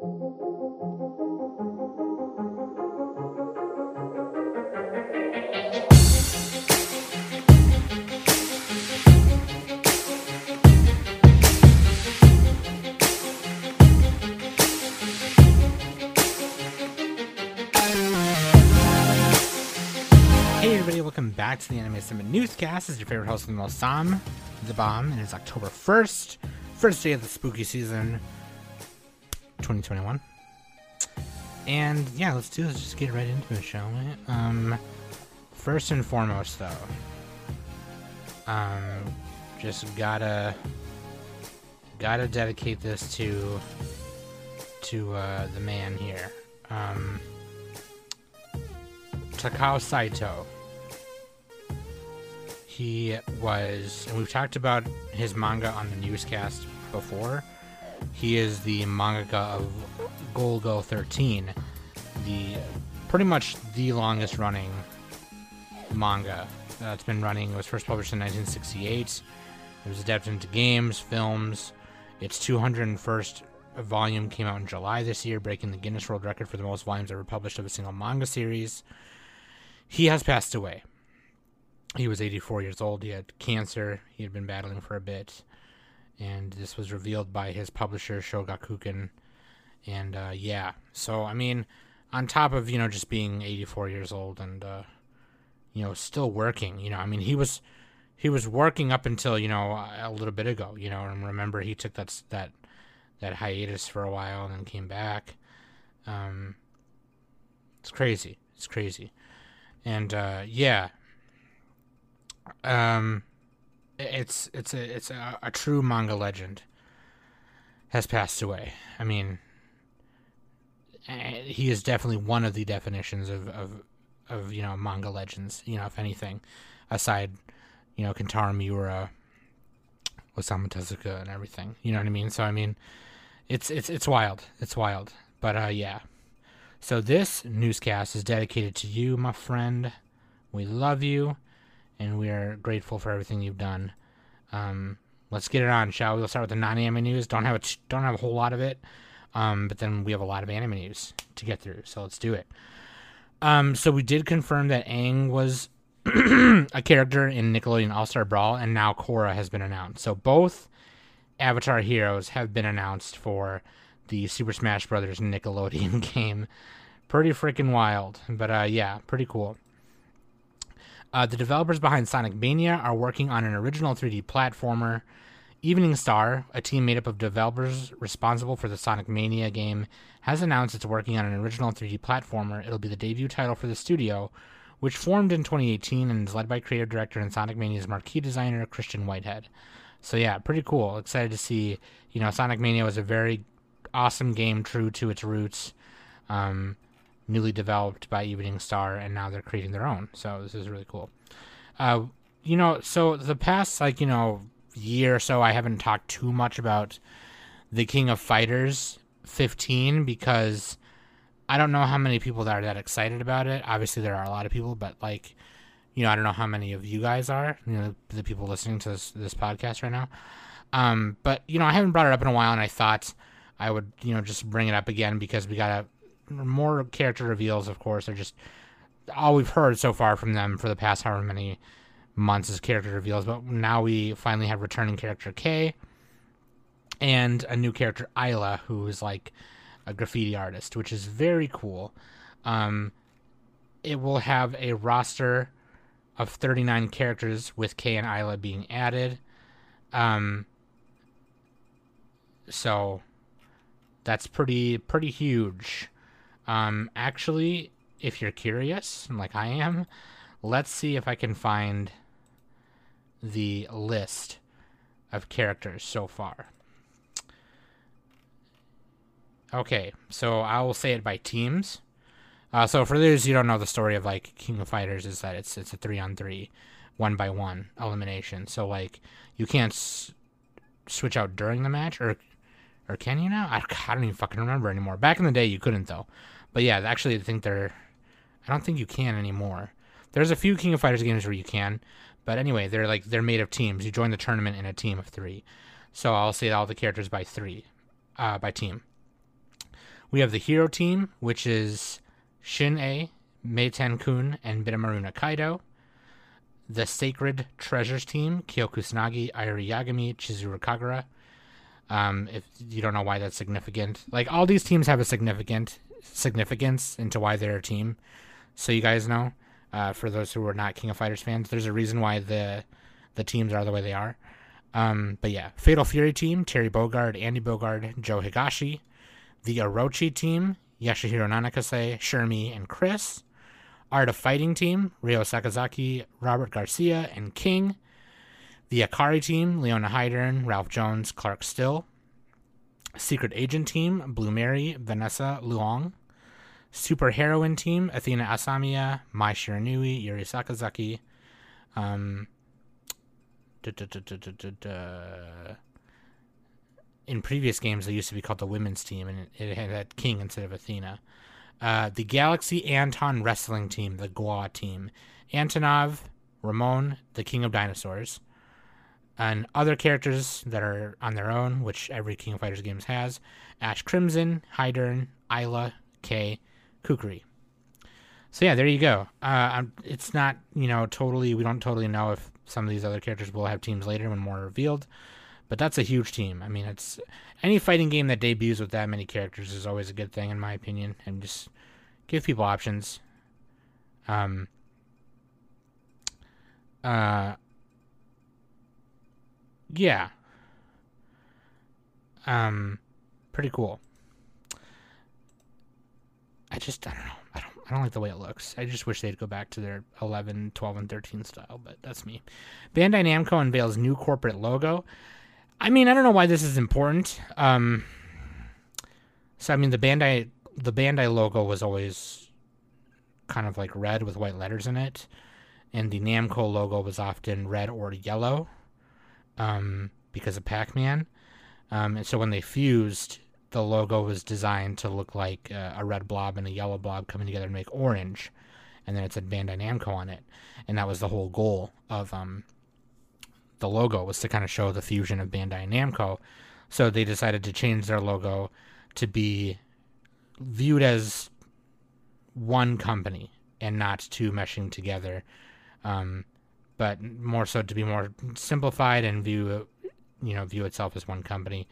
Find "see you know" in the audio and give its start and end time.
191.38-192.30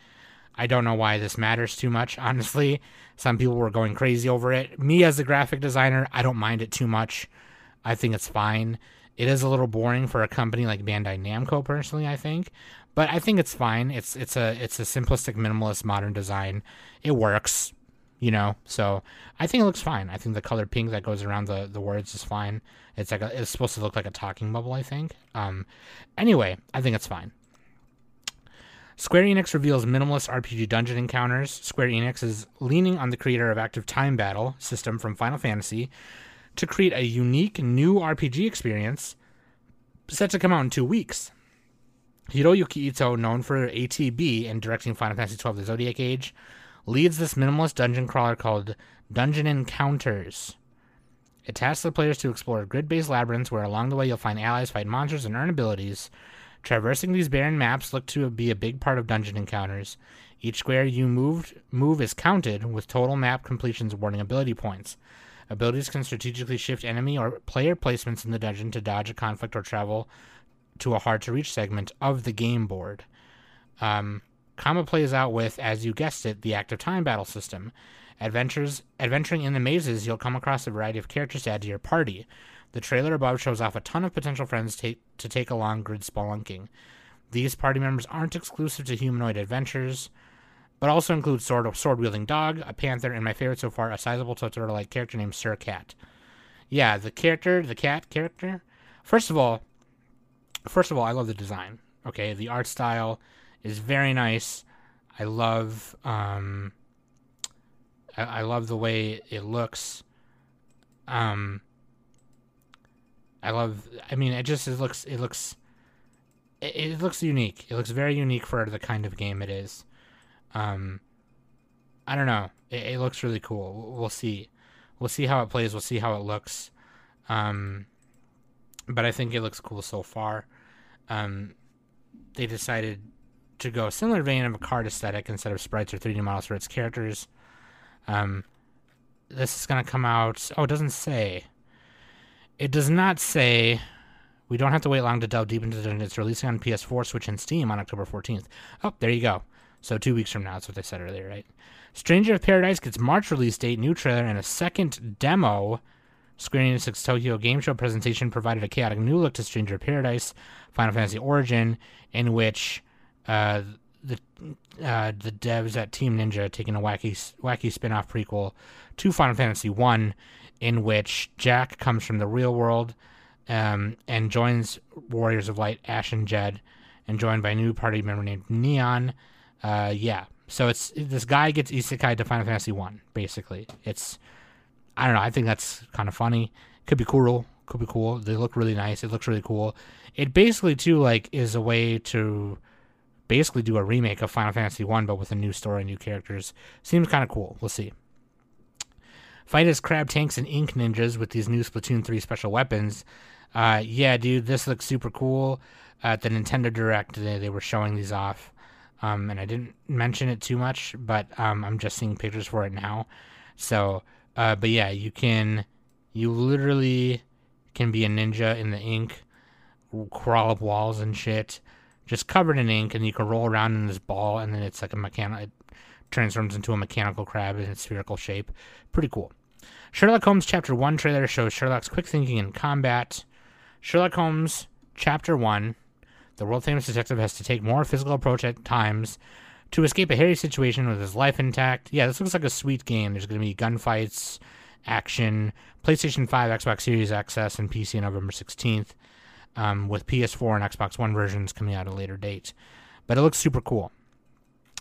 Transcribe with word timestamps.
I 0.55 0.67
don't 0.67 0.85
know 0.85 0.93
why 0.93 1.17
this 1.17 1.39
matters 1.39 1.77
too 1.77 1.89
much, 1.89 2.19
honestly. 2.29 2.83
Some 3.17 3.39
people 3.39 3.57
were 3.57 3.71
going 3.71 3.95
crazy 3.95 4.29
over 4.29 4.53
it. 4.53 4.79
Me 4.79 5.05
as 5.05 5.19
a 5.19 5.25
graphic 5.25 5.61
designer, 5.61 6.07
I 6.13 6.21
don't 6.21 6.37
mind 6.37 6.61
it 6.61 6.71
too 6.71 6.87
much. 6.87 7.27
I 7.87 7.95
think 7.95 8.15
it's 8.15 8.29
fine. 8.29 8.79
It 9.17 9.29
is 9.29 9.41
a 9.41 9.49
little 9.49 9.67
boring 9.67 10.09
for 10.09 10.23
a 10.23 10.29
company 10.29 10.67
like 10.67 10.85
Bandai 10.85 11.19
Namco 11.19 11.65
personally, 11.65 12.07
I 12.07 12.17
think, 12.17 12.51
but 12.95 13.09
I 13.09 13.19
think 13.19 13.41
it's 13.41 13.55
fine. 13.55 13.91
It's 13.91 14.15
it's 14.15 14.37
a 14.37 14.63
it's 14.63 14.79
a 14.79 14.83
simplistic 14.83 15.37
minimalist 15.37 15.87
modern 15.87 16.13
design. 16.13 16.63
It 17.03 17.13
works 17.13 17.73
you 18.21 18.31
know. 18.31 18.57
So 18.65 19.03
I 19.39 19.47
think 19.47 19.63
it 19.63 19.65
looks 19.65 19.81
fine. 19.81 20.11
I 20.11 20.17
think 20.17 20.35
the 20.35 20.43
color 20.43 20.67
pink 20.67 20.91
that 20.91 21.03
goes 21.03 21.23
around 21.23 21.47
the 21.47 21.69
the 21.71 21.81
words 21.81 22.15
is 22.15 22.25
fine. 22.25 22.61
It's 22.97 23.11
like 23.13 23.23
a, 23.23 23.41
it's 23.41 23.51
supposed 23.51 23.75
to 23.75 23.81
look 23.81 23.97
like 23.97 24.07
a 24.07 24.11
talking 24.11 24.53
bubble, 24.53 24.73
I 24.73 24.83
think. 24.83 25.13
Um, 25.35 25.67
anyway, 26.17 26.57
I 26.75 26.81
think 26.81 26.97
it's 26.97 27.07
fine. 27.07 27.33
Square 28.97 29.23
Enix 29.23 29.55
reveals 29.55 29.87
minimalist 29.87 30.29
RPG 30.29 30.69
dungeon 30.69 30.99
encounters. 30.99 31.53
Square 31.53 31.89
Enix 31.89 32.25
is 32.25 32.49
leaning 32.59 32.99
on 32.99 33.11
the 33.11 33.17
creator 33.17 33.53
of 33.53 33.57
Active 33.57 33.87
Time 33.87 34.17
Battle 34.17 34.57
system 34.59 34.99
from 34.99 35.15
Final 35.15 35.39
Fantasy 35.39 35.89
to 36.57 36.67
create 36.67 36.93
a 36.93 37.05
unique 37.05 37.63
new 37.63 38.01
RPG 38.01 38.45
experience 38.45 39.15
set 40.09 40.31
to 40.31 40.39
come 40.41 40.53
out 40.53 40.63
in 40.63 40.71
two 40.71 40.85
weeks. 40.85 41.31
Hiroyuki 42.33 42.89
Ito, 42.89 43.15
known 43.15 43.43
for 43.43 43.69
ATB 43.69 44.51
and 44.51 44.61
directing 44.61 44.95
Final 44.95 45.17
Fantasy 45.17 45.37
XII 45.37 45.53
The 45.53 45.65
Zodiac 45.65 46.01
Age, 46.01 46.35
leads 46.89 47.19
this 47.19 47.35
minimalist 47.35 47.75
dungeon 47.75 48.07
crawler 48.07 48.35
called 48.35 48.75
Dungeon 49.13 49.47
Encounters. 49.47 50.57
It 51.45 51.55
tasks 51.55 51.83
the 51.83 51.93
players 51.93 52.19
to 52.19 52.31
explore 52.31 52.65
grid 52.65 52.89
based 52.89 53.11
labyrinths 53.11 53.51
where 53.51 53.63
along 53.63 53.91
the 53.91 53.97
way 53.97 54.07
you'll 54.07 54.17
find 54.17 54.41
allies, 54.41 54.71
fight 54.71 54.87
monsters, 54.87 55.25
and 55.25 55.37
earn 55.37 55.51
abilities. 55.51 56.11
Traversing 56.63 57.13
these 57.13 57.29
barren 57.29 57.59
maps 57.59 57.93
look 57.93 58.07
to 58.07 58.29
be 58.31 58.51
a 58.51 58.57
big 58.57 58.81
part 58.81 58.99
of 58.99 59.07
dungeon 59.07 59.37
encounters. 59.37 59.97
Each 60.41 60.57
square 60.57 60.85
you 60.85 61.09
moved, 61.09 61.61
move 61.71 62.01
is 62.01 62.15
counted, 62.15 62.65
with 62.65 62.87
total 62.87 63.17
map 63.17 63.45
completions 63.45 63.93
awarding 63.93 64.21
ability 64.21 64.55
points. 64.55 64.97
Abilities 65.51 65.89
can 65.91 66.05
strategically 66.05 66.57
shift 66.57 66.85
enemy 66.85 67.19
or 67.19 67.41
player 67.41 67.75
placements 67.75 68.25
in 68.25 68.31
the 68.31 68.39
dungeon 68.39 68.71
to 68.71 68.81
dodge 68.81 69.11
a 69.11 69.15
conflict 69.15 69.57
or 69.57 69.63
travel 69.63 70.09
to 70.79 70.95
a 70.95 70.99
hard 70.99 71.23
to 71.23 71.33
reach 71.33 71.53
segment 71.53 71.93
of 72.01 72.25
the 72.25 72.33
game 72.33 72.67
board. 72.67 73.05
Um, 73.81 74.23
Kama 74.59 74.85
plays 74.85 75.15
out 75.15 75.33
with, 75.33 75.59
as 75.61 75.87
you 75.87 75.95
guessed 75.95 76.27
it, 76.27 76.43
the 76.43 76.53
active 76.53 76.81
time 76.81 77.05
battle 77.05 77.25
system. 77.25 77.73
Adventures 78.21 78.83
adventuring 78.99 79.43
in 79.43 79.53
the 79.53 79.61
mazes, 79.61 80.07
you'll 80.07 80.19
come 80.19 80.35
across 80.35 80.67
a 80.67 80.71
variety 80.71 80.99
of 80.99 81.07
characters 81.07 81.45
to 81.45 81.51
add 81.51 81.63
to 81.63 81.69
your 81.69 81.79
party. 81.79 82.27
The 82.73 82.81
trailer 82.81 83.15
above 83.15 83.41
shows 83.41 83.61
off 83.61 83.77
a 83.77 83.81
ton 83.81 84.05
of 84.05 84.13
potential 84.13 84.47
friends 84.47 84.77
to 84.77 84.97
take 85.17 85.51
along 85.51 85.85
grid 85.85 86.01
spelunking. 86.01 86.67
These 87.31 87.55
party 87.55 87.79
members 87.79 88.05
aren't 88.07 88.35
exclusive 88.35 88.87
to 88.87 88.97
humanoid 88.97 89.37
adventures, 89.37 90.11
but 90.81 90.91
also 90.91 91.15
include 91.15 91.41
sword 91.41 91.77
sword 91.77 92.01
wielding 92.01 92.27
dog, 92.27 92.61
a 92.67 92.73
panther, 92.73 93.13
and 93.13 93.25
my 93.25 93.33
favorite 93.33 93.61
so 93.61 93.71
far, 93.71 93.93
a 93.93 93.99
sizable 93.99 94.35
Totoro 94.35 94.73
like 94.73 94.91
character 94.91 95.17
named 95.17 95.37
Sir 95.37 95.55
Cat. 95.55 95.95
Yeah, 96.69 96.99
the 96.99 97.13
character, 97.13 97.63
the 97.63 97.75
cat 97.77 98.11
character. 98.11 98.63
First 99.05 99.31
of 99.31 99.37
all, 99.37 99.63
first 100.67 100.91
of 100.91 100.99
all, 100.99 101.05
I 101.05 101.13
love 101.13 101.29
the 101.29 101.35
design. 101.35 101.79
Okay, 102.05 102.35
the 102.35 102.49
art 102.49 102.67
style 102.67 103.21
is 103.63 103.79
very 103.79 104.15
nice. 104.15 104.65
I 105.19 105.25
love 105.25 105.97
um, 106.05 106.73
I, 108.17 108.23
I 108.23 108.43
love 108.43 108.67
the 108.67 108.77
way 108.77 109.21
it 109.31 109.45
looks. 109.45 110.03
Um, 111.07 111.61
I 113.43 113.51
love. 113.51 113.89
I 114.11 114.17
mean, 114.17 114.33
it 114.33 114.43
just 114.43 114.69
it 114.69 114.77
looks 114.77 115.05
it 115.05 115.19
looks 115.19 115.57
it, 116.61 116.77
it 116.77 117.01
looks 117.01 117.23
unique. 117.23 117.67
It 117.71 117.77
looks 117.77 117.91
very 117.91 118.17
unique 118.17 118.47
for 118.47 118.69
the 118.69 118.79
kind 118.79 119.07
of 119.07 119.17
game 119.17 119.41
it 119.41 119.49
is. 119.51 119.85
Um, 120.55 121.01
I 122.07 122.17
don't 122.17 122.27
know. 122.27 122.51
It, 122.71 122.95
it 122.95 122.99
looks 122.99 123.23
really 123.23 123.41
cool. 123.41 123.95
We'll 123.97 124.09
see. 124.09 124.49
We'll 124.99 125.09
see 125.09 125.27
how 125.27 125.43
it 125.43 125.49
plays. 125.49 125.73
We'll 125.73 125.81
see 125.81 125.99
how 125.99 126.15
it 126.17 126.23
looks. 126.23 126.71
Um, 127.29 127.87
but 128.89 129.05
I 129.05 129.13
think 129.13 129.35
it 129.35 129.43
looks 129.43 129.61
cool 129.61 129.83
so 129.83 130.03
far. 130.03 130.47
Um, 131.09 131.55
they 132.35 132.47
decided 132.47 133.01
to 133.59 133.71
go 133.71 133.91
similar 133.91 134.23
vein 134.23 134.45
of 134.45 134.55
a 134.55 134.59
card 134.59 134.87
aesthetic 134.87 135.29
instead 135.29 135.53
of 135.53 135.61
sprites 135.61 135.93
or 135.93 135.99
3D 135.99 136.23
models 136.23 136.47
for 136.47 136.55
its 136.55 136.69
characters. 136.69 137.29
Um, 138.07 138.45
this 139.29 139.59
is 139.61 139.67
gonna 139.67 139.85
come 139.85 140.05
out. 140.05 140.51
Oh, 140.57 140.65
it 140.65 140.69
doesn't 140.69 140.91
say. 140.91 141.45
It 142.59 142.71
does 142.71 142.91
not 142.91 143.19
say. 143.21 143.81
We 144.49 144.57
don't 144.57 144.73
have 144.73 144.83
to 144.83 144.89
wait 144.89 145.03
long 145.03 145.21
to 145.21 145.27
delve 145.27 145.49
deep 145.49 145.63
into 145.63 145.79
it. 145.79 146.03
It's 146.03 146.17
releasing 146.17 146.49
on 146.49 146.59
PS4, 146.59 147.05
Switch, 147.05 147.29
and 147.29 147.39
Steam 147.39 147.71
on 147.71 147.79
October 147.79 148.07
14th. 148.07 148.47
Oh, 148.83 148.95
there 148.99 149.11
you 149.11 149.21
go. 149.21 149.43
So 149.81 149.99
two 149.99 150.15
weeks 150.15 150.33
from 150.33 150.45
now, 150.45 150.55
that's 150.55 150.69
what 150.69 150.75
they 150.75 150.83
said 150.83 151.01
earlier, 151.01 151.29
right? 151.29 151.47
Stranger 151.93 152.35
of 152.35 152.43
Paradise 152.43 152.81
gets 152.81 152.99
March 152.99 153.31
release 153.31 153.59
date, 153.59 153.79
new 153.79 153.95
trailer, 153.95 154.25
and 154.25 154.39
a 154.39 154.43
second 154.43 155.19
demo. 155.19 155.81
Square 156.37 156.63
Enix's 156.63 157.03
Tokyo 157.03 157.37
Game 157.37 157.61
Show 157.61 157.75
presentation 157.75 158.31
provided 158.31 158.63
a 158.63 158.69
chaotic 158.69 158.99
new 158.99 159.19
look 159.19 159.35
to 159.35 159.43
Stranger 159.43 159.75
of 159.75 159.81
Paradise, 159.81 160.35
Final 160.73 160.95
Fantasy 160.95 161.19
Origin, 161.19 161.77
in 162.13 162.33
which 162.33 162.83
uh, 163.29 163.63
the 164.03 164.19
uh, 164.83 165.13
the 165.17 165.33
devs 165.33 165.77
at 165.77 165.93
Team 165.93 166.19
Ninja 166.19 166.51
taking 166.51 166.75
a 166.75 166.81
wacky 166.81 167.13
wacky 167.43 167.71
spin-off 167.73 168.09
prequel 168.09 168.53
to 168.97 169.13
Final 169.13 169.35
Fantasy 169.35 169.69
One, 169.69 170.15
in 170.61 170.83
which 170.83 171.31
Jack 171.37 171.79
comes 171.79 172.05
from 172.05 172.19
the 172.19 172.27
real 172.27 172.55
world 172.55 172.95
um, 173.49 173.97
and 174.07 174.31
joins 174.31 174.79
Warriors 175.11 175.49
of 175.49 175.59
Light, 175.59 175.81
Ash 175.87 176.13
and 176.13 176.27
Jed, 176.27 176.61
and 177.07 177.19
joined 177.19 177.43
by 177.43 177.51
a 177.51 177.55
new 177.55 177.75
party 177.75 178.03
member 178.03 178.23
named 178.23 178.49
Neon. 178.49 179.13
Uh, 179.63 179.93
yeah, 179.95 180.25
so 180.47 180.69
it's 180.69 180.93
this 180.97 181.25
guy 181.25 181.51
gets 181.51 181.71
isekai 181.71 182.17
to 182.17 182.25
Final 182.25 182.47
Fantasy 182.47 182.73
One. 182.73 183.01
Basically, 183.15 183.67
it's 183.85 184.19
I 184.97 185.07
don't 185.07 185.15
know. 185.15 185.21
I 185.21 185.31
think 185.31 185.47
that's 185.47 185.85
kind 185.93 186.09
of 186.09 186.15
funny. 186.15 186.53
Could 186.87 186.99
be 186.99 187.05
cool. 187.05 187.45
Could 187.67 187.81
be 187.81 187.87
cool. 187.87 188.19
They 188.19 188.37
look 188.37 188.57
really 188.57 188.75
nice. 188.75 189.05
It 189.05 189.13
looks 189.13 189.29
really 189.29 189.43
cool. 189.43 189.77
It 190.15 190.33
basically 190.33 190.75
too 190.75 190.99
like 190.99 191.29
is 191.33 191.55
a 191.55 191.61
way 191.61 191.99
to 191.99 192.59
basically 193.29 193.63
do 193.63 193.77
a 193.77 193.85
remake 193.85 194.23
of 194.23 194.31
Final 194.31 194.53
Fantasy 194.53 194.85
One, 194.85 195.07
but 195.07 195.17
with 195.17 195.31
a 195.31 195.37
new 195.37 195.53
story, 195.53 195.83
and 195.83 195.91
new 195.91 195.97
characters. 195.97 196.53
Seems 196.83 197.09
kind 197.09 197.23
of 197.23 197.31
cool. 197.31 197.57
We'll 197.61 197.69
see. 197.69 197.93
Fight 199.47 199.67
as 199.67 199.81
crab 199.81 200.11
tanks 200.11 200.37
and 200.37 200.47
ink 200.47 200.73
ninjas 200.73 201.17
with 201.17 201.31
these 201.31 201.49
new 201.49 201.63
Splatoon 201.63 202.05
3 202.05 202.21
special 202.21 202.51
weapons. 202.51 203.05
Uh, 203.55 203.83
yeah, 203.85 204.17
dude, 204.17 204.47
this 204.47 204.67
looks 204.67 204.85
super 204.85 205.11
cool. 205.11 205.61
At 206.03 206.21
the 206.21 206.29
Nintendo 206.29 206.73
Direct, 206.73 207.15
they, 207.17 207.39
they 207.39 207.49
were 207.49 207.61
showing 207.61 207.95
these 207.95 208.13
off. 208.13 208.53
Um, 209.01 209.31
and 209.31 209.39
I 209.41 209.47
didn't 209.47 209.75
mention 209.87 210.29
it 210.29 210.41
too 210.41 210.59
much, 210.59 210.95
but 210.99 211.27
um, 211.39 211.65
I'm 211.65 211.79
just 211.79 211.97
seeing 211.97 212.17
pictures 212.17 212.47
for 212.47 212.67
it 212.67 212.73
now. 212.73 213.07
So, 213.57 214.03
uh, 214.37 214.55
but 214.57 214.71
yeah, 214.71 214.91
you 214.91 215.11
can, 215.11 215.65
you 216.13 216.31
literally 216.31 217.23
can 217.75 217.91
be 217.91 218.05
a 218.05 218.09
ninja 218.09 218.59
in 218.59 218.71
the 218.71 218.79
ink, 218.79 219.23
crawl 220.11 220.51
up 220.51 220.61
walls 220.61 221.01
and 221.01 221.17
shit, 221.17 221.61
just 222.09 222.27
covered 222.27 222.59
in 222.59 222.69
ink, 222.69 222.95
and 222.95 223.07
you 223.07 223.13
can 223.13 223.29
roll 223.29 223.47
around 223.47 223.75
in 223.75 223.87
this 223.87 223.99
ball, 223.99 224.39
and 224.39 224.53
then 224.53 224.63
it's 224.63 224.83
like 224.83 224.93
a 224.93 224.97
mechanical, 224.97 225.45
it 225.45 225.51
transforms 226.11 226.57
into 226.57 226.73
a 226.73 226.77
mechanical 226.77 227.25
crab 227.25 227.57
in 227.57 227.71
its 227.71 227.83
spherical 227.83 228.17
shape. 228.17 228.51
Pretty 228.93 229.09
cool. 229.09 229.31
Sherlock 229.93 230.25
Holmes 230.25 230.47
Chapter 230.47 230.75
1 230.75 230.97
trailer 230.97 231.27
shows 231.27 231.53
Sherlock's 231.53 231.89
quick 231.89 232.07
thinking 232.07 232.39
in 232.39 232.53
combat. 232.53 233.25
Sherlock 233.81 234.15
Holmes 234.15 234.67
Chapter 234.95 235.37
1 235.37 235.75
The 236.37 236.47
world 236.47 236.65
famous 236.65 236.87
detective 236.87 237.19
has 237.19 237.35
to 237.35 237.45
take 237.45 237.63
more 237.63 237.85
physical 237.85 238.15
approach 238.15 238.43
at 238.43 238.65
times 238.65 239.19
to 239.71 239.85
escape 239.85 240.11
a 240.11 240.17
hairy 240.17 240.35
situation 240.35 240.89
with 240.89 241.01
his 241.01 241.15
life 241.15 241.39
intact. 241.39 241.91
Yeah, 241.93 242.07
this 242.07 242.21
looks 242.21 242.35
like 242.35 242.45
a 242.45 242.51
sweet 242.51 242.85
game. 242.85 243.13
There's 243.13 243.27
going 243.27 243.41
to 243.41 243.47
be 243.47 243.55
gunfights, 243.55 244.39
action, 244.87 245.53
PlayStation 245.85 246.29
5, 246.29 246.61
Xbox 246.61 246.83
Series 246.83 247.13
X, 247.13 247.37
and 247.37 247.71
PC 247.71 248.01
November 248.01 248.33
16th, 248.33 248.89
um, 249.57 249.89
with 249.89 250.07
PS4 250.07 250.57
and 250.57 250.65
Xbox 250.65 250.99
One 250.99 251.15
versions 251.15 251.53
coming 251.53 251.75
out 251.75 251.87
at 251.87 251.93
a 251.93 251.97
later 251.97 252.17
date. 252.17 252.53
But 253.07 253.19
it 253.19 253.23
looks 253.23 253.39
super 253.39 253.61
cool. 253.61 253.91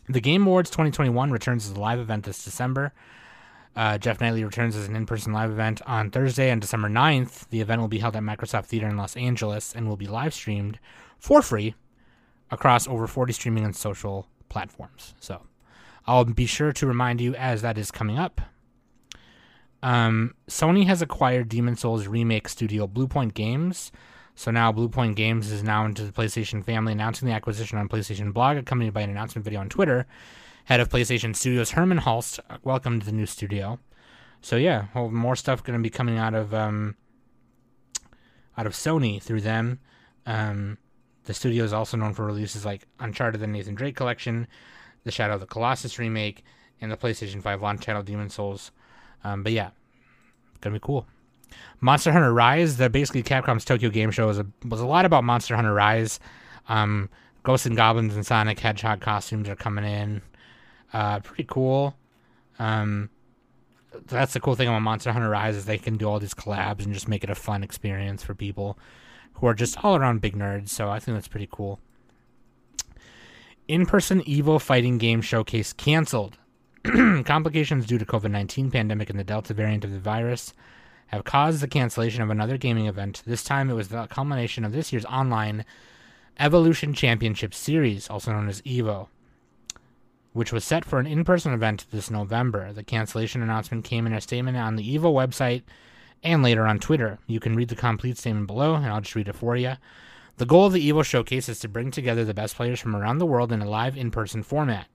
The 0.10 0.22
Game 0.22 0.46
Awards 0.46 0.70
2021 0.70 1.32
returns 1.32 1.70
as 1.70 1.76
a 1.76 1.80
live 1.80 2.00
event 2.00 2.26
this 2.26 2.44
December. 2.44 2.94
Uh, 3.76 3.98
Geoff 3.98 4.18
Keighley 4.18 4.44
returns 4.44 4.76
as 4.76 4.88
an 4.88 4.96
in 4.96 5.06
person 5.06 5.34
live 5.34 5.52
event 5.52 5.82
on 5.86 6.10
Thursday 6.10 6.50
on 6.52 6.60
December 6.60 6.90
9th. 6.90 7.48
The 7.50 7.62
event 7.62 7.80
will 7.80 7.88
be 7.88 8.00
held 8.00 8.16
at 8.16 8.24
Microsoft 8.24 8.66
Theater 8.66 8.88
in 8.88 8.98
Los 8.98 9.16
Angeles 9.16 9.76
and 9.76 9.88
will 9.88 9.98
be 9.98 10.08
live 10.08 10.34
streamed 10.34 10.80
for 11.20 11.42
free 11.42 11.76
across 12.50 12.88
over 12.88 13.06
40 13.06 13.34
streaming 13.34 13.66
and 13.66 13.76
social 13.76 14.28
platforms. 14.50 15.14
So 15.20 15.44
I'll 16.08 16.26
be 16.26 16.46
sure 16.46 16.72
to 16.72 16.88
remind 16.88 17.22
you 17.22 17.36
as 17.36 17.62
that 17.62 17.78
is 17.78 17.92
coming 17.92 18.18
up. 18.18 18.42
Um, 19.84 20.34
Sony 20.50 20.86
has 20.88 21.02
acquired 21.02 21.50
Demon 21.50 21.76
Souls 21.76 22.08
remake 22.08 22.50
studio 22.50 22.88
Bluepoint 22.88 23.34
Games. 23.34 23.92
So 24.38 24.52
now 24.52 24.72
Bluepoint 24.72 25.16
Games 25.16 25.52
is 25.52 25.64
now 25.64 25.84
into 25.84 26.04
the 26.04 26.12
PlayStation 26.12 26.64
family, 26.64 26.94
announcing 26.94 27.28
the 27.28 27.34
acquisition 27.34 27.80
on 27.80 27.90
PlayStation 27.90 28.32
blog, 28.32 28.58
accompanied 28.58 28.94
by 28.94 29.02
an 29.02 29.10
announcement 29.10 29.44
video 29.44 29.60
on 29.60 29.68
Twitter. 29.68 30.06
Head 30.66 30.80
of 30.80 30.90
PlayStation 30.90 31.36
Studios 31.36 31.72
Herman 31.72 31.98
Hulst 31.98 32.40
welcomed 32.64 33.02
to 33.02 33.08
the 33.08 33.12
new 33.12 33.26
studio. 33.26 33.80
So 34.42 34.56
yeah, 34.56 34.86
well, 34.94 35.10
more 35.10 35.36
stuff 35.36 35.64
going 35.64 35.80
to 35.80 35.82
be 35.82 35.90
coming 35.90 36.20
out 36.20 36.36
of 36.36 36.54
um, 36.54 36.96
out 38.56 38.68
of 38.68 38.74
Sony 38.74 39.20
through 39.20 39.42
them. 39.42 39.80
Um, 40.28 40.78
the 41.24 41.34
studio 41.34 41.64
is 41.64 41.74
also 41.74 41.98
known 41.98 42.14
for 42.14 42.24
releases 42.24 42.64
like 42.64 42.86
Uncharted: 43.00 43.42
The 43.42 43.48
Nathan 43.48 43.74
Drake 43.74 43.96
Collection, 43.96 44.46
the 45.04 45.12
Shadow 45.12 45.34
of 45.34 45.40
the 45.40 45.48
Colossus 45.48 45.98
remake, 45.98 46.44
and 46.80 46.92
the 46.92 46.98
PlayStation 46.98 47.42
5 47.42 47.64
launch 47.64 47.84
title 47.84 48.04
Demon 48.04 48.30
Souls. 48.30 48.72
Um, 49.24 49.42
but 49.42 49.52
yeah, 49.52 49.72
gonna 50.62 50.76
be 50.76 50.80
cool. 50.80 51.08
Monster 51.80 52.12
Hunter 52.12 52.34
Rise, 52.34 52.78
the 52.78 52.90
basically 52.90 53.24
Capcom's 53.24 53.66
Tokyo 53.66 53.90
Game 53.90 54.12
Show 54.12 54.28
was 54.28 54.40
a 54.40 54.46
was 54.66 54.82
a 54.82 54.86
lot 54.86 55.06
about 55.06 55.24
Monster 55.24 55.56
Hunter 55.56 55.74
Rise. 55.74 56.20
Um, 56.70 57.10
Ghosts 57.44 57.66
and 57.66 57.78
Goblins 57.78 58.16
and 58.16 58.26
Sonic 58.26 58.60
Hedgehog 58.60 59.00
costumes 59.00 59.48
are 59.48 59.56
coming 59.56 59.86
in. 59.86 60.22
Uh, 60.92 61.20
pretty 61.20 61.46
cool. 61.46 61.96
Um, 62.60 63.10
that's 64.08 64.34
the 64.34 64.40
cool 64.40 64.56
thing 64.56 64.68
about 64.68 64.82
Monster 64.82 65.12
Hunter 65.12 65.30
Rise 65.30 65.56
is 65.56 65.66
they 65.66 65.78
can 65.78 65.98
do 65.98 66.08
all 66.08 66.20
these 66.20 66.34
collabs 66.34 66.84
and 66.84 66.94
just 66.94 67.08
make 67.08 67.24
it 67.24 67.30
a 67.30 67.36
fun 67.36 67.64
experience 67.64 68.24
for 68.24 68.36
people 68.36 68.78
who 69.34 69.48
are 69.48 69.54
just 69.54 69.84
all 69.84 69.96
around 69.96 70.22
big 70.22 70.36
nerds. 70.36 70.70
So 70.70 70.90
I 70.90 71.00
think 71.00 71.16
that's 71.16 71.28
pretty 71.28 71.48
cool. 71.52 71.80
In-person 73.68 74.22
Evo 74.24 74.62
fighting 74.62 74.98
game 74.98 75.22
showcase 75.22 75.74
canceled. 75.74 76.38
Complications 76.84 77.86
due 77.86 77.98
to 77.98 78.06
COVID-19 78.06 78.72
pandemic 78.72 79.10
and 79.10 79.20
the 79.20 79.24
Delta 79.24 79.54
variant 79.54 79.84
of 79.84 79.92
the 79.92 80.00
virus 80.00 80.54
have 81.08 81.24
caused 81.24 81.62
the 81.62 81.68
cancellation 81.68 82.22
of 82.22 82.30
another 82.30 82.58
gaming 82.58 82.88
event. 82.88 83.24
This 83.26 83.44
time 83.44 83.70
it 83.70 83.76
was 83.76 83.90
the 83.90 84.08
culmination 84.08 84.64
of 84.64 84.72
this 84.72 84.92
year's 84.92 85.06
online 85.06 85.66
Evolution 86.40 86.94
Championship 86.94 87.54
Series, 87.54 88.10
also 88.10 88.32
known 88.32 88.50
as 88.50 88.62
EVO 88.62 89.08
which 90.38 90.54
was 90.54 90.64
set 90.64 90.86
for 90.86 91.00
an 91.00 91.08
in 91.08 91.24
person 91.24 91.52
event 91.52 91.88
this 91.90 92.12
November. 92.12 92.72
The 92.72 92.84
cancellation 92.84 93.42
announcement 93.42 93.84
came 93.84 94.06
in 94.06 94.14
a 94.14 94.22
statement 94.22 94.56
on 94.56 94.76
the 94.76 94.96
EVO 94.96 95.12
website 95.12 95.64
and 96.22 96.44
later 96.44 96.68
on 96.68 96.78
Twitter. 96.78 97.18
You 97.26 97.40
can 97.40 97.56
read 97.56 97.70
the 97.70 97.76
complete 97.76 98.20
statement 98.20 98.46
below, 98.46 98.76
and 98.76 98.86
I'll 98.86 99.02
just 99.02 99.16
read 99.16 99.30
it 99.30 99.36
for 99.36 99.56
you. 99.56 99.74
The 100.38 100.46
goal 100.46 100.68
of 100.68 100.74
the 100.74 100.92
EVO 100.92 101.04
showcase 101.04 101.50
is 101.50 101.60
to 101.62 101.68
bring 101.68 101.90
together 101.90 102.24
the 102.24 102.36
best 102.36 102.56
players 102.56 102.80
from 102.80 102.96
around 102.96 103.18
the 103.18 103.26
world 103.26 103.52
in 103.52 103.64
a 103.64 103.70
live 103.70 103.98
in 103.98 104.12
person 104.12 104.44
format. 104.44 104.86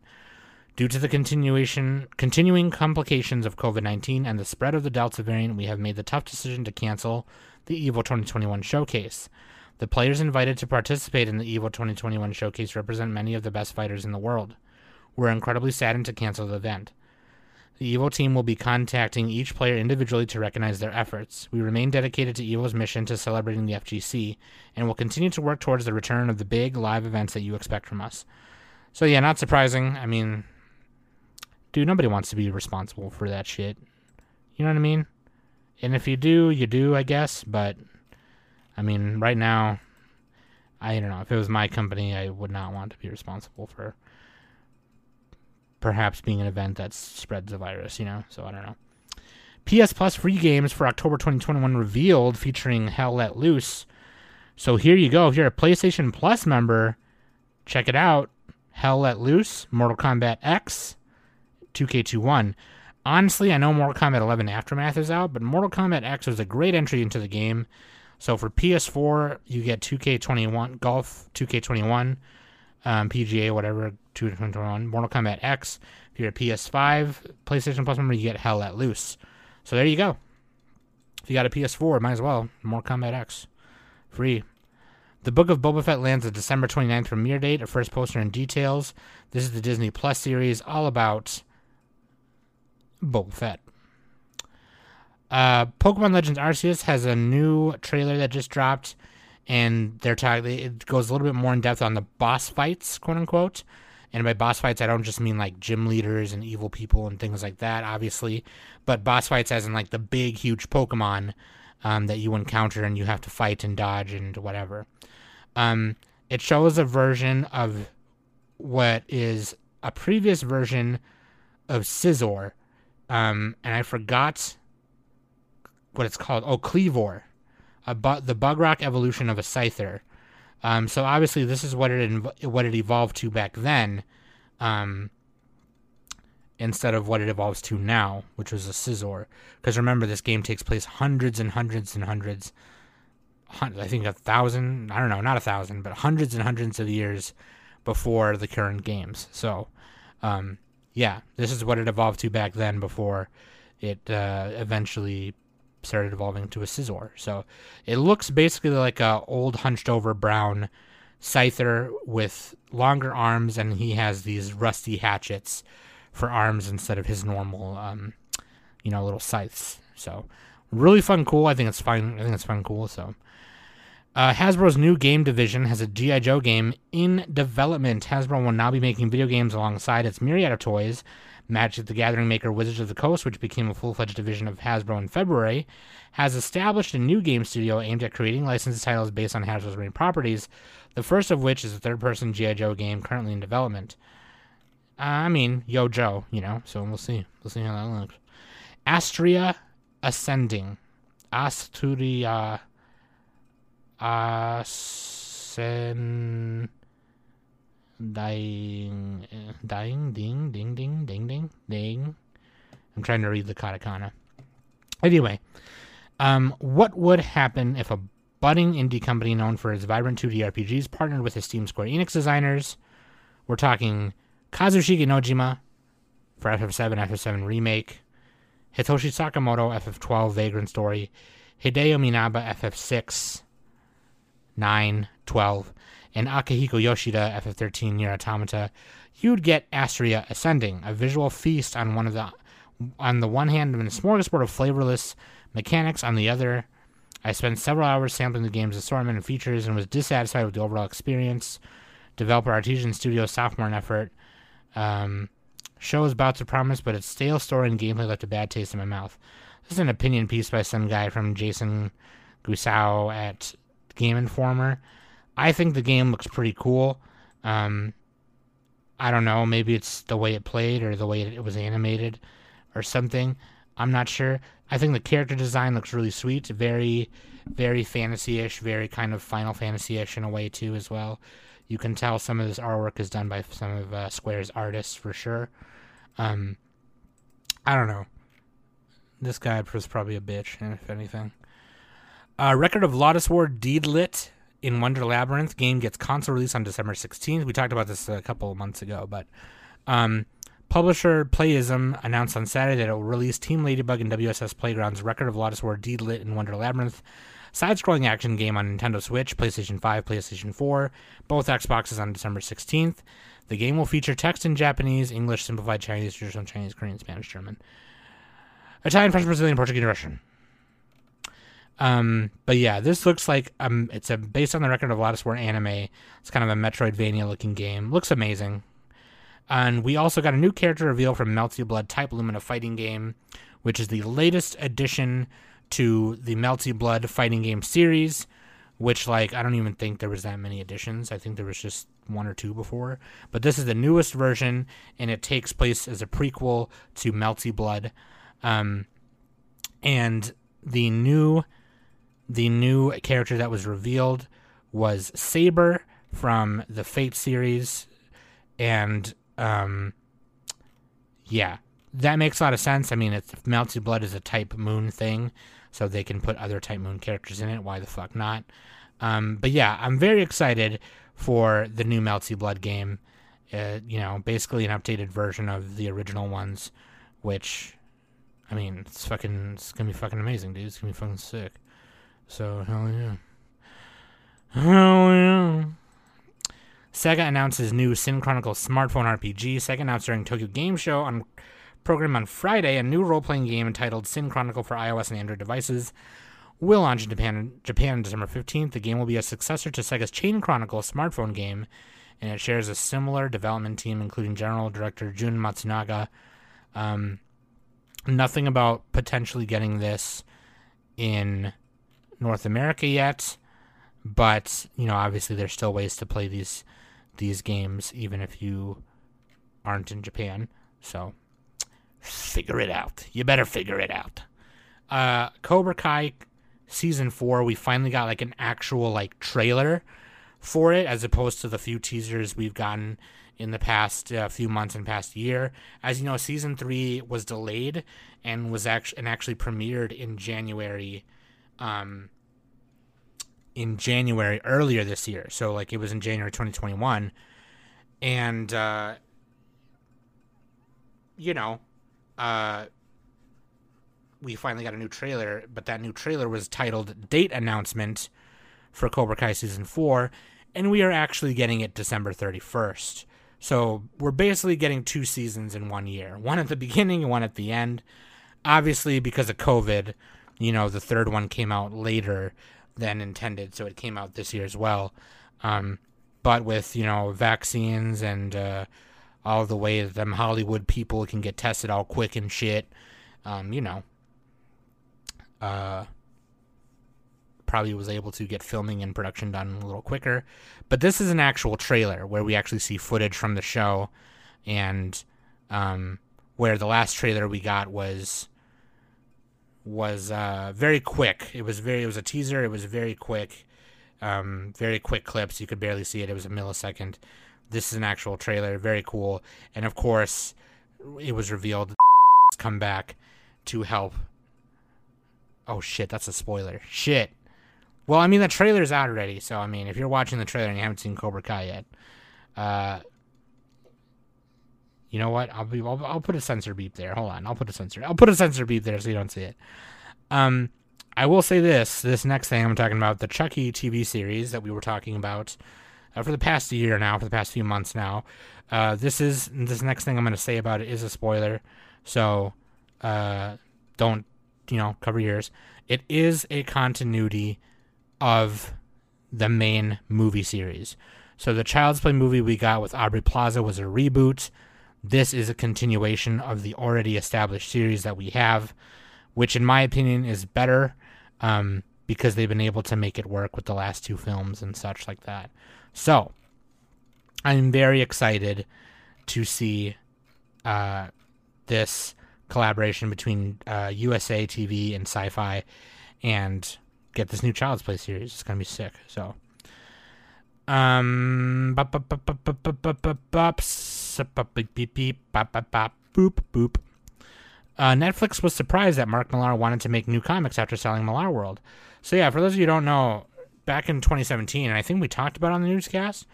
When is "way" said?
270.16-270.34, 271.06-271.22, 280.28-280.48, 479.56-479.82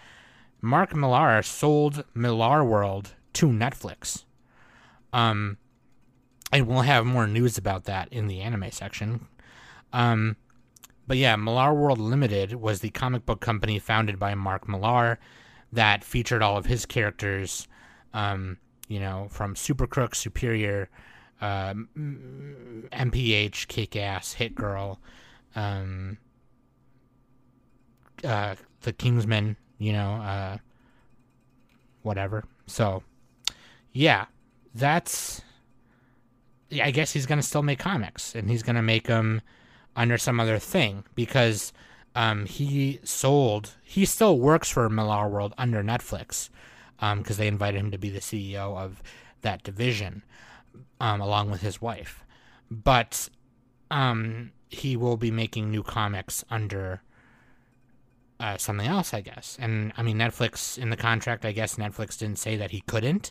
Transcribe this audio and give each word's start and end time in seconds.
Mark 0.61 0.95
Millar 0.95 1.43
sold 1.43 2.05
Millar 2.15 2.65
World 2.65 3.15
to 3.35 3.47
Netflix. 3.47 4.25
Um, 5.13 5.59
and 6.53 6.67
we'll 6.67 6.83
have 6.83 7.07
more 7.07 7.27
news 7.27 7.59
about 7.59 7.85
that 7.85 8.09
in 8.13 8.27
the 8.27 8.41
anime 8.41 8.71
section. 8.71 9.29
Um, 9.93 10.37
but 11.07 11.17
yeah, 11.17 11.37
Millar 11.37 11.73
World 11.73 11.99
Limited 11.99 12.55
was 12.55 12.81
the 12.81 12.91
comic 12.91 13.25
book 13.25 13.41
company 13.41 13.79
founded 13.79 14.19
by 14.19 14.35
Mark 14.35 14.69
Millar 14.69 15.19
that 15.73 16.05
featured 16.05 16.43
all 16.43 16.57
of 16.57 16.67
his 16.67 16.87
characters, 16.87 17.69
um, 18.15 18.59
you 18.89 19.01
know, 19.01 19.29
from 19.31 19.55
Super 19.55 19.87
Crook, 19.87 20.15
Superior, 20.15 20.89
MPH, 21.41 23.69
Kick 23.69 23.97
Ass, 23.97 24.33
Hit 24.33 24.55
Girl, 24.55 24.99
um, 25.55 26.19
uh, 28.25 28.55
the 28.83 28.93
Kingsman, 28.93 29.57
you 29.79 29.93
know, 29.93 30.15
uh, 30.15 30.57
whatever. 32.03 32.45
So, 32.67 33.03
yeah, 33.93 34.27
that's. 34.75 35.43
I 36.83 36.91
guess 36.91 37.13
he's 37.13 37.25
gonna 37.25 37.43
still 37.43 37.63
make 37.63 37.79
comics, 37.79 38.35
and 38.35 38.51
he's 38.51 38.63
gonna 38.63 38.83
make 38.83 39.07
them 39.07 39.41
under 39.97 40.19
some 40.19 40.39
other 40.39 40.59
thing 40.59 41.05
because 41.15 41.73
um, 42.19 42.47
he 42.47 42.99
sold. 43.05 43.77
He 43.85 44.05
still 44.05 44.41
works 44.41 44.69
for 44.69 44.91
Millar 44.91 45.29
World 45.29 45.55
under 45.57 45.85
Netflix 45.85 46.51
because 46.97 47.37
um, 47.37 47.37
they 47.37 47.47
invited 47.47 47.79
him 47.79 47.93
to 47.93 47.99
be 47.99 48.11
the 48.11 48.19
CEO 48.19 48.77
of 48.77 49.01
that 49.43 49.63
division 49.63 50.25
um, 51.01 51.21
along 51.21 51.49
with 51.49 51.61
his 51.61 51.81
wife. 51.81 52.25
But 52.73 53.29
um, 53.93 54.51
he 54.69 54.97
will 54.97 55.17
be 55.17 55.31
making 55.31 55.71
new 55.71 55.85
comics 55.85 56.45
under 56.51 57.03
uh, 58.41 58.57
something 58.57 58.89
else, 58.89 59.15
I 59.15 59.21
guess. 59.21 59.57
And 59.61 59.93
I 59.97 60.03
mean, 60.03 60.19
Netflix 60.19 60.77
in 60.77 60.91
the 60.91 60.97
contract, 60.97 61.45
I 61.45 61.53
guess 61.53 61.77
Netflix 61.77 62.19
didn't 62.19 62.41
say 62.41 62.57
that 62.57 62.73
he 62.73 62.81
couldn't. 62.81 63.31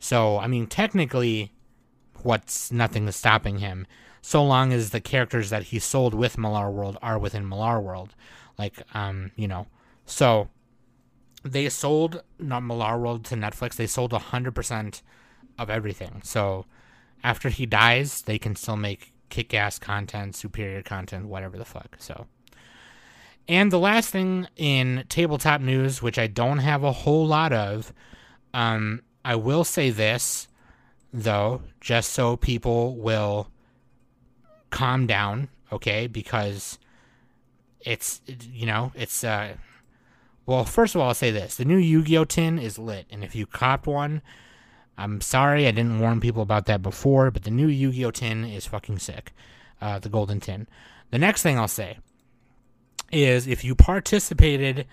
So 0.00 0.36
I 0.36 0.48
mean, 0.48 0.66
technically, 0.66 1.54
what's 2.22 2.70
nothing 2.70 3.08
is 3.08 3.16
stopping 3.16 3.60
him 3.60 3.86
so 4.20 4.44
long 4.44 4.72
as 4.72 4.90
the 4.90 5.00
characters 5.00 5.50
that 5.50 5.64
he 5.64 5.78
sold 5.78 6.14
with 6.14 6.38
Millar 6.38 6.70
World 6.70 6.98
are 7.02 7.18
within 7.18 7.48
Millar 7.48 7.80
World. 7.80 8.14
Like, 8.58 8.82
um, 8.94 9.30
you 9.36 9.48
know. 9.48 9.66
So 10.06 10.48
they 11.42 11.68
sold 11.68 12.22
not 12.38 12.62
Millar 12.62 12.98
World 12.98 13.24
to 13.26 13.36
Netflix. 13.36 13.76
They 13.76 13.86
sold 13.86 14.12
hundred 14.12 14.54
percent 14.54 15.02
of 15.58 15.70
everything. 15.70 16.20
So 16.24 16.66
after 17.22 17.48
he 17.48 17.66
dies, 17.66 18.22
they 18.22 18.38
can 18.38 18.56
still 18.56 18.76
make 18.76 19.12
kick 19.28 19.54
ass 19.54 19.78
content, 19.78 20.34
superior 20.34 20.82
content, 20.82 21.26
whatever 21.26 21.58
the 21.58 21.64
fuck. 21.64 21.96
So. 21.98 22.26
And 23.46 23.72
the 23.72 23.78
last 23.78 24.10
thing 24.10 24.46
in 24.56 25.04
tabletop 25.08 25.62
news, 25.62 26.02
which 26.02 26.18
I 26.18 26.26
don't 26.26 26.58
have 26.58 26.84
a 26.84 26.92
whole 26.92 27.26
lot 27.26 27.52
of, 27.52 27.94
um, 28.52 29.00
I 29.24 29.36
will 29.36 29.64
say 29.64 29.88
this, 29.88 30.48
though, 31.14 31.62
just 31.80 32.12
so 32.12 32.36
people 32.36 32.96
will 32.96 33.50
calm 34.70 35.06
down, 35.06 35.48
okay? 35.72 36.06
Because 36.06 36.78
it's, 37.80 38.20
you 38.52 38.66
know, 38.66 38.92
it's, 38.94 39.24
uh, 39.24 39.54
well, 40.46 40.64
first 40.64 40.94
of 40.94 41.00
all, 41.00 41.08
I'll 41.08 41.14
say 41.14 41.30
this 41.30 41.56
the 41.56 41.64
new 41.64 41.76
Yu 41.76 42.02
Gi 42.02 42.18
Oh! 42.18 42.24
tin 42.24 42.58
is 42.58 42.78
lit, 42.78 43.06
and 43.10 43.22
if 43.22 43.34
you 43.34 43.46
copped 43.46 43.86
one, 43.86 44.22
I'm 44.96 45.20
sorry 45.20 45.66
I 45.66 45.70
didn't 45.70 46.00
warn 46.00 46.20
people 46.20 46.42
about 46.42 46.66
that 46.66 46.82
before, 46.82 47.30
but 47.30 47.44
the 47.44 47.50
new 47.50 47.68
Yu 47.68 47.92
Gi 47.92 48.04
Oh! 48.06 48.10
tin 48.10 48.44
is 48.44 48.66
fucking 48.66 48.98
sick. 48.98 49.32
Uh, 49.80 49.98
the 49.98 50.08
golden 50.08 50.40
tin. 50.40 50.66
The 51.10 51.18
next 51.18 51.42
thing 51.42 51.56
I'll 51.56 51.68
say 51.68 51.98
is 53.12 53.46
if 53.46 53.62
you 53.62 53.74
participated 53.74 54.86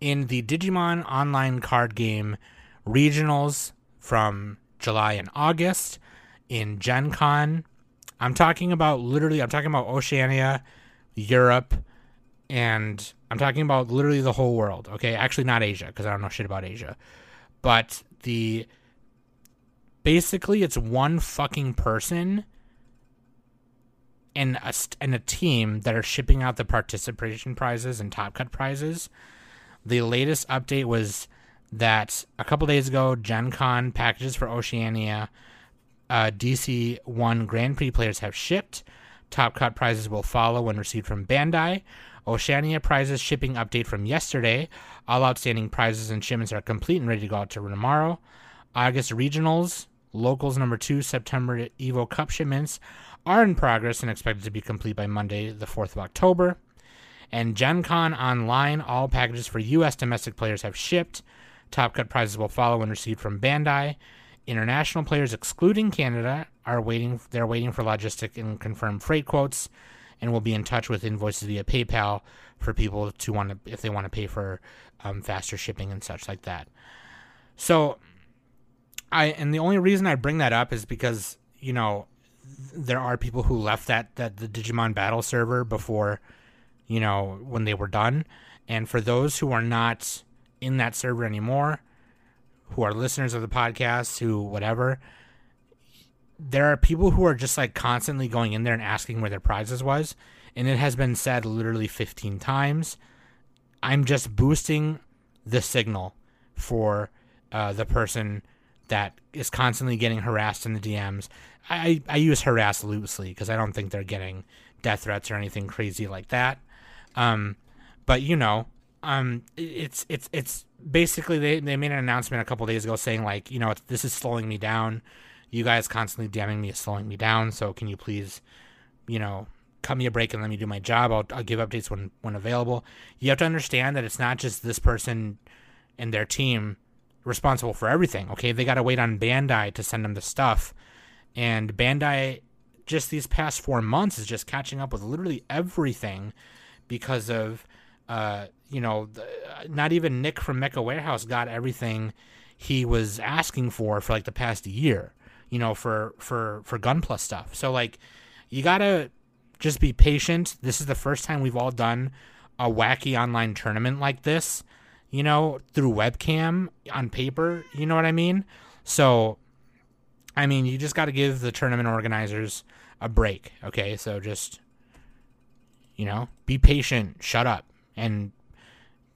in 0.00 0.28
the 0.28 0.42
Digimon 0.42 1.04
online 1.04 1.60
card 1.60 1.94
game 1.94 2.36
regionals 2.86 3.72
from 3.98 4.58
July 4.78 5.14
and 5.14 5.28
August 5.34 5.98
in 6.48 6.78
Gen 6.78 7.10
Con, 7.10 7.64
I'm 8.20 8.34
talking 8.34 8.70
about 8.70 9.00
literally, 9.00 9.42
I'm 9.42 9.48
talking 9.48 9.68
about 9.68 9.86
Oceania, 9.86 10.62
Europe, 11.14 11.74
and 12.50 13.12
I'm 13.30 13.38
talking 13.38 13.62
about 13.62 13.90
literally 13.90 14.20
the 14.20 14.32
whole 14.32 14.54
world. 14.54 14.88
Okay, 14.92 15.14
actually 15.14 15.44
not 15.44 15.62
Asia 15.62 15.86
because 15.86 16.06
I 16.06 16.10
don't 16.10 16.20
know 16.20 16.28
shit 16.28 16.46
about 16.46 16.64
Asia, 16.64 16.96
but 17.62 18.02
the 18.22 18.66
basically 20.02 20.62
it's 20.62 20.76
one 20.76 21.18
fucking 21.18 21.74
person 21.74 22.44
and 24.36 24.56
a, 24.56 24.72
and 25.00 25.14
a 25.14 25.18
team 25.18 25.80
that 25.82 25.94
are 25.94 26.02
shipping 26.02 26.42
out 26.42 26.56
the 26.56 26.64
participation 26.64 27.54
prizes 27.54 28.00
and 28.00 28.12
top 28.12 28.34
cut 28.34 28.50
prizes. 28.52 29.08
The 29.84 30.02
latest 30.02 30.46
update 30.48 30.84
was 30.84 31.26
that 31.72 32.24
a 32.38 32.44
couple 32.44 32.66
days 32.66 32.88
ago, 32.88 33.16
Gen 33.16 33.50
Con 33.50 33.92
packages 33.92 34.36
for 34.36 34.48
Oceania 34.48 35.30
uh, 36.10 36.30
DC 36.30 36.98
1 37.04 37.46
Grand 37.46 37.76
Prix 37.76 37.92
players 37.92 38.18
have 38.18 38.34
shipped. 38.34 38.82
Top 39.30 39.54
cut 39.54 39.76
prizes 39.76 40.08
will 40.08 40.24
follow 40.24 40.60
when 40.60 40.76
received 40.76 41.06
from 41.06 41.24
Bandai. 41.24 41.82
Oceania 42.26 42.80
prizes 42.80 43.20
shipping 43.20 43.54
update 43.54 43.86
from 43.86 44.04
yesterday. 44.04 44.68
All 45.08 45.24
outstanding 45.24 45.70
prizes 45.70 46.10
and 46.10 46.22
shipments 46.22 46.52
are 46.52 46.60
complete 46.60 46.98
and 47.00 47.08
ready 47.08 47.22
to 47.22 47.28
go 47.28 47.36
out 47.36 47.50
to 47.50 47.68
tomorrow. 47.68 48.18
August 48.74 49.12
regionals, 49.12 49.86
locals 50.12 50.58
number 50.58 50.76
two, 50.76 51.00
September 51.00 51.68
Evo 51.78 52.08
Cup 52.08 52.30
shipments 52.30 52.80
are 53.24 53.42
in 53.42 53.54
progress 53.54 54.00
and 54.00 54.10
expected 54.10 54.44
to 54.44 54.50
be 54.50 54.60
complete 54.60 54.96
by 54.96 55.06
Monday, 55.06 55.50
the 55.50 55.66
4th 55.66 55.92
of 55.92 55.98
October. 55.98 56.56
And 57.32 57.56
Gen 57.56 57.82
Con 57.84 58.14
Online, 58.14 58.80
all 58.80 59.08
packages 59.08 59.46
for 59.46 59.60
U.S. 59.60 59.94
domestic 59.94 60.36
players 60.36 60.62
have 60.62 60.76
shipped. 60.76 61.22
Top 61.70 61.94
cut 61.94 62.08
prizes 62.08 62.36
will 62.36 62.48
follow 62.48 62.78
when 62.78 62.90
received 62.90 63.20
from 63.20 63.38
Bandai. 63.38 63.96
International 64.50 65.04
players, 65.04 65.32
excluding 65.32 65.90
Canada, 65.90 66.46
are 66.66 66.80
waiting. 66.80 67.20
They're 67.30 67.46
waiting 67.46 67.72
for 67.72 67.84
logistic 67.84 68.36
and 68.36 68.58
confirmed 68.58 69.02
freight 69.02 69.24
quotes, 69.24 69.68
and 70.20 70.32
will 70.32 70.40
be 70.40 70.54
in 70.54 70.64
touch 70.64 70.88
with 70.88 71.04
invoices 71.04 71.46
via 71.46 71.64
PayPal 71.64 72.22
for 72.58 72.74
people 72.74 73.12
to 73.12 73.32
want 73.32 73.50
to, 73.50 73.72
if 73.72 73.80
they 73.80 73.90
want 73.90 74.06
to 74.06 74.10
pay 74.10 74.26
for 74.26 74.60
um, 75.04 75.22
faster 75.22 75.56
shipping 75.56 75.92
and 75.92 76.02
such 76.02 76.28
like 76.28 76.42
that. 76.42 76.68
So, 77.56 77.98
I 79.12 79.26
and 79.26 79.54
the 79.54 79.60
only 79.60 79.78
reason 79.78 80.06
I 80.06 80.16
bring 80.16 80.38
that 80.38 80.52
up 80.52 80.72
is 80.72 80.84
because 80.84 81.36
you 81.58 81.72
know 81.72 82.06
there 82.74 82.98
are 82.98 83.16
people 83.16 83.44
who 83.44 83.56
left 83.56 83.86
that 83.86 84.16
that 84.16 84.38
the 84.38 84.48
Digimon 84.48 84.94
Battle 84.94 85.22
server 85.22 85.64
before, 85.64 86.20
you 86.86 87.00
know, 87.00 87.38
when 87.42 87.64
they 87.64 87.74
were 87.74 87.88
done. 87.88 88.24
And 88.68 88.88
for 88.88 89.00
those 89.00 89.38
who 89.38 89.52
are 89.52 89.62
not 89.62 90.22
in 90.60 90.76
that 90.76 90.94
server 90.94 91.24
anymore, 91.24 91.82
who 92.70 92.82
are 92.82 92.92
listeners 92.92 93.34
of 93.34 93.42
the 93.42 93.48
podcast, 93.48 94.18
who 94.18 94.42
whatever, 94.42 95.00
there 96.38 96.66
are 96.66 96.76
people 96.76 97.12
who 97.12 97.24
are 97.24 97.34
just 97.34 97.58
like 97.58 97.74
constantly 97.74 98.28
going 98.28 98.52
in 98.52 98.64
there 98.64 98.74
and 98.74 98.82
asking 98.82 99.20
where 99.20 99.30
their 99.30 99.40
prizes 99.40 99.82
was, 99.82 100.16
and 100.56 100.66
it 100.68 100.76
has 100.76 100.96
been 100.96 101.16
said 101.16 101.44
literally 101.44 101.88
15 101.88 102.38
times. 102.38 102.96
I'm 103.82 104.04
just 104.04 104.34
boosting 104.34 105.00
the 105.44 105.62
signal 105.62 106.14
for 106.54 107.10
uh, 107.52 107.72
the 107.72 107.86
person 107.86 108.42
that 108.88 109.18
is 109.32 109.50
constantly 109.50 109.96
getting 109.96 110.18
harassed 110.18 110.66
in 110.66 110.74
the 110.74 110.80
DMs 110.80 111.28
I, 111.70 112.02
I 112.08 112.16
use 112.16 112.42
harass 112.42 112.82
loosely 112.82 113.28
because 113.28 113.48
I 113.48 113.56
don't 113.56 113.72
think 113.72 113.90
they're 113.90 114.02
getting 114.02 114.44
death 114.82 115.04
threats 115.04 115.30
or 115.30 115.36
anything 115.36 115.68
crazy 115.68 116.08
like 116.08 116.28
that. 116.28 116.58
Um, 117.14 117.56
but 118.06 118.22
you 118.22 118.36
know, 118.36 118.66
um, 119.02 119.42
it's 119.56 120.04
it's 120.08 120.28
it's 120.32 120.64
basically 120.88 121.38
they, 121.38 121.60
they 121.60 121.76
made 121.76 121.92
an 121.92 121.98
announcement 121.98 122.40
a 122.40 122.44
couple 122.44 122.66
days 122.66 122.84
ago 122.84 122.96
saying 122.96 123.24
like 123.24 123.50
you 123.50 123.58
know 123.58 123.74
this 123.86 124.04
is 124.04 124.12
slowing 124.12 124.48
me 124.48 124.58
down. 124.58 125.02
You 125.50 125.64
guys 125.64 125.88
constantly 125.88 126.28
damning 126.28 126.60
me 126.60 126.70
is 126.70 126.78
slowing 126.78 127.08
me 127.08 127.16
down. 127.16 127.52
So 127.52 127.72
can 127.72 127.88
you 127.88 127.96
please, 127.96 128.40
you 129.08 129.18
know, 129.18 129.48
cut 129.82 129.96
me 129.96 130.06
a 130.06 130.10
break 130.10 130.32
and 130.32 130.42
let 130.42 130.48
me 130.48 130.56
do 130.56 130.66
my 130.66 130.78
job. 130.78 131.10
I'll, 131.10 131.26
I'll 131.32 131.42
give 131.42 131.58
updates 131.58 131.90
when 131.90 132.10
when 132.22 132.36
available. 132.36 132.84
You 133.18 133.30
have 133.30 133.38
to 133.38 133.44
understand 133.44 133.96
that 133.96 134.04
it's 134.04 134.18
not 134.18 134.38
just 134.38 134.62
this 134.62 134.78
person 134.78 135.38
and 135.98 136.14
their 136.14 136.24
team 136.24 136.76
responsible 137.24 137.74
for 137.74 137.88
everything. 137.88 138.30
Okay, 138.30 138.52
they 138.52 138.64
got 138.64 138.74
to 138.74 138.82
wait 138.82 138.98
on 138.98 139.18
Bandai 139.18 139.74
to 139.74 139.82
send 139.82 140.04
them 140.04 140.14
the 140.14 140.20
stuff 140.20 140.72
and 141.36 141.76
Bandai, 141.76 142.40
just 142.86 143.10
these 143.10 143.26
past 143.26 143.60
four 143.60 143.80
months, 143.82 144.18
is 144.18 144.26
just 144.26 144.46
catching 144.46 144.80
up 144.80 144.92
with 144.92 145.02
literally 145.02 145.44
everything 145.48 146.32
because 146.88 147.30
of, 147.30 147.66
uh, 148.10 148.46
you 148.70 148.80
know, 148.80 149.06
the, 149.06 149.24
not 149.68 149.92
even 149.92 150.20
Nick 150.20 150.40
from 150.40 150.60
Mecha 150.60 150.82
Warehouse 150.82 151.24
got 151.24 151.46
everything 151.46 152.12
he 152.56 152.84
was 152.84 153.20
asking 153.20 153.70
for 153.70 154.00
for 154.00 154.12
like 154.12 154.24
the 154.24 154.32
past 154.32 154.66
year, 154.66 155.14
you 155.48 155.60
know, 155.60 155.74
for 155.74 156.14
for 156.18 156.60
for 156.64 156.76
Gunpla 156.76 157.20
stuff. 157.20 157.54
So 157.54 157.70
like, 157.70 157.98
you 158.48 158.64
gotta 158.64 159.12
just 159.60 159.78
be 159.78 159.92
patient. 159.92 160.56
This 160.60 160.80
is 160.80 160.88
the 160.88 160.96
first 160.96 161.24
time 161.24 161.40
we've 161.40 161.56
all 161.56 161.70
done 161.70 162.10
a 162.58 162.68
wacky 162.68 163.16
online 163.16 163.54
tournament 163.54 164.00
like 164.00 164.22
this, 164.22 164.64
you 165.10 165.22
know, 165.22 165.60
through 165.72 165.92
webcam 165.92 166.66
on 166.92 167.10
paper. 167.10 167.64
You 167.72 167.86
know 167.86 167.94
what 167.94 168.06
I 168.06 168.12
mean? 168.12 168.44
So 168.82 169.38
I 170.36 170.46
mean, 170.46 170.66
you 170.66 170.78
just 170.78 170.96
got 170.96 171.04
to 171.04 171.12
give 171.12 171.40
the 171.42 171.52
tournament 171.52 171.88
organizers 171.88 172.64
a 173.00 173.08
break. 173.08 173.52
Okay, 173.62 173.96
so 173.96 174.18
just 174.18 174.58
you 175.94 176.06
know, 176.06 176.28
be 176.46 176.58
patient, 176.58 177.18
shut 177.20 177.46
up, 177.46 177.69
and 178.00 178.32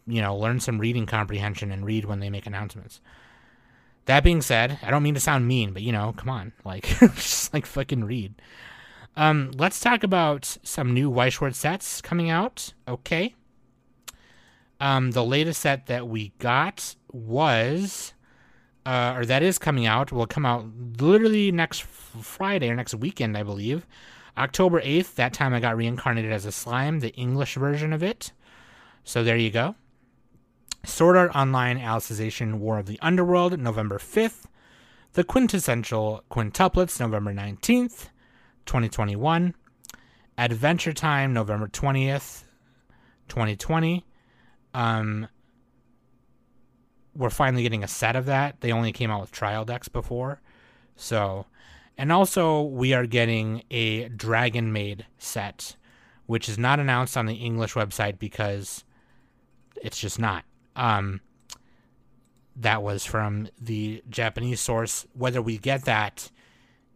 you 0.06 0.20
know, 0.20 0.36
learn 0.36 0.60
some 0.60 0.78
reading 0.78 1.06
comprehension 1.06 1.72
and 1.72 1.84
read 1.84 2.04
when 2.04 2.20
they 2.20 2.28
make 2.28 2.46
announcements. 2.46 3.00
That 4.04 4.22
being 4.22 4.42
said, 4.42 4.78
I 4.82 4.90
don't 4.90 5.02
mean 5.02 5.14
to 5.14 5.20
sound 5.20 5.48
mean, 5.48 5.72
but 5.72 5.82
you 5.82 5.92
know, 5.92 6.14
come 6.16 6.28
on, 6.28 6.52
like 6.64 6.84
just 6.98 7.52
like 7.54 7.66
fucking 7.66 8.04
read. 8.04 8.34
Um, 9.16 9.52
let's 9.56 9.80
talk 9.80 10.02
about 10.02 10.58
some 10.62 10.92
new 10.92 11.08
Weiss 11.08 11.38
sets 11.52 12.02
coming 12.02 12.30
out. 12.30 12.74
Okay. 12.86 13.34
Um, 14.80 15.12
the 15.12 15.24
latest 15.24 15.60
set 15.60 15.86
that 15.86 16.08
we 16.08 16.32
got 16.38 16.96
was 17.12 18.12
uh, 18.86 19.14
or 19.16 19.24
that 19.26 19.42
is 19.42 19.58
coming 19.58 19.86
out, 19.86 20.12
will 20.12 20.26
come 20.26 20.44
out 20.44 20.66
literally 21.00 21.50
next 21.50 21.82
Friday 21.82 22.68
or 22.68 22.74
next 22.74 22.94
weekend, 22.94 23.36
I 23.36 23.42
believe. 23.42 23.86
October 24.36 24.80
8th, 24.80 25.14
that 25.14 25.32
time 25.32 25.54
I 25.54 25.60
got 25.60 25.76
reincarnated 25.76 26.32
as 26.32 26.44
a 26.44 26.52
slime, 26.52 27.00
the 27.00 27.14
English 27.14 27.54
version 27.54 27.92
of 27.92 28.02
it. 28.02 28.32
So 29.04 29.22
there 29.22 29.36
you 29.36 29.50
go. 29.50 29.76
Sword 30.84 31.16
Art 31.16 31.34
Online 31.34 31.78
Alicization 31.78 32.54
War 32.54 32.78
of 32.78 32.86
the 32.86 32.98
Underworld, 33.00 33.58
November 33.58 33.98
5th. 33.98 34.46
The 35.12 35.24
Quintessential 35.24 36.24
Quintuplets, 36.30 36.98
November 36.98 37.32
19th, 37.32 38.08
2021. 38.66 39.54
Adventure 40.36 40.92
Time, 40.92 41.32
November 41.32 41.68
20th, 41.68 42.42
2020. 43.28 44.04
Um, 44.74 45.28
we're 47.14 47.30
finally 47.30 47.62
getting 47.62 47.84
a 47.84 47.88
set 47.88 48.16
of 48.16 48.26
that. 48.26 48.60
They 48.60 48.72
only 48.72 48.92
came 48.92 49.10
out 49.10 49.20
with 49.20 49.30
trial 49.30 49.64
decks 49.64 49.88
before. 49.88 50.40
So, 50.96 51.46
and 51.96 52.10
also 52.10 52.62
we 52.62 52.92
are 52.92 53.06
getting 53.06 53.62
a 53.70 54.08
Dragon 54.08 54.72
Maid 54.72 55.06
set, 55.18 55.76
which 56.26 56.48
is 56.48 56.58
not 56.58 56.80
announced 56.80 57.16
on 57.16 57.26
the 57.26 57.34
English 57.34 57.74
website 57.74 58.18
because 58.18 58.83
it's 59.82 59.98
just 59.98 60.18
not. 60.18 60.44
Um, 60.76 61.20
that 62.56 62.82
was 62.82 63.04
from 63.04 63.48
the 63.60 64.02
Japanese 64.08 64.60
source. 64.60 65.06
Whether 65.14 65.42
we 65.42 65.58
get 65.58 65.84
that 65.84 66.30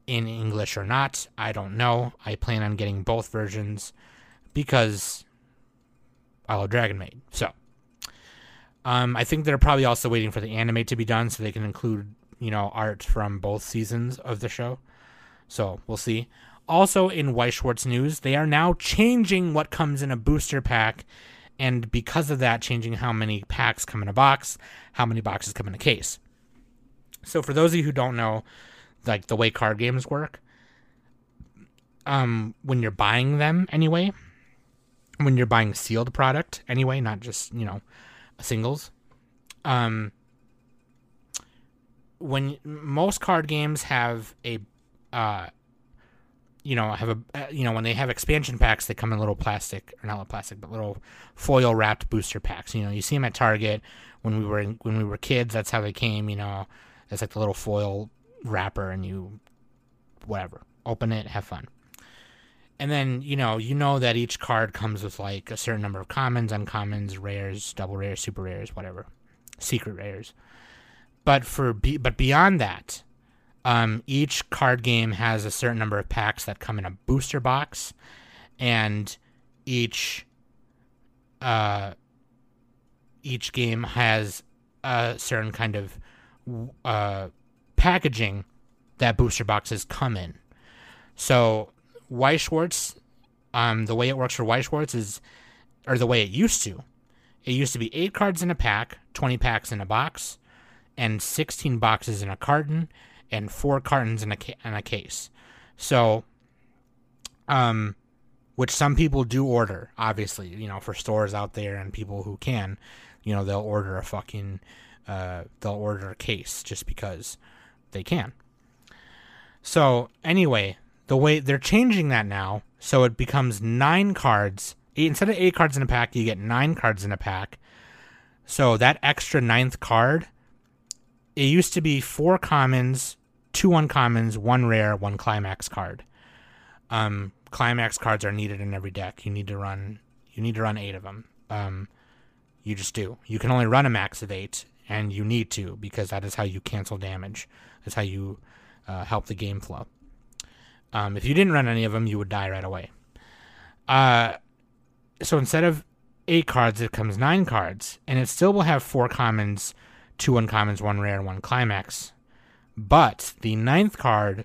in 0.06 0.26
English 0.26 0.76
or 0.76 0.84
not, 0.84 1.26
I 1.36 1.52
don't 1.52 1.76
know. 1.76 2.12
I 2.24 2.36
plan 2.36 2.62
on 2.62 2.76
getting 2.76 3.02
both 3.02 3.30
versions 3.30 3.92
because 4.54 5.24
I 6.48 6.54
love 6.54 6.70
Dragon 6.70 6.98
Maid. 6.98 7.20
So, 7.30 7.52
Um, 8.84 9.16
I 9.16 9.24
think 9.24 9.44
they're 9.44 9.58
probably 9.58 9.84
also 9.84 10.08
waiting 10.08 10.30
for 10.30 10.40
the 10.40 10.54
anime 10.54 10.84
to 10.86 10.96
be 10.96 11.04
done 11.04 11.28
so 11.28 11.42
they 11.42 11.52
can 11.52 11.64
include, 11.64 12.14
you 12.38 12.50
know, 12.50 12.70
art 12.72 13.02
from 13.02 13.38
both 13.38 13.62
seasons 13.62 14.18
of 14.20 14.40
the 14.40 14.48
show. 14.48 14.78
So 15.46 15.80
we'll 15.86 15.98
see. 15.98 16.28
Also, 16.68 17.08
in 17.08 17.34
Weiss 17.34 17.54
Schwarz 17.54 17.84
news, 17.84 18.20
they 18.20 18.36
are 18.36 18.46
now 18.46 18.74
changing 18.74 19.52
what 19.52 19.70
comes 19.70 20.00
in 20.00 20.10
a 20.10 20.16
booster 20.16 20.62
pack, 20.62 21.04
and 21.58 21.90
because 21.90 22.30
of 22.30 22.38
that, 22.38 22.62
changing 22.62 22.94
how 22.94 23.12
many 23.12 23.42
packs 23.48 23.84
come 23.84 24.02
in 24.02 24.08
a 24.08 24.12
box, 24.12 24.58
how 24.92 25.04
many 25.04 25.20
boxes 25.20 25.52
come 25.52 25.66
in 25.66 25.74
a 25.74 25.78
case. 25.78 26.18
So, 27.24 27.42
for 27.42 27.52
those 27.52 27.72
of 27.72 27.76
you 27.76 27.82
who 27.82 27.92
don't 27.92 28.16
know, 28.16 28.44
like 29.06 29.26
the 29.26 29.36
way 29.36 29.50
card 29.50 29.78
games 29.78 30.06
work, 30.06 30.40
um, 32.06 32.54
when 32.62 32.80
you're 32.80 32.90
buying 32.90 33.38
them 33.38 33.66
anyway, 33.70 34.12
when 35.18 35.36
you're 35.36 35.46
buying 35.46 35.74
sealed 35.74 36.14
product 36.14 36.62
anyway, 36.68 37.00
not 37.00 37.20
just 37.20 37.52
you 37.52 37.64
know 37.64 37.80
singles, 38.40 38.90
um, 39.64 40.12
when 42.18 42.56
most 42.64 43.20
card 43.20 43.48
games 43.48 43.84
have 43.84 44.34
a 44.44 44.58
uh, 45.12 45.48
you 46.62 46.74
know 46.76 46.92
have 46.92 47.08
a 47.08 47.18
uh, 47.34 47.46
you 47.50 47.64
know 47.64 47.72
when 47.72 47.84
they 47.84 47.94
have 47.94 48.10
expansion 48.10 48.58
packs 48.58 48.86
they 48.86 48.94
come 48.94 49.12
in 49.12 49.18
little 49.18 49.36
plastic 49.36 49.94
or 50.02 50.06
not 50.06 50.14
little 50.14 50.26
plastic 50.26 50.60
but 50.60 50.70
little 50.70 50.98
foil 51.34 51.74
wrapped 51.74 52.08
booster 52.10 52.40
packs. 52.40 52.74
You 52.74 52.84
know 52.84 52.90
you 52.90 53.02
see 53.02 53.16
them 53.16 53.24
at 53.24 53.34
target 53.34 53.82
when 54.22 54.38
we 54.38 54.44
were 54.44 54.60
in, 54.60 54.78
when 54.82 54.98
we 54.98 55.04
were 55.04 55.16
kids 55.16 55.54
that's 55.54 55.70
how 55.70 55.80
they 55.80 55.92
came 55.92 56.28
you 56.28 56.36
know. 56.36 56.66
It's 57.10 57.22
like 57.22 57.30
the 57.30 57.38
little 57.38 57.54
foil 57.54 58.10
wrapper 58.44 58.90
and 58.90 59.04
you 59.04 59.40
whatever. 60.26 60.62
Open 60.84 61.12
it 61.12 61.26
have 61.26 61.44
fun. 61.44 61.68
And 62.78 62.90
then 62.90 63.22
you 63.22 63.36
know 63.36 63.56
you 63.58 63.74
know 63.74 63.98
that 63.98 64.16
each 64.16 64.38
card 64.38 64.72
comes 64.72 65.02
with 65.02 65.18
like 65.18 65.50
a 65.50 65.56
certain 65.56 65.82
number 65.82 66.00
of 66.00 66.08
commons 66.08 66.52
uncommons 66.52 67.18
rares 67.20 67.72
double 67.72 67.96
rares 67.96 68.20
super 68.20 68.42
rares 68.42 68.74
whatever. 68.76 69.06
Secret 69.58 69.96
rares. 69.96 70.34
But 71.24 71.44
for 71.44 71.72
be- 71.72 71.96
but 71.96 72.16
beyond 72.16 72.60
that 72.60 73.02
um, 73.64 74.02
each 74.06 74.48
card 74.50 74.82
game 74.82 75.12
has 75.12 75.44
a 75.44 75.50
certain 75.50 75.78
number 75.78 75.98
of 75.98 76.08
packs 76.08 76.44
that 76.46 76.58
come 76.58 76.78
in 76.78 76.84
a 76.84 76.90
booster 76.90 77.40
box, 77.40 77.92
and 78.58 79.16
each 79.66 80.26
uh, 81.40 81.94
each 83.22 83.52
game 83.52 83.82
has 83.82 84.42
a 84.84 85.14
certain 85.18 85.52
kind 85.52 85.76
of 85.76 85.98
uh, 86.84 87.28
packaging 87.76 88.44
that 88.98 89.16
booster 89.16 89.44
boxes 89.44 89.84
come 89.84 90.16
in. 90.16 90.34
So 91.14 91.70
Weiss 92.08 92.40
Schwarz, 92.42 92.96
um, 93.52 93.86
the 93.86 93.94
way 93.94 94.08
it 94.08 94.16
works 94.16 94.34
for 94.34 94.44
Weiss 94.44 94.66
Schwarz 94.66 94.94
is, 94.94 95.20
or 95.86 95.98
the 95.98 96.06
way 96.06 96.22
it 96.22 96.30
used 96.30 96.62
to, 96.64 96.82
it 97.44 97.52
used 97.52 97.72
to 97.72 97.78
be 97.78 97.94
eight 97.94 98.14
cards 98.14 98.42
in 98.42 98.50
a 98.50 98.54
pack, 98.54 98.98
twenty 99.14 99.36
packs 99.36 99.72
in 99.72 99.80
a 99.80 99.86
box, 99.86 100.38
and 100.96 101.20
sixteen 101.20 101.78
boxes 101.78 102.22
in 102.22 102.30
a 102.30 102.36
carton, 102.36 102.88
and 103.30 103.50
four 103.50 103.80
cartons 103.80 104.22
in 104.22 104.32
a 104.32 104.36
ca- 104.36 104.56
in 104.64 104.74
a 104.74 104.82
case. 104.82 105.30
So, 105.76 106.24
um, 107.46 107.94
which 108.56 108.70
some 108.70 108.96
people 108.96 109.24
do 109.24 109.46
order. 109.46 109.90
Obviously, 109.96 110.48
you 110.48 110.66
know, 110.68 110.80
for 110.80 110.94
stores 110.94 111.34
out 111.34 111.52
there 111.54 111.76
and 111.76 111.92
people 111.92 112.24
who 112.24 112.36
can, 112.38 112.78
you 113.22 113.34
know, 113.34 113.44
they'll 113.44 113.60
order 113.60 113.96
a 113.96 114.02
fucking, 114.02 114.60
uh, 115.06 115.44
they'll 115.60 115.72
order 115.72 116.10
a 116.10 116.16
case 116.16 116.62
just 116.62 116.86
because 116.86 117.38
they 117.92 118.02
can. 118.02 118.32
So 119.62 120.08
anyway, 120.24 120.76
the 121.06 121.16
way 121.16 121.40
they're 121.40 121.58
changing 121.58 122.08
that 122.08 122.26
now, 122.26 122.62
so 122.78 123.04
it 123.04 123.16
becomes 123.16 123.60
nine 123.60 124.14
cards. 124.14 124.74
Eight, 124.96 125.06
Instead 125.06 125.28
of 125.30 125.36
eight 125.38 125.54
cards 125.54 125.76
in 125.76 125.82
a 125.82 125.86
pack, 125.86 126.16
you 126.16 126.24
get 126.24 126.38
nine 126.38 126.74
cards 126.74 127.04
in 127.04 127.12
a 127.12 127.16
pack. 127.16 127.58
So 128.44 128.76
that 128.78 128.98
extra 129.02 129.40
ninth 129.40 129.78
card, 129.78 130.26
it 131.38 131.44
used 131.44 131.72
to 131.74 131.80
be 131.80 132.00
four 132.00 132.36
commons, 132.36 133.16
two 133.52 133.68
uncommons, 133.68 134.36
one 134.36 134.66
rare, 134.66 134.96
one 134.96 135.16
climax 135.16 135.68
card. 135.68 136.02
Um, 136.90 137.30
climax 137.52 137.96
cards 137.96 138.24
are 138.24 138.32
needed 138.32 138.60
in 138.60 138.74
every 138.74 138.90
deck. 138.90 139.24
You 139.24 139.30
need 139.30 139.46
to 139.46 139.56
run. 139.56 140.00
You 140.32 140.42
need 140.42 140.56
to 140.56 140.62
run 140.62 140.76
eight 140.76 140.96
of 140.96 141.04
them. 141.04 141.26
Um, 141.48 141.88
you 142.64 142.74
just 142.74 142.92
do. 142.92 143.18
You 143.26 143.38
can 143.38 143.52
only 143.52 143.66
run 143.66 143.86
a 143.86 143.90
max 143.90 144.20
of 144.20 144.32
eight, 144.32 144.64
and 144.88 145.12
you 145.12 145.24
need 145.24 145.48
to 145.52 145.76
because 145.76 146.10
that 146.10 146.24
is 146.24 146.34
how 146.34 146.42
you 146.42 146.60
cancel 146.60 146.98
damage. 146.98 147.48
That's 147.84 147.94
how 147.94 148.02
you 148.02 148.40
uh, 148.88 149.04
help 149.04 149.26
the 149.26 149.36
game 149.36 149.60
flow. 149.60 149.86
Um, 150.92 151.16
if 151.16 151.24
you 151.24 151.34
didn't 151.34 151.52
run 151.52 151.68
any 151.68 151.84
of 151.84 151.92
them, 151.92 152.08
you 152.08 152.18
would 152.18 152.30
die 152.30 152.50
right 152.50 152.64
away. 152.64 152.90
Uh, 153.86 154.38
so 155.22 155.38
instead 155.38 155.62
of 155.62 155.84
eight 156.26 156.46
cards, 156.46 156.80
it 156.80 156.90
comes 156.90 157.16
nine 157.16 157.44
cards, 157.44 158.00
and 158.08 158.18
it 158.18 158.26
still 158.26 158.52
will 158.52 158.62
have 158.62 158.82
four 158.82 159.08
commons, 159.08 159.72
two 160.18 160.32
uncommons, 160.32 160.82
one 160.82 161.00
rare, 161.00 161.16
and 161.16 161.26
one 161.26 161.40
climax 161.40 162.12
but 162.78 163.34
the 163.40 163.56
ninth 163.56 163.98
card 163.98 164.44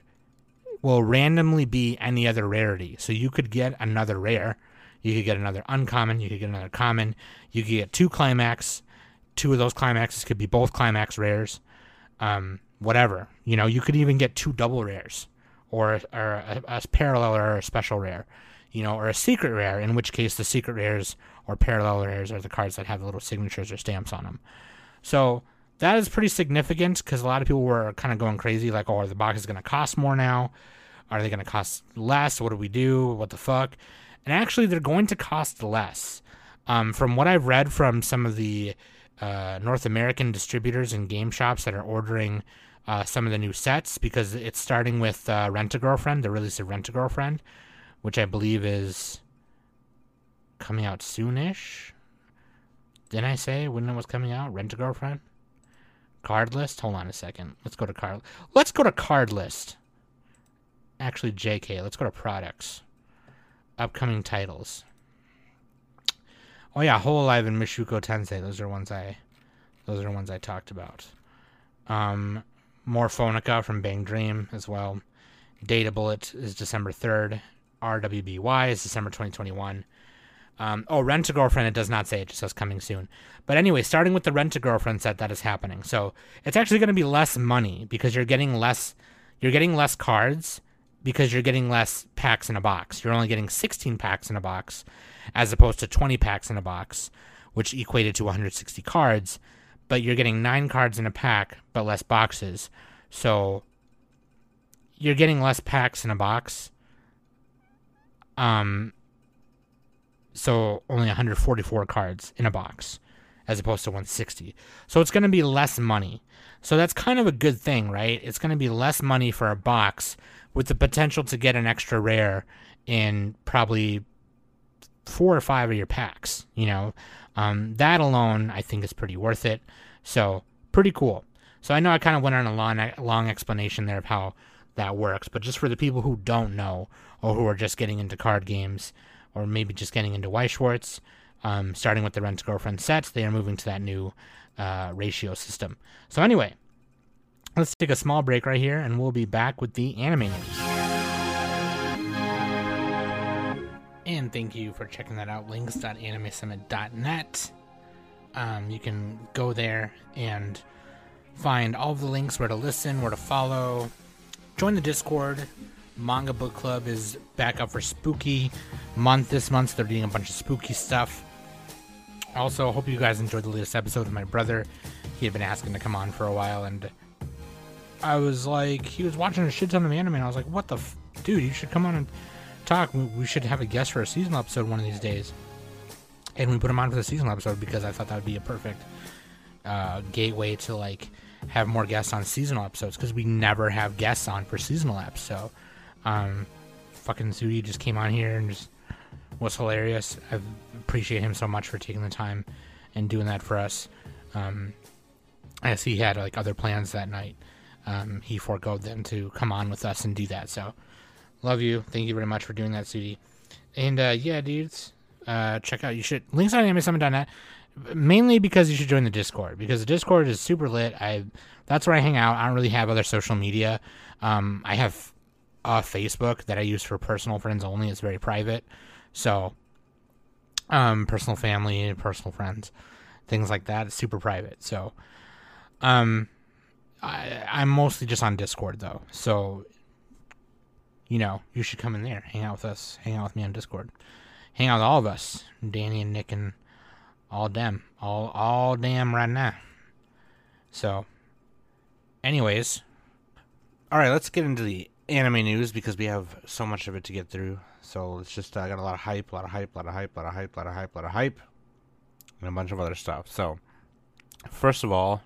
will 0.81 1.03
randomly 1.03 1.65
be 1.65 1.97
any 1.99 2.27
other 2.27 2.47
rarity. 2.47 2.95
So 2.99 3.13
you 3.13 3.29
could 3.29 3.51
get 3.51 3.75
another 3.79 4.19
rare, 4.19 4.57
you 5.01 5.13
could 5.13 5.25
get 5.25 5.37
another 5.37 5.63
uncommon, 5.69 6.19
you 6.19 6.29
could 6.29 6.39
get 6.39 6.49
another 6.49 6.69
common, 6.69 7.15
you 7.51 7.61
could 7.61 7.69
get 7.69 7.93
two 7.93 8.09
climax. 8.09 8.81
Two 9.35 9.53
of 9.53 9.59
those 9.59 9.73
climaxes 9.73 10.25
could 10.25 10.37
be 10.37 10.45
both 10.45 10.73
climax 10.73 11.17
rares, 11.17 11.59
um, 12.19 12.59
whatever. 12.79 13.27
You 13.45 13.55
know, 13.55 13.65
you 13.65 13.81
could 13.81 13.95
even 13.95 14.17
get 14.17 14.35
two 14.35 14.53
double 14.53 14.83
rares, 14.83 15.27
or 15.71 15.99
or 16.11 16.33
a, 16.33 16.61
a 16.67 16.81
parallel 16.91 17.35
or 17.35 17.57
a 17.57 17.63
special 17.63 17.99
rare, 17.99 18.27
you 18.71 18.83
know, 18.83 18.95
or 18.95 19.07
a 19.07 19.13
secret 19.13 19.51
rare. 19.51 19.79
In 19.79 19.95
which 19.95 20.11
case, 20.11 20.35
the 20.35 20.43
secret 20.43 20.73
rares 20.73 21.15
or 21.47 21.55
parallel 21.55 22.05
rares 22.05 22.31
are 22.31 22.41
the 22.41 22.49
cards 22.49 22.75
that 22.75 22.85
have 22.85 23.01
little 23.01 23.19
signatures 23.19 23.71
or 23.71 23.77
stamps 23.77 24.13
on 24.13 24.23
them. 24.23 24.39
So 25.01 25.41
that 25.83 25.97
is 25.97 26.07
pretty 26.07 26.29
significant 26.29 27.03
because 27.03 27.21
a 27.21 27.27
lot 27.27 27.41
of 27.41 27.47
people 27.47 27.61
were 27.61 27.91
kind 27.93 28.13
of 28.13 28.17
going 28.17 28.37
crazy, 28.37 28.71
like, 28.71 28.89
"Oh, 28.89 29.05
the 29.05 29.15
boxes 29.15 29.45
going 29.45 29.57
to 29.57 29.61
cost 29.61 29.97
more 29.97 30.15
now? 30.15 30.53
Are 31.11 31.21
they 31.21 31.29
going 31.29 31.39
to 31.39 31.45
cost 31.45 31.83
less? 31.97 32.39
What 32.39 32.51
do 32.51 32.55
we 32.55 32.69
do? 32.69 33.07
What 33.07 33.31
the 33.31 33.37
fuck?" 33.37 33.75
And 34.25 34.33
actually, 34.33 34.65
they're 34.65 34.79
going 34.79 35.07
to 35.07 35.15
cost 35.17 35.61
less. 35.61 36.21
Um, 36.67 36.93
from 36.93 37.17
what 37.17 37.27
I've 37.27 37.47
read 37.47 37.73
from 37.73 38.01
some 38.01 38.25
of 38.25 38.37
the 38.37 38.75
uh, 39.19 39.59
North 39.61 39.85
American 39.85 40.31
distributors 40.31 40.93
and 40.93 41.09
game 41.09 41.29
shops 41.29 41.65
that 41.65 41.73
are 41.73 41.81
ordering 41.81 42.43
uh, 42.87 43.03
some 43.03 43.25
of 43.25 43.33
the 43.33 43.37
new 43.37 43.51
sets, 43.51 43.97
because 43.97 44.35
it's 44.35 44.59
starting 44.59 45.01
with 45.01 45.27
uh, 45.27 45.49
Rent 45.51 45.75
a 45.75 45.79
Girlfriend, 45.79 46.23
the 46.23 46.31
release 46.31 46.61
of 46.61 46.69
Rent 46.69 46.87
a 46.87 46.93
Girlfriend, 46.93 47.43
which 48.01 48.17
I 48.17 48.23
believe 48.23 48.63
is 48.63 49.19
coming 50.59 50.85
out 50.85 50.99
soonish. 50.99 51.91
Didn't 53.09 53.25
I 53.25 53.35
say 53.35 53.67
when 53.67 53.89
it 53.89 53.95
was 53.95 54.05
coming 54.05 54.31
out? 54.31 54.53
Rent 54.53 54.71
a 54.71 54.77
Girlfriend. 54.77 55.19
Card 56.23 56.55
list? 56.55 56.79
Hold 56.81 56.95
on 56.95 57.07
a 57.07 57.13
second. 57.13 57.55
Let's 57.63 57.75
go 57.75 57.85
to 57.85 57.93
card. 57.93 58.21
Let's 58.53 58.71
go 58.71 58.83
to 58.83 58.91
card 58.91 59.31
list. 59.31 59.75
Actually, 60.99 61.33
JK. 61.33 61.81
Let's 61.81 61.97
go 61.97 62.05
to 62.05 62.11
products. 62.11 62.81
Upcoming 63.77 64.23
titles. 64.23 64.85
Oh 66.75 66.81
yeah, 66.81 66.99
Hololive 66.99 67.45
and 67.45 67.61
Mushoku 67.61 68.01
Tensei. 68.01 68.41
Those 68.41 68.61
are 68.61 68.67
ones 68.67 68.91
I. 68.91 69.17
Those 69.85 70.03
are 70.03 70.11
ones 70.11 70.29
I 70.29 70.37
talked 70.37 70.71
about. 70.71 71.05
Um, 71.87 72.43
Morphonica 72.87 73.63
from 73.63 73.81
Bang 73.81 74.03
Dream 74.03 74.47
as 74.53 74.67
well. 74.67 75.01
Data 75.65 75.91
Bullet 75.91 76.33
is 76.33 76.55
December 76.55 76.91
third. 76.91 77.41
RWBY 77.81 78.71
is 78.71 78.81
December 78.81 79.09
2021. 79.09 79.83
Um, 80.59 80.85
oh, 80.87 81.01
Rent 81.01 81.29
a 81.29 81.33
Girlfriend, 81.33 81.67
it 81.67 81.73
does 81.73 81.89
not 81.89 82.07
say, 82.07 82.21
it 82.21 82.29
just 82.29 82.39
says 82.39 82.53
coming 82.53 82.79
soon. 82.79 83.09
But 83.45 83.57
anyway, 83.57 83.81
starting 83.81 84.13
with 84.13 84.23
the 84.23 84.31
Rent 84.31 84.55
a 84.55 84.59
Girlfriend 84.59 85.01
set 85.01 85.17
that 85.17 85.31
is 85.31 85.41
happening. 85.41 85.83
So 85.83 86.13
it's 86.45 86.55
actually 86.55 86.79
going 86.79 86.87
to 86.87 86.93
be 86.93 87.03
less 87.03 87.37
money 87.37 87.85
because 87.89 88.15
you're 88.15 88.25
getting 88.25 88.55
less, 88.55 88.95
you're 89.41 89.51
getting 89.51 89.75
less 89.75 89.95
cards 89.95 90.61
because 91.03 91.33
you're 91.33 91.41
getting 91.41 91.69
less 91.69 92.07
packs 92.15 92.49
in 92.49 92.55
a 92.55 92.61
box. 92.61 93.03
You're 93.03 93.13
only 93.13 93.27
getting 93.27 93.49
16 93.49 93.97
packs 93.97 94.29
in 94.29 94.35
a 94.35 94.41
box 94.41 94.85
as 95.35 95.51
opposed 95.51 95.79
to 95.79 95.87
20 95.87 96.17
packs 96.17 96.49
in 96.49 96.57
a 96.57 96.61
box, 96.61 97.11
which 97.53 97.73
equated 97.73 98.15
to 98.15 98.23
160 98.23 98.81
cards. 98.81 99.39
But 99.89 100.01
you're 100.01 100.15
getting 100.15 100.41
nine 100.41 100.69
cards 100.69 100.97
in 100.97 101.05
a 101.05 101.11
pack, 101.11 101.57
but 101.73 101.83
less 101.83 102.03
boxes. 102.03 102.69
So 103.09 103.63
you're 104.97 105.15
getting 105.15 105.41
less 105.41 105.59
packs 105.59 106.05
in 106.05 106.11
a 106.11 106.15
box. 106.15 106.71
Um, 108.37 108.93
so 110.33 110.83
only 110.89 111.07
144 111.07 111.85
cards 111.85 112.33
in 112.37 112.45
a 112.45 112.51
box 112.51 112.99
as 113.47 113.59
opposed 113.59 113.83
to 113.83 113.91
160. 113.91 114.55
So 114.87 115.01
it's 115.01 115.11
going 115.11 115.23
to 115.23 115.29
be 115.29 115.43
less 115.43 115.79
money. 115.79 116.21
So 116.61 116.77
that's 116.77 116.93
kind 116.93 117.19
of 117.19 117.27
a 117.27 117.31
good 117.31 117.59
thing, 117.59 117.89
right? 117.89 118.19
It's 118.23 118.39
going 118.39 118.51
to 118.51 118.55
be 118.55 118.69
less 118.69 119.01
money 119.01 119.31
for 119.31 119.49
a 119.49 119.55
box 119.55 120.15
with 120.53 120.67
the 120.67 120.75
potential 120.75 121.23
to 121.25 121.37
get 121.37 121.55
an 121.55 121.67
extra 121.67 121.99
rare 121.99 122.45
in 122.85 123.35
probably 123.45 124.03
four 125.05 125.35
or 125.35 125.41
five 125.41 125.69
of 125.69 125.75
your 125.75 125.85
packs. 125.85 126.45
You 126.55 126.67
know, 126.67 126.93
um, 127.35 127.75
that 127.75 127.99
alone 127.99 128.49
I 128.49 128.61
think 128.61 128.83
is 128.83 128.93
pretty 128.93 129.17
worth 129.17 129.45
it. 129.45 129.61
So 130.03 130.43
pretty 130.71 130.91
cool. 130.91 131.25
So 131.61 131.73
I 131.73 131.79
know 131.79 131.91
I 131.91 131.97
kind 131.97 132.15
of 132.15 132.23
went 132.23 132.35
on 132.35 132.45
a 132.45 132.53
long, 132.53 132.91
long 132.97 133.29
explanation 133.29 133.85
there 133.85 133.97
of 133.97 134.05
how 134.05 134.33
that 134.75 134.97
works, 134.97 135.27
but 135.27 135.41
just 135.41 135.59
for 135.59 135.69
the 135.69 135.77
people 135.77 136.01
who 136.01 136.19
don't 136.23 136.55
know 136.55 136.89
or 137.21 137.35
who 137.35 137.45
are 137.45 137.55
just 137.55 137.77
getting 137.77 137.99
into 137.99 138.17
card 138.17 138.45
games, 138.45 138.91
or 139.35 139.45
maybe 139.45 139.73
just 139.73 139.93
getting 139.93 140.13
into 140.13 140.29
Schwarz, 140.47 141.01
Um, 141.43 141.75
starting 141.75 142.03
with 142.03 142.13
the 142.13 142.21
Rent 142.21 142.43
Girlfriend 142.45 142.79
sets, 142.79 143.11
they 143.11 143.25
are 143.25 143.31
moving 143.31 143.57
to 143.57 143.65
that 143.65 143.81
new 143.81 144.13
uh, 144.57 144.91
ratio 144.93 145.33
system. 145.33 145.77
So 146.09 146.21
anyway, 146.21 146.53
let's 147.57 147.75
take 147.75 147.89
a 147.89 147.95
small 147.95 148.21
break 148.21 148.45
right 148.45 148.59
here, 148.59 148.77
and 148.77 148.99
we'll 148.99 149.11
be 149.11 149.25
back 149.25 149.61
with 149.61 149.73
the 149.73 149.97
anime 149.97 150.29
news. 150.29 150.59
And 154.05 154.31
thank 154.33 154.53
you 154.53 154.73
for 154.73 154.85
checking 154.85 155.15
that 155.15 155.29
out. 155.29 155.49
Links.animesummit.net. 155.49 157.51
Um, 158.35 158.69
you 158.69 158.79
can 158.79 159.19
go 159.33 159.53
there 159.53 159.93
and 160.15 160.59
find 161.35 161.75
all 161.75 161.95
the 161.95 162.05
links 162.05 162.39
where 162.39 162.47
to 162.47 162.55
listen, 162.55 163.01
where 163.01 163.11
to 163.11 163.17
follow. 163.17 163.89
Join 164.57 164.75
the 164.75 164.81
Discord. 164.81 165.47
Manga 165.97 166.33
Book 166.33 166.53
Club 166.53 166.87
is 166.87 167.17
back 167.35 167.59
up 167.59 167.71
for 167.71 167.81
spooky 167.81 168.51
month 168.95 169.29
this 169.29 169.51
month. 169.51 169.71
So 169.71 169.77
they're 169.77 169.85
doing 169.85 170.03
a 170.03 170.07
bunch 170.07 170.29
of 170.29 170.35
spooky 170.35 170.73
stuff. 170.73 171.23
Also, 172.35 172.71
hope 172.71 172.87
you 172.87 172.97
guys 172.97 173.19
enjoyed 173.19 173.43
the 173.43 173.49
latest 173.49 173.75
episode 173.75 174.01
with 174.01 174.11
my 174.11 174.23
brother. 174.23 174.65
He 175.19 175.25
had 175.25 175.33
been 175.33 175.43
asking 175.43 175.73
to 175.73 175.79
come 175.79 175.95
on 175.95 176.11
for 176.11 176.25
a 176.25 176.33
while, 176.33 176.63
and 176.63 176.89
I 178.01 178.17
was 178.17 178.47
like, 178.47 178.85
he 178.85 179.03
was 179.03 179.15
watching 179.15 179.43
a 179.43 179.51
shit 179.51 179.69
ton 179.69 179.85
of 179.85 179.91
anime, 179.91 180.15
and 180.15 180.23
I 180.23 180.27
was 180.27 180.35
like, 180.35 180.45
what 180.45 180.67
the 180.67 180.77
f- 180.77 180.95
dude, 181.23 181.43
you 181.43 181.51
should 181.51 181.69
come 181.69 181.85
on 181.85 181.95
and 181.95 182.07
talk. 182.65 182.91
We 182.93 183.25
should 183.25 183.43
have 183.43 183.61
a 183.61 183.65
guest 183.65 183.91
for 183.91 184.01
a 184.01 184.07
seasonal 184.07 184.39
episode 184.39 184.67
one 184.67 184.79
of 184.79 184.85
these 184.85 184.99
days. 184.99 185.31
And 186.35 186.49
we 186.49 186.57
put 186.57 186.71
him 186.71 186.79
on 186.79 186.89
for 186.89 186.95
the 186.95 187.03
seasonal 187.03 187.31
episode 187.31 187.59
because 187.59 187.83
I 187.85 187.91
thought 187.91 188.07
that 188.07 188.15
would 188.15 188.25
be 188.25 188.35
a 188.35 188.41
perfect 188.41 188.81
uh, 189.63 190.01
gateway 190.11 190.55
to 190.55 190.75
like 190.75 191.09
have 191.47 191.67
more 191.67 191.85
guests 191.85 192.13
on 192.13 192.23
seasonal 192.23 192.65
episodes 192.65 192.97
because 192.97 193.13
we 193.13 193.23
never 193.23 193.69
have 193.69 193.97
guests 193.97 194.27
on 194.27 194.45
for 194.45 194.57
seasonal 194.57 194.97
episodes. 194.97 195.41
So, 195.43 195.51
um, 196.05 196.45
fucking 196.91 197.29
Sudi 197.29 197.63
just 197.63 197.79
came 197.79 197.97
on 197.97 198.11
here 198.11 198.37
and 198.37 198.49
just 198.49 198.69
was 199.39 199.55
hilarious. 199.55 200.17
I 200.31 200.39
appreciate 200.79 201.21
him 201.21 201.33
so 201.33 201.47
much 201.47 201.67
for 201.67 201.77
taking 201.77 202.01
the 202.01 202.09
time 202.09 202.45
and 202.95 203.09
doing 203.09 203.25
that 203.27 203.41
for 203.41 203.57
us. 203.57 203.87
Um, 204.33 204.73
as 205.63 205.83
he 205.83 205.97
had 205.97 206.17
like 206.17 206.37
other 206.37 206.53
plans 206.53 206.91
that 206.91 207.09
night, 207.09 207.35
um, 207.85 208.21
he 208.23 208.37
foregoed 208.37 208.81
them 208.81 209.03
to 209.03 209.29
come 209.31 209.51
on 209.51 209.69
with 209.69 209.85
us 209.85 210.05
and 210.05 210.15
do 210.15 210.27
that. 210.27 210.49
So, 210.49 210.73
love 211.41 211.61
you. 211.61 211.83
Thank 211.89 212.07
you 212.07 212.13
very 212.13 212.25
much 212.25 212.45
for 212.45 212.53
doing 212.53 212.71
that, 212.71 212.85
Sudi. 212.85 213.17
And 213.75 213.99
uh, 213.99 214.15
yeah, 214.17 214.41
dudes, 214.41 214.93
uh, 215.27 215.59
check 215.59 215.83
out 215.83 215.95
you 215.95 216.03
should 216.03 216.23
links 216.31 216.53
on 216.53 216.63
AnimeSummit.net 216.63 217.27
mainly 217.93 218.39
because 218.39 218.69
you 218.69 218.75
should 218.75 218.87
join 218.87 219.03
the 219.03 219.09
Discord 219.09 219.57
because 219.57 219.79
the 219.79 219.85
Discord 219.85 220.27
is 220.27 220.39
super 220.39 220.69
lit. 220.69 220.93
I 221.01 221.25
that's 221.65 221.87
where 221.87 221.95
I 221.95 221.99
hang 221.99 222.17
out. 222.17 222.35
I 222.35 222.45
don't 222.45 222.55
really 222.55 222.69
have 222.69 222.89
other 222.89 223.03
social 223.03 223.35
media. 223.35 223.79
Um, 224.21 224.61
I 224.65 224.75
have 224.75 225.12
a 225.65 225.81
Facebook 225.81 226.45
that 226.45 226.57
I 226.57 226.61
use 226.61 226.83
for 226.83 226.97
personal 226.97 227.39
friends 227.39 227.63
only. 227.63 227.89
It's 227.89 228.01
very 228.01 228.19
private. 228.19 228.63
So, 229.13 229.53
um, 230.69 231.05
personal 231.05 231.35
family, 231.35 231.93
personal 231.93 232.31
friends, 232.31 232.71
things 233.27 233.49
like 233.49 233.65
that. 233.65 233.87
It's 233.87 233.95
super 233.95 234.19
private. 234.19 234.63
So, 234.63 234.93
um, 235.81 236.29
I, 237.01 237.43
I'm 237.51 237.69
mostly 237.69 238.07
just 238.07 238.23
on 238.23 238.35
Discord 238.35 238.79
though. 238.79 239.01
So, 239.11 239.65
you 241.07 241.19
know, 241.19 241.41
you 241.53 241.63
should 241.63 241.79
come 241.79 241.95
in 241.95 242.03
there, 242.03 242.21
hang 242.21 242.43
out 242.43 242.53
with 242.53 242.65
us, 242.65 242.97
hang 243.01 243.15
out 243.15 243.25
with 243.25 243.35
me 243.35 243.43
on 243.43 243.51
Discord, 243.51 243.89
hang 244.53 244.67
out 244.67 244.77
with 244.77 244.83
all 244.83 244.99
of 244.99 245.05
us, 245.05 245.43
Danny 245.69 246.01
and 246.01 246.13
Nick 246.13 246.31
and 246.31 246.53
all 247.29 247.49
them, 247.49 247.83
all 248.01 248.29
all 248.33 248.75
damn 248.75 249.13
right 249.13 249.29
now. 249.29 249.53
So, 250.71 251.05
anyways, 252.23 252.81
all 253.91 253.99
right, 253.99 254.09
let's 254.09 254.29
get 254.29 254.45
into 254.45 254.63
the 254.63 254.89
anime 255.09 255.43
news 255.43 255.71
because 255.71 255.97
we 255.97 256.05
have 256.05 256.39
so 256.45 256.65
much 256.65 256.87
of 256.87 256.95
it 256.95 257.03
to 257.05 257.13
get 257.13 257.29
through. 257.29 257.59
So 257.81 258.13
let's 258.13 258.31
just 258.31 258.55
I 258.55 258.61
uh, 258.61 258.67
got 258.69 258.79
a 258.79 258.81
lot 258.81 258.93
of 258.93 259.01
hype, 259.01 259.31
a 259.31 259.35
lot 259.35 259.45
of 259.45 259.51
hype, 259.51 259.75
a 259.75 259.79
lot 259.79 259.85
of 259.87 259.93
hype, 259.93 260.15
a 260.15 260.19
lot 260.19 260.27
of 260.27 260.33
hype, 260.33 260.55
a 260.55 260.59
lot 260.59 260.67
of 260.67 260.73
hype, 260.73 260.95
a 260.95 260.97
lot 260.97 261.05
of 261.05 261.11
hype, 261.11 261.39
and 262.39 262.49
a 262.49 262.51
bunch 262.51 262.71
of 262.71 262.79
other 262.79 262.95
stuff. 262.95 263.29
So 263.29 263.59
first 264.49 264.83
of 264.83 264.91
all, 264.91 265.21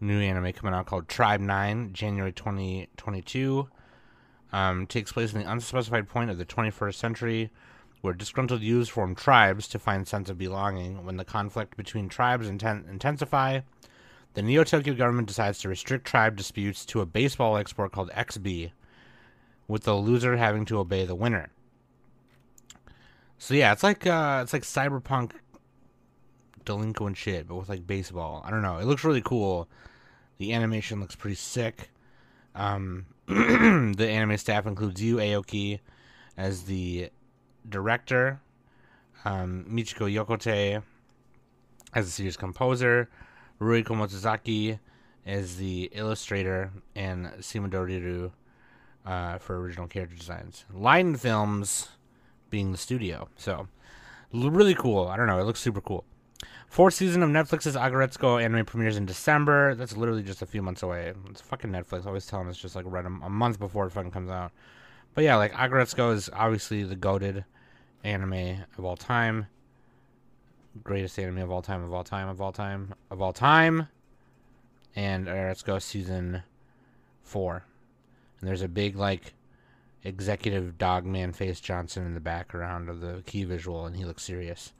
new 0.00 0.20
anime 0.20 0.52
coming 0.52 0.74
out 0.74 0.86
called 0.86 1.08
Tribe 1.08 1.40
Nine, 1.40 1.92
January 1.92 2.32
twenty 2.32 2.88
twenty 2.96 3.22
two. 3.22 3.68
Um, 4.52 4.86
takes 4.86 5.12
place 5.12 5.32
in 5.32 5.40
the 5.40 5.50
unspecified 5.50 6.10
point 6.10 6.28
of 6.28 6.36
the 6.36 6.44
21st 6.44 6.94
century, 6.96 7.50
where 8.02 8.12
disgruntled 8.12 8.60
youths 8.60 8.90
form 8.90 9.14
tribes 9.14 9.66
to 9.68 9.78
find 9.78 10.06
sense 10.06 10.28
of 10.28 10.36
belonging. 10.36 11.06
When 11.06 11.16
the 11.16 11.24
conflict 11.24 11.74
between 11.78 12.10
tribes 12.10 12.50
inten- 12.50 12.86
intensify, 12.86 13.60
the 14.34 14.42
Neo 14.42 14.64
Tokyo 14.64 14.94
government 14.94 15.28
decides 15.28 15.58
to 15.60 15.68
restrict 15.68 16.06
tribe 16.06 16.36
disputes 16.36 16.84
to 16.86 17.00
a 17.00 17.06
baseball 17.06 17.56
export 17.56 17.92
called 17.92 18.10
XB, 18.10 18.72
with 19.68 19.84
the 19.84 19.94
loser 19.94 20.36
having 20.36 20.64
to 20.66 20.78
obey 20.78 21.04
the 21.04 21.14
winner. 21.14 21.50
So 23.38 23.54
yeah, 23.54 23.72
it's 23.72 23.82
like 23.82 24.06
uh, 24.06 24.40
it's 24.42 24.52
like 24.52 24.62
cyberpunk 24.62 25.32
delinquent 26.64 27.16
shit, 27.16 27.48
but 27.48 27.56
with 27.56 27.68
like 27.68 27.86
baseball. 27.86 28.42
I 28.44 28.50
don't 28.50 28.62
know. 28.62 28.78
It 28.78 28.86
looks 28.86 29.04
really 29.04 29.22
cool. 29.22 29.68
The 30.38 30.52
animation 30.52 31.00
looks 31.00 31.16
pretty 31.16 31.36
sick. 31.36 31.90
Um, 32.54 33.06
the 33.26 34.06
anime 34.08 34.36
staff 34.36 34.66
includes 34.66 35.02
Yu 35.02 35.16
Aoki 35.16 35.80
as 36.36 36.62
the 36.64 37.10
director, 37.68 38.40
um, 39.24 39.66
Michiko 39.68 40.12
Yokote 40.12 40.82
as 41.94 42.06
the 42.06 42.10
series 42.10 42.36
composer, 42.36 43.08
Rui 43.62 43.82
Komatsuzaki 43.82 44.78
as 45.24 45.56
the 45.56 45.88
illustrator, 45.92 46.72
and 46.96 47.26
Shimadoriru 47.38 48.32
uh, 49.06 49.38
for 49.38 49.60
original 49.60 49.86
character 49.86 50.16
designs. 50.16 50.64
Line 50.72 51.16
Films 51.16 51.88
being 52.50 52.72
the 52.72 52.78
studio. 52.78 53.28
So, 53.36 53.68
really 54.32 54.74
cool. 54.74 55.06
I 55.06 55.16
don't 55.16 55.26
know. 55.26 55.38
It 55.38 55.44
looks 55.44 55.60
super 55.60 55.80
cool. 55.80 56.04
Fourth 56.66 56.94
season 56.94 57.22
of 57.22 57.30
Netflix's 57.30 57.76
Aggretsuko 57.76 58.42
anime 58.42 58.64
premieres 58.64 58.96
in 58.96 59.06
December. 59.06 59.74
That's 59.74 59.96
literally 59.96 60.22
just 60.22 60.42
a 60.42 60.46
few 60.46 60.62
months 60.62 60.82
away. 60.82 61.12
It's 61.30 61.40
fucking 61.40 61.70
Netflix. 61.70 62.06
Always 62.06 62.26
telling 62.26 62.48
us 62.48 62.56
just 62.56 62.74
like 62.74 62.86
right 62.88 63.04
a, 63.04 63.08
a 63.08 63.30
month 63.30 63.58
before 63.58 63.86
it 63.86 63.90
fucking 63.90 64.10
comes 64.10 64.30
out. 64.30 64.52
But 65.14 65.24
yeah, 65.24 65.36
like 65.36 65.52
Aggretsuko 65.52 66.14
is 66.14 66.30
obviously 66.32 66.82
the 66.82 66.96
goaded 66.96 67.44
anime 68.02 68.64
of 68.76 68.84
all 68.84 68.96
time. 68.96 69.46
Greatest 70.82 71.18
anime 71.18 71.38
of 71.38 71.50
all 71.50 71.62
time, 71.62 71.82
of 71.82 71.92
all 71.92 72.04
time, 72.04 72.28
of 72.28 72.40
all 72.40 72.52
time, 72.52 72.94
of 73.10 73.20
all 73.20 73.32
time. 73.32 73.88
And 74.96 75.28
uh, 75.28 75.32
let's 75.32 75.62
go 75.62 75.78
season 75.78 76.42
four. 77.22 77.64
And 78.40 78.48
there's 78.48 78.62
a 78.62 78.68
big, 78.68 78.96
like, 78.96 79.34
executive 80.04 80.78
dog 80.78 81.04
man 81.04 81.32
face 81.32 81.60
Johnson 81.60 82.06
in 82.06 82.14
the 82.14 82.20
background 82.20 82.88
of 82.88 83.00
the 83.00 83.22
key 83.26 83.44
visual, 83.44 83.86
and 83.86 83.96
he 83.96 84.04
looks 84.04 84.22
serious. 84.22 84.72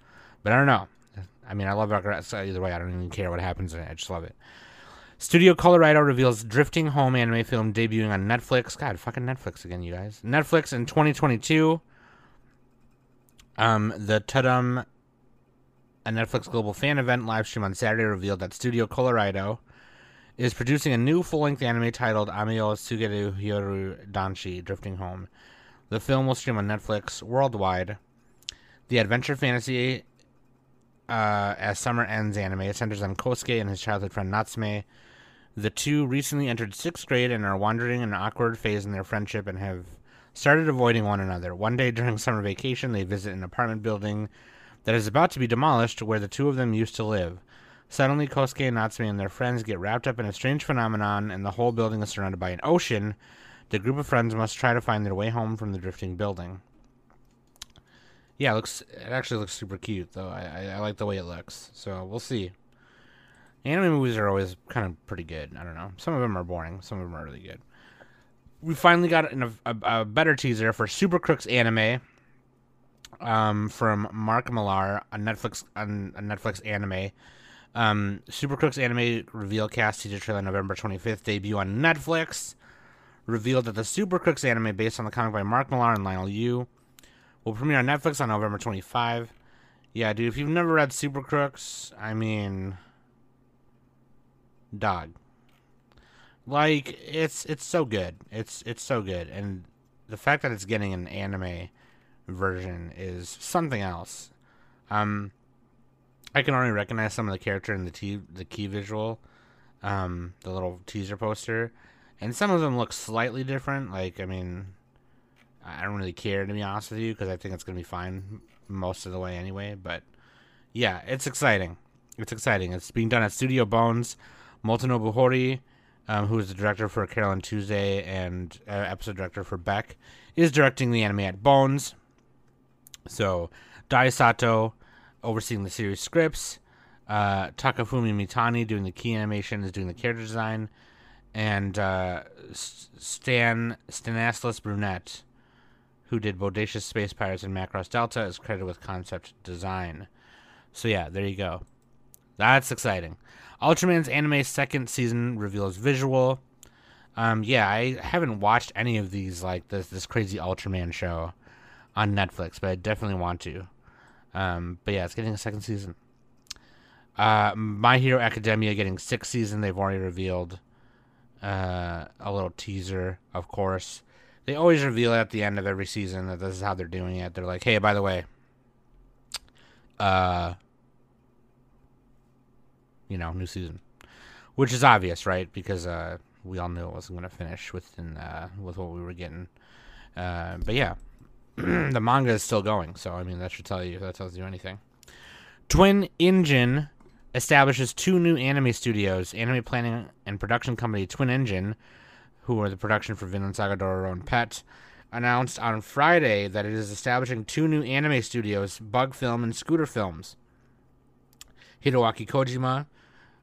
But 0.42 0.52
I 0.52 0.56
don't 0.56 0.66
know. 0.66 0.88
I 1.48 1.54
mean, 1.54 1.68
I 1.68 1.72
love 1.72 1.90
Aggretsuko 1.90 2.46
either 2.46 2.60
way. 2.60 2.72
I 2.72 2.78
don't 2.78 2.88
even 2.88 3.10
care 3.10 3.30
what 3.30 3.40
happens 3.40 3.74
in 3.74 3.80
it. 3.80 3.88
I 3.90 3.94
just 3.94 4.10
love 4.10 4.24
it. 4.24 4.34
Studio 5.18 5.54
Colorido 5.54 6.04
reveals 6.04 6.42
Drifting 6.42 6.88
Home 6.88 7.14
anime 7.14 7.44
film 7.44 7.72
debuting 7.72 8.10
on 8.10 8.26
Netflix. 8.26 8.76
God, 8.76 8.98
fucking 8.98 9.22
Netflix 9.22 9.64
again, 9.64 9.82
you 9.82 9.92
guys. 9.92 10.20
Netflix 10.24 10.72
in 10.72 10.84
2022. 10.84 11.80
Um, 13.56 13.92
the 13.96 14.20
Tudum, 14.20 14.84
a 16.04 16.10
Netflix 16.10 16.50
global 16.50 16.72
fan 16.72 16.98
event 16.98 17.26
live 17.26 17.46
stream 17.46 17.64
on 17.64 17.74
Saturday, 17.74 18.04
revealed 18.04 18.40
that 18.40 18.52
Studio 18.52 18.86
Colorido 18.86 19.58
is 20.36 20.54
producing 20.54 20.92
a 20.92 20.98
new 20.98 21.22
full 21.22 21.40
length 21.40 21.62
anime 21.62 21.92
titled 21.92 22.28
Amio 22.28 22.74
Sugeru 22.74 23.38
Hyoru 23.40 24.10
Danshi 24.10 24.64
Drifting 24.64 24.96
Home. 24.96 25.28
The 25.90 26.00
film 26.00 26.26
will 26.26 26.34
stream 26.34 26.56
on 26.56 26.66
Netflix 26.66 27.22
worldwide. 27.22 27.98
The 28.88 28.98
adventure 28.98 29.36
fantasy 29.36 30.04
uh, 31.08 31.54
as 31.58 31.78
summer 31.78 32.04
ends 32.04 32.36
anime 32.36 32.72
centers 32.72 33.02
on 33.02 33.14
Kosuke 33.14 33.60
and 33.60 33.68
his 33.68 33.80
childhood 33.80 34.12
friend 34.12 34.30
Natsume. 34.30 34.84
The 35.56 35.70
two 35.70 36.06
recently 36.06 36.48
entered 36.48 36.74
sixth 36.74 37.06
grade 37.06 37.30
and 37.30 37.44
are 37.44 37.56
wandering 37.56 38.00
in 38.00 38.08
an 38.08 38.14
awkward 38.14 38.58
phase 38.58 38.86
in 38.86 38.92
their 38.92 39.04
friendship 39.04 39.46
and 39.46 39.58
have 39.58 39.84
started 40.32 40.68
avoiding 40.68 41.04
one 41.04 41.20
another. 41.20 41.54
One 41.54 41.76
day 41.76 41.90
during 41.90 42.16
summer 42.16 42.40
vacation, 42.40 42.92
they 42.92 43.04
visit 43.04 43.34
an 43.34 43.42
apartment 43.42 43.82
building 43.82 44.30
that 44.84 44.94
is 44.94 45.06
about 45.06 45.30
to 45.32 45.38
be 45.38 45.46
demolished 45.46 46.02
where 46.02 46.20
the 46.20 46.28
two 46.28 46.48
of 46.48 46.56
them 46.56 46.74
used 46.74 46.96
to 46.96 47.04
live. 47.04 47.38
Suddenly, 47.88 48.26
Kosuke 48.26 48.66
and 48.66 48.76
Natsume 48.76 49.06
and 49.06 49.20
their 49.20 49.28
friends 49.28 49.62
get 49.62 49.78
wrapped 49.78 50.06
up 50.06 50.18
in 50.18 50.24
a 50.24 50.32
strange 50.32 50.64
phenomenon, 50.64 51.30
and 51.30 51.44
the 51.44 51.50
whole 51.50 51.72
building 51.72 52.02
is 52.02 52.08
surrounded 52.08 52.38
by 52.38 52.50
an 52.50 52.60
ocean. 52.62 53.14
The 53.68 53.78
group 53.78 53.98
of 53.98 54.06
friends 54.06 54.34
must 54.34 54.56
try 54.56 54.72
to 54.72 54.80
find 54.80 55.04
their 55.04 55.14
way 55.14 55.28
home 55.28 55.56
from 55.56 55.72
the 55.72 55.78
drifting 55.78 56.16
building. 56.16 56.62
Yeah, 58.38 58.52
it 58.52 58.54
looks. 58.54 58.80
It 58.80 59.12
actually 59.12 59.40
looks 59.40 59.52
super 59.52 59.76
cute, 59.76 60.12
though. 60.12 60.28
I, 60.28 60.40
I, 60.40 60.64
I 60.74 60.78
like 60.78 60.96
the 60.96 61.06
way 61.06 61.18
it 61.18 61.24
looks. 61.24 61.70
So 61.74 62.04
we'll 62.04 62.18
see. 62.18 62.50
Anime 63.64 63.92
movies 63.92 64.16
are 64.16 64.26
always 64.26 64.56
kind 64.68 64.86
of 64.86 65.06
pretty 65.06 65.24
good. 65.24 65.56
I 65.56 65.62
don't 65.62 65.74
know. 65.74 65.92
Some 65.96 66.14
of 66.14 66.20
them 66.20 66.36
are 66.36 66.42
boring. 66.42 66.80
Some 66.80 66.98
of 66.98 67.04
them 67.04 67.14
are 67.14 67.24
really 67.24 67.40
good. 67.40 67.60
We 68.60 68.74
finally 68.74 69.08
got 69.08 69.32
a, 69.32 69.52
a, 69.66 70.00
a 70.00 70.04
better 70.04 70.34
teaser 70.34 70.72
for 70.72 70.86
Super 70.86 71.18
Crooks 71.18 71.46
anime 71.46 72.00
um, 73.20 73.68
from 73.68 74.08
Mark 74.12 74.50
Millar, 74.52 75.02
a 75.12 75.16
Netflix 75.16 75.64
a 75.76 75.86
Netflix 75.86 76.60
anime. 76.66 77.10
Um, 77.74 78.20
Super 78.28 78.56
Crooks 78.56 78.78
anime 78.78 79.26
reveal 79.32 79.68
cast 79.68 80.02
teaser 80.02 80.18
trailer 80.18 80.42
November 80.42 80.74
25th 80.74 81.22
debut 81.22 81.58
on 81.58 81.76
Netflix. 81.80 82.54
Revealed 83.24 83.66
that 83.66 83.76
the 83.76 83.84
Super 83.84 84.18
Crooks 84.18 84.44
anime, 84.44 84.74
based 84.76 84.98
on 84.98 85.04
the 85.04 85.10
comic 85.10 85.32
by 85.32 85.42
Mark 85.42 85.70
Millar 85.70 85.92
and 85.92 86.04
Leinil 86.04 86.32
Yu, 86.32 86.66
will 87.44 87.54
premiere 87.54 87.78
on 87.78 87.86
Netflix 87.86 88.20
on 88.20 88.28
November 88.28 88.58
25. 88.58 89.32
Yeah, 89.94 90.12
dude, 90.12 90.28
if 90.28 90.36
you've 90.36 90.48
never 90.48 90.72
read 90.72 90.92
Super 90.92 91.22
Crooks, 91.22 91.92
I 91.98 92.14
mean 92.14 92.76
dog. 94.76 95.12
Like 96.46 96.98
it's 97.06 97.44
it's 97.44 97.64
so 97.64 97.84
good. 97.84 98.16
It's 98.30 98.62
it's 98.66 98.82
so 98.82 99.02
good. 99.02 99.28
And 99.28 99.64
the 100.08 100.16
fact 100.16 100.42
that 100.42 100.52
it's 100.52 100.64
getting 100.64 100.92
an 100.92 101.06
anime 101.06 101.68
version 102.28 102.92
is 102.96 103.28
something 103.28 103.80
else. 103.80 104.30
Um 104.90 105.32
I 106.34 106.42
can 106.42 106.54
already 106.54 106.72
recognize 106.72 107.12
some 107.12 107.28
of 107.28 107.32
the 107.32 107.38
character 107.38 107.74
in 107.74 107.84
the 107.84 107.90
t- 107.90 108.20
the 108.32 108.44
key 108.44 108.66
visual, 108.66 109.20
um, 109.82 110.34
the 110.40 110.50
little 110.50 110.80
teaser 110.86 111.16
poster, 111.16 111.72
and 112.20 112.34
some 112.34 112.50
of 112.50 112.60
them 112.60 112.78
look 112.78 112.92
slightly 112.92 113.44
different. 113.44 113.90
Like, 113.90 114.18
I 114.18 114.24
mean, 114.24 114.68
I 115.64 115.82
don't 115.82 115.96
really 115.96 116.12
care 116.14 116.46
to 116.46 116.52
be 116.52 116.62
honest 116.62 116.90
with 116.90 117.00
you 117.00 117.12
because 117.12 117.28
I 117.28 117.36
think 117.36 117.54
it's 117.54 117.64
gonna 117.64 117.76
be 117.76 117.82
fine 117.82 118.40
most 118.66 119.04
of 119.04 119.12
the 119.12 119.18
way 119.18 119.36
anyway. 119.36 119.74
But 119.74 120.02
yeah, 120.72 121.02
it's 121.06 121.26
exciting. 121.26 121.76
It's 122.16 122.32
exciting. 122.32 122.72
It's 122.72 122.90
being 122.90 123.08
done 123.08 123.22
at 123.22 123.32
Studio 123.32 123.64
Bones. 123.64 124.16
Motonobu 124.64 125.12
Hori, 125.12 125.60
um, 126.08 126.28
who 126.28 126.38
is 126.38 126.48
the 126.48 126.54
director 126.54 126.88
for 126.88 127.06
Carole 127.06 127.32
and 127.32 127.42
Tuesday 127.42 128.04
and 128.04 128.58
uh, 128.68 128.70
episode 128.70 129.16
director 129.16 129.42
for 129.42 129.56
Beck, 129.56 129.96
is 130.36 130.52
directing 130.52 130.92
the 130.92 131.02
anime 131.02 131.20
at 131.20 131.42
Bones. 131.42 131.94
So 133.06 133.50
Daisato 133.90 134.72
overseeing 135.22 135.64
the 135.64 135.70
series 135.70 136.00
scripts. 136.00 136.58
Uh, 137.08 137.50
Takafumi 137.50 138.14
Mitani 138.14 138.66
doing 138.66 138.84
the 138.84 138.92
key 138.92 139.14
animation 139.14 139.64
is 139.64 139.72
doing 139.72 139.86
the 139.86 139.94
character 139.94 140.22
design, 140.22 140.70
and 141.34 141.78
uh, 141.78 142.22
Stan 142.52 143.76
Stanislas 143.88 144.60
Brunet, 144.60 145.22
who 146.04 146.18
did 146.18 146.38
Bodacious 146.38 146.82
Space 146.82 147.12
Pirates 147.12 147.42
and 147.42 147.54
Macross 147.54 147.88
Delta, 147.88 148.22
is 148.22 148.38
credited 148.38 148.66
with 148.66 148.80
concept 148.80 149.34
design. 149.42 150.06
So 150.72 150.88
yeah, 150.88 151.08
there 151.08 151.26
you 151.26 151.36
go. 151.36 151.62
That's 152.36 152.72
exciting. 152.72 153.16
Ultraman's 153.60 154.08
anime 154.08 154.42
second 154.44 154.88
season 154.88 155.38
reveals 155.38 155.76
visual. 155.76 156.40
Um, 157.16 157.44
yeah, 157.44 157.68
I 157.68 157.98
haven't 158.00 158.40
watched 158.40 158.72
any 158.74 158.96
of 158.96 159.10
these 159.10 159.42
like 159.42 159.68
this 159.68 159.88
this 159.88 160.06
crazy 160.06 160.38
Ultraman 160.38 160.92
show 160.92 161.32
on 161.94 162.14
Netflix, 162.14 162.60
but 162.60 162.70
I 162.70 162.74
definitely 162.74 163.20
want 163.20 163.40
to. 163.42 163.68
Um, 164.34 164.78
but 164.84 164.94
yeah, 164.94 165.04
it's 165.04 165.14
getting 165.14 165.34
a 165.34 165.38
second 165.38 165.60
season. 165.60 165.94
Uh, 167.18 167.52
My 167.54 167.98
Hero 167.98 168.18
Academia 168.18 168.74
getting 168.74 168.98
sixth 168.98 169.30
season. 169.30 169.60
They've 169.60 169.76
already 169.76 169.98
revealed 169.98 170.58
uh, 171.42 172.06
a 172.20 172.32
little 172.32 172.52
teaser, 172.56 173.18
of 173.34 173.48
course. 173.48 174.02
They 174.46 174.54
always 174.54 174.82
reveal 174.82 175.12
at 175.12 175.30
the 175.30 175.42
end 175.42 175.58
of 175.58 175.66
every 175.66 175.86
season 175.86 176.26
that 176.28 176.40
this 176.40 176.56
is 176.56 176.62
how 176.62 176.74
they're 176.74 176.86
doing 176.86 177.16
it. 177.16 177.34
They're 177.34 177.46
like, 177.46 177.62
"Hey, 177.62 177.78
by 177.78 177.94
the 177.94 178.02
way, 178.02 178.24
uh, 180.00 180.54
you 183.08 183.18
know, 183.18 183.32
new 183.32 183.46
season," 183.46 183.80
which 184.54 184.72
is 184.72 184.82
obvious, 184.82 185.26
right? 185.26 185.52
Because 185.52 185.86
uh, 185.86 186.18
we 186.44 186.58
all 186.58 186.68
knew 186.68 186.88
it 186.88 186.92
wasn't 186.92 187.18
going 187.18 187.30
to 187.30 187.36
finish 187.36 187.72
within 187.72 188.16
uh, 188.16 188.48
with 188.60 188.78
what 188.78 188.90
we 188.90 189.00
were 189.00 189.12
getting. 189.12 189.46
Uh, 190.16 190.56
but 190.64 190.74
yeah, 190.74 190.94
the 191.56 192.00
manga 192.00 192.30
is 192.32 192.42
still 192.42 192.62
going, 192.62 192.96
so 192.96 193.12
I 193.12 193.22
mean 193.22 193.38
that 193.38 193.52
should 193.52 193.66
tell 193.66 193.84
you 193.84 193.98
that 193.98 194.14
tells 194.14 194.36
you 194.36 194.44
anything. 194.44 194.78
Twin 195.68 196.08
Engine 196.18 196.88
establishes 197.34 197.92
two 197.92 198.18
new 198.18 198.36
anime 198.36 198.72
studios, 198.72 199.34
anime 199.34 199.62
planning 199.62 200.08
and 200.26 200.40
production 200.40 200.76
company 200.76 201.06
Twin 201.06 201.30
Engine, 201.30 201.74
who 202.42 202.60
are 202.60 202.68
the 202.68 202.76
production 202.76 203.14
for 203.14 203.26
Vinland 203.26 203.56
Saga 203.56 203.76
Dororo 203.76 204.12
and 204.12 204.24
Pet, 204.24 204.62
announced 205.12 205.58
on 205.58 205.80
Friday 205.80 206.48
that 206.48 206.64
it 206.64 206.72
is 206.72 206.90
establishing 206.90 207.44
two 207.44 207.68
new 207.68 207.82
anime 207.82 208.22
studios, 208.22 208.78
Bug 208.78 209.14
Film 209.14 209.44
and 209.44 209.54
Scooter 209.54 209.86
Films. 209.86 210.36
Hiroaki 211.84 212.26
Kojima 212.26 212.86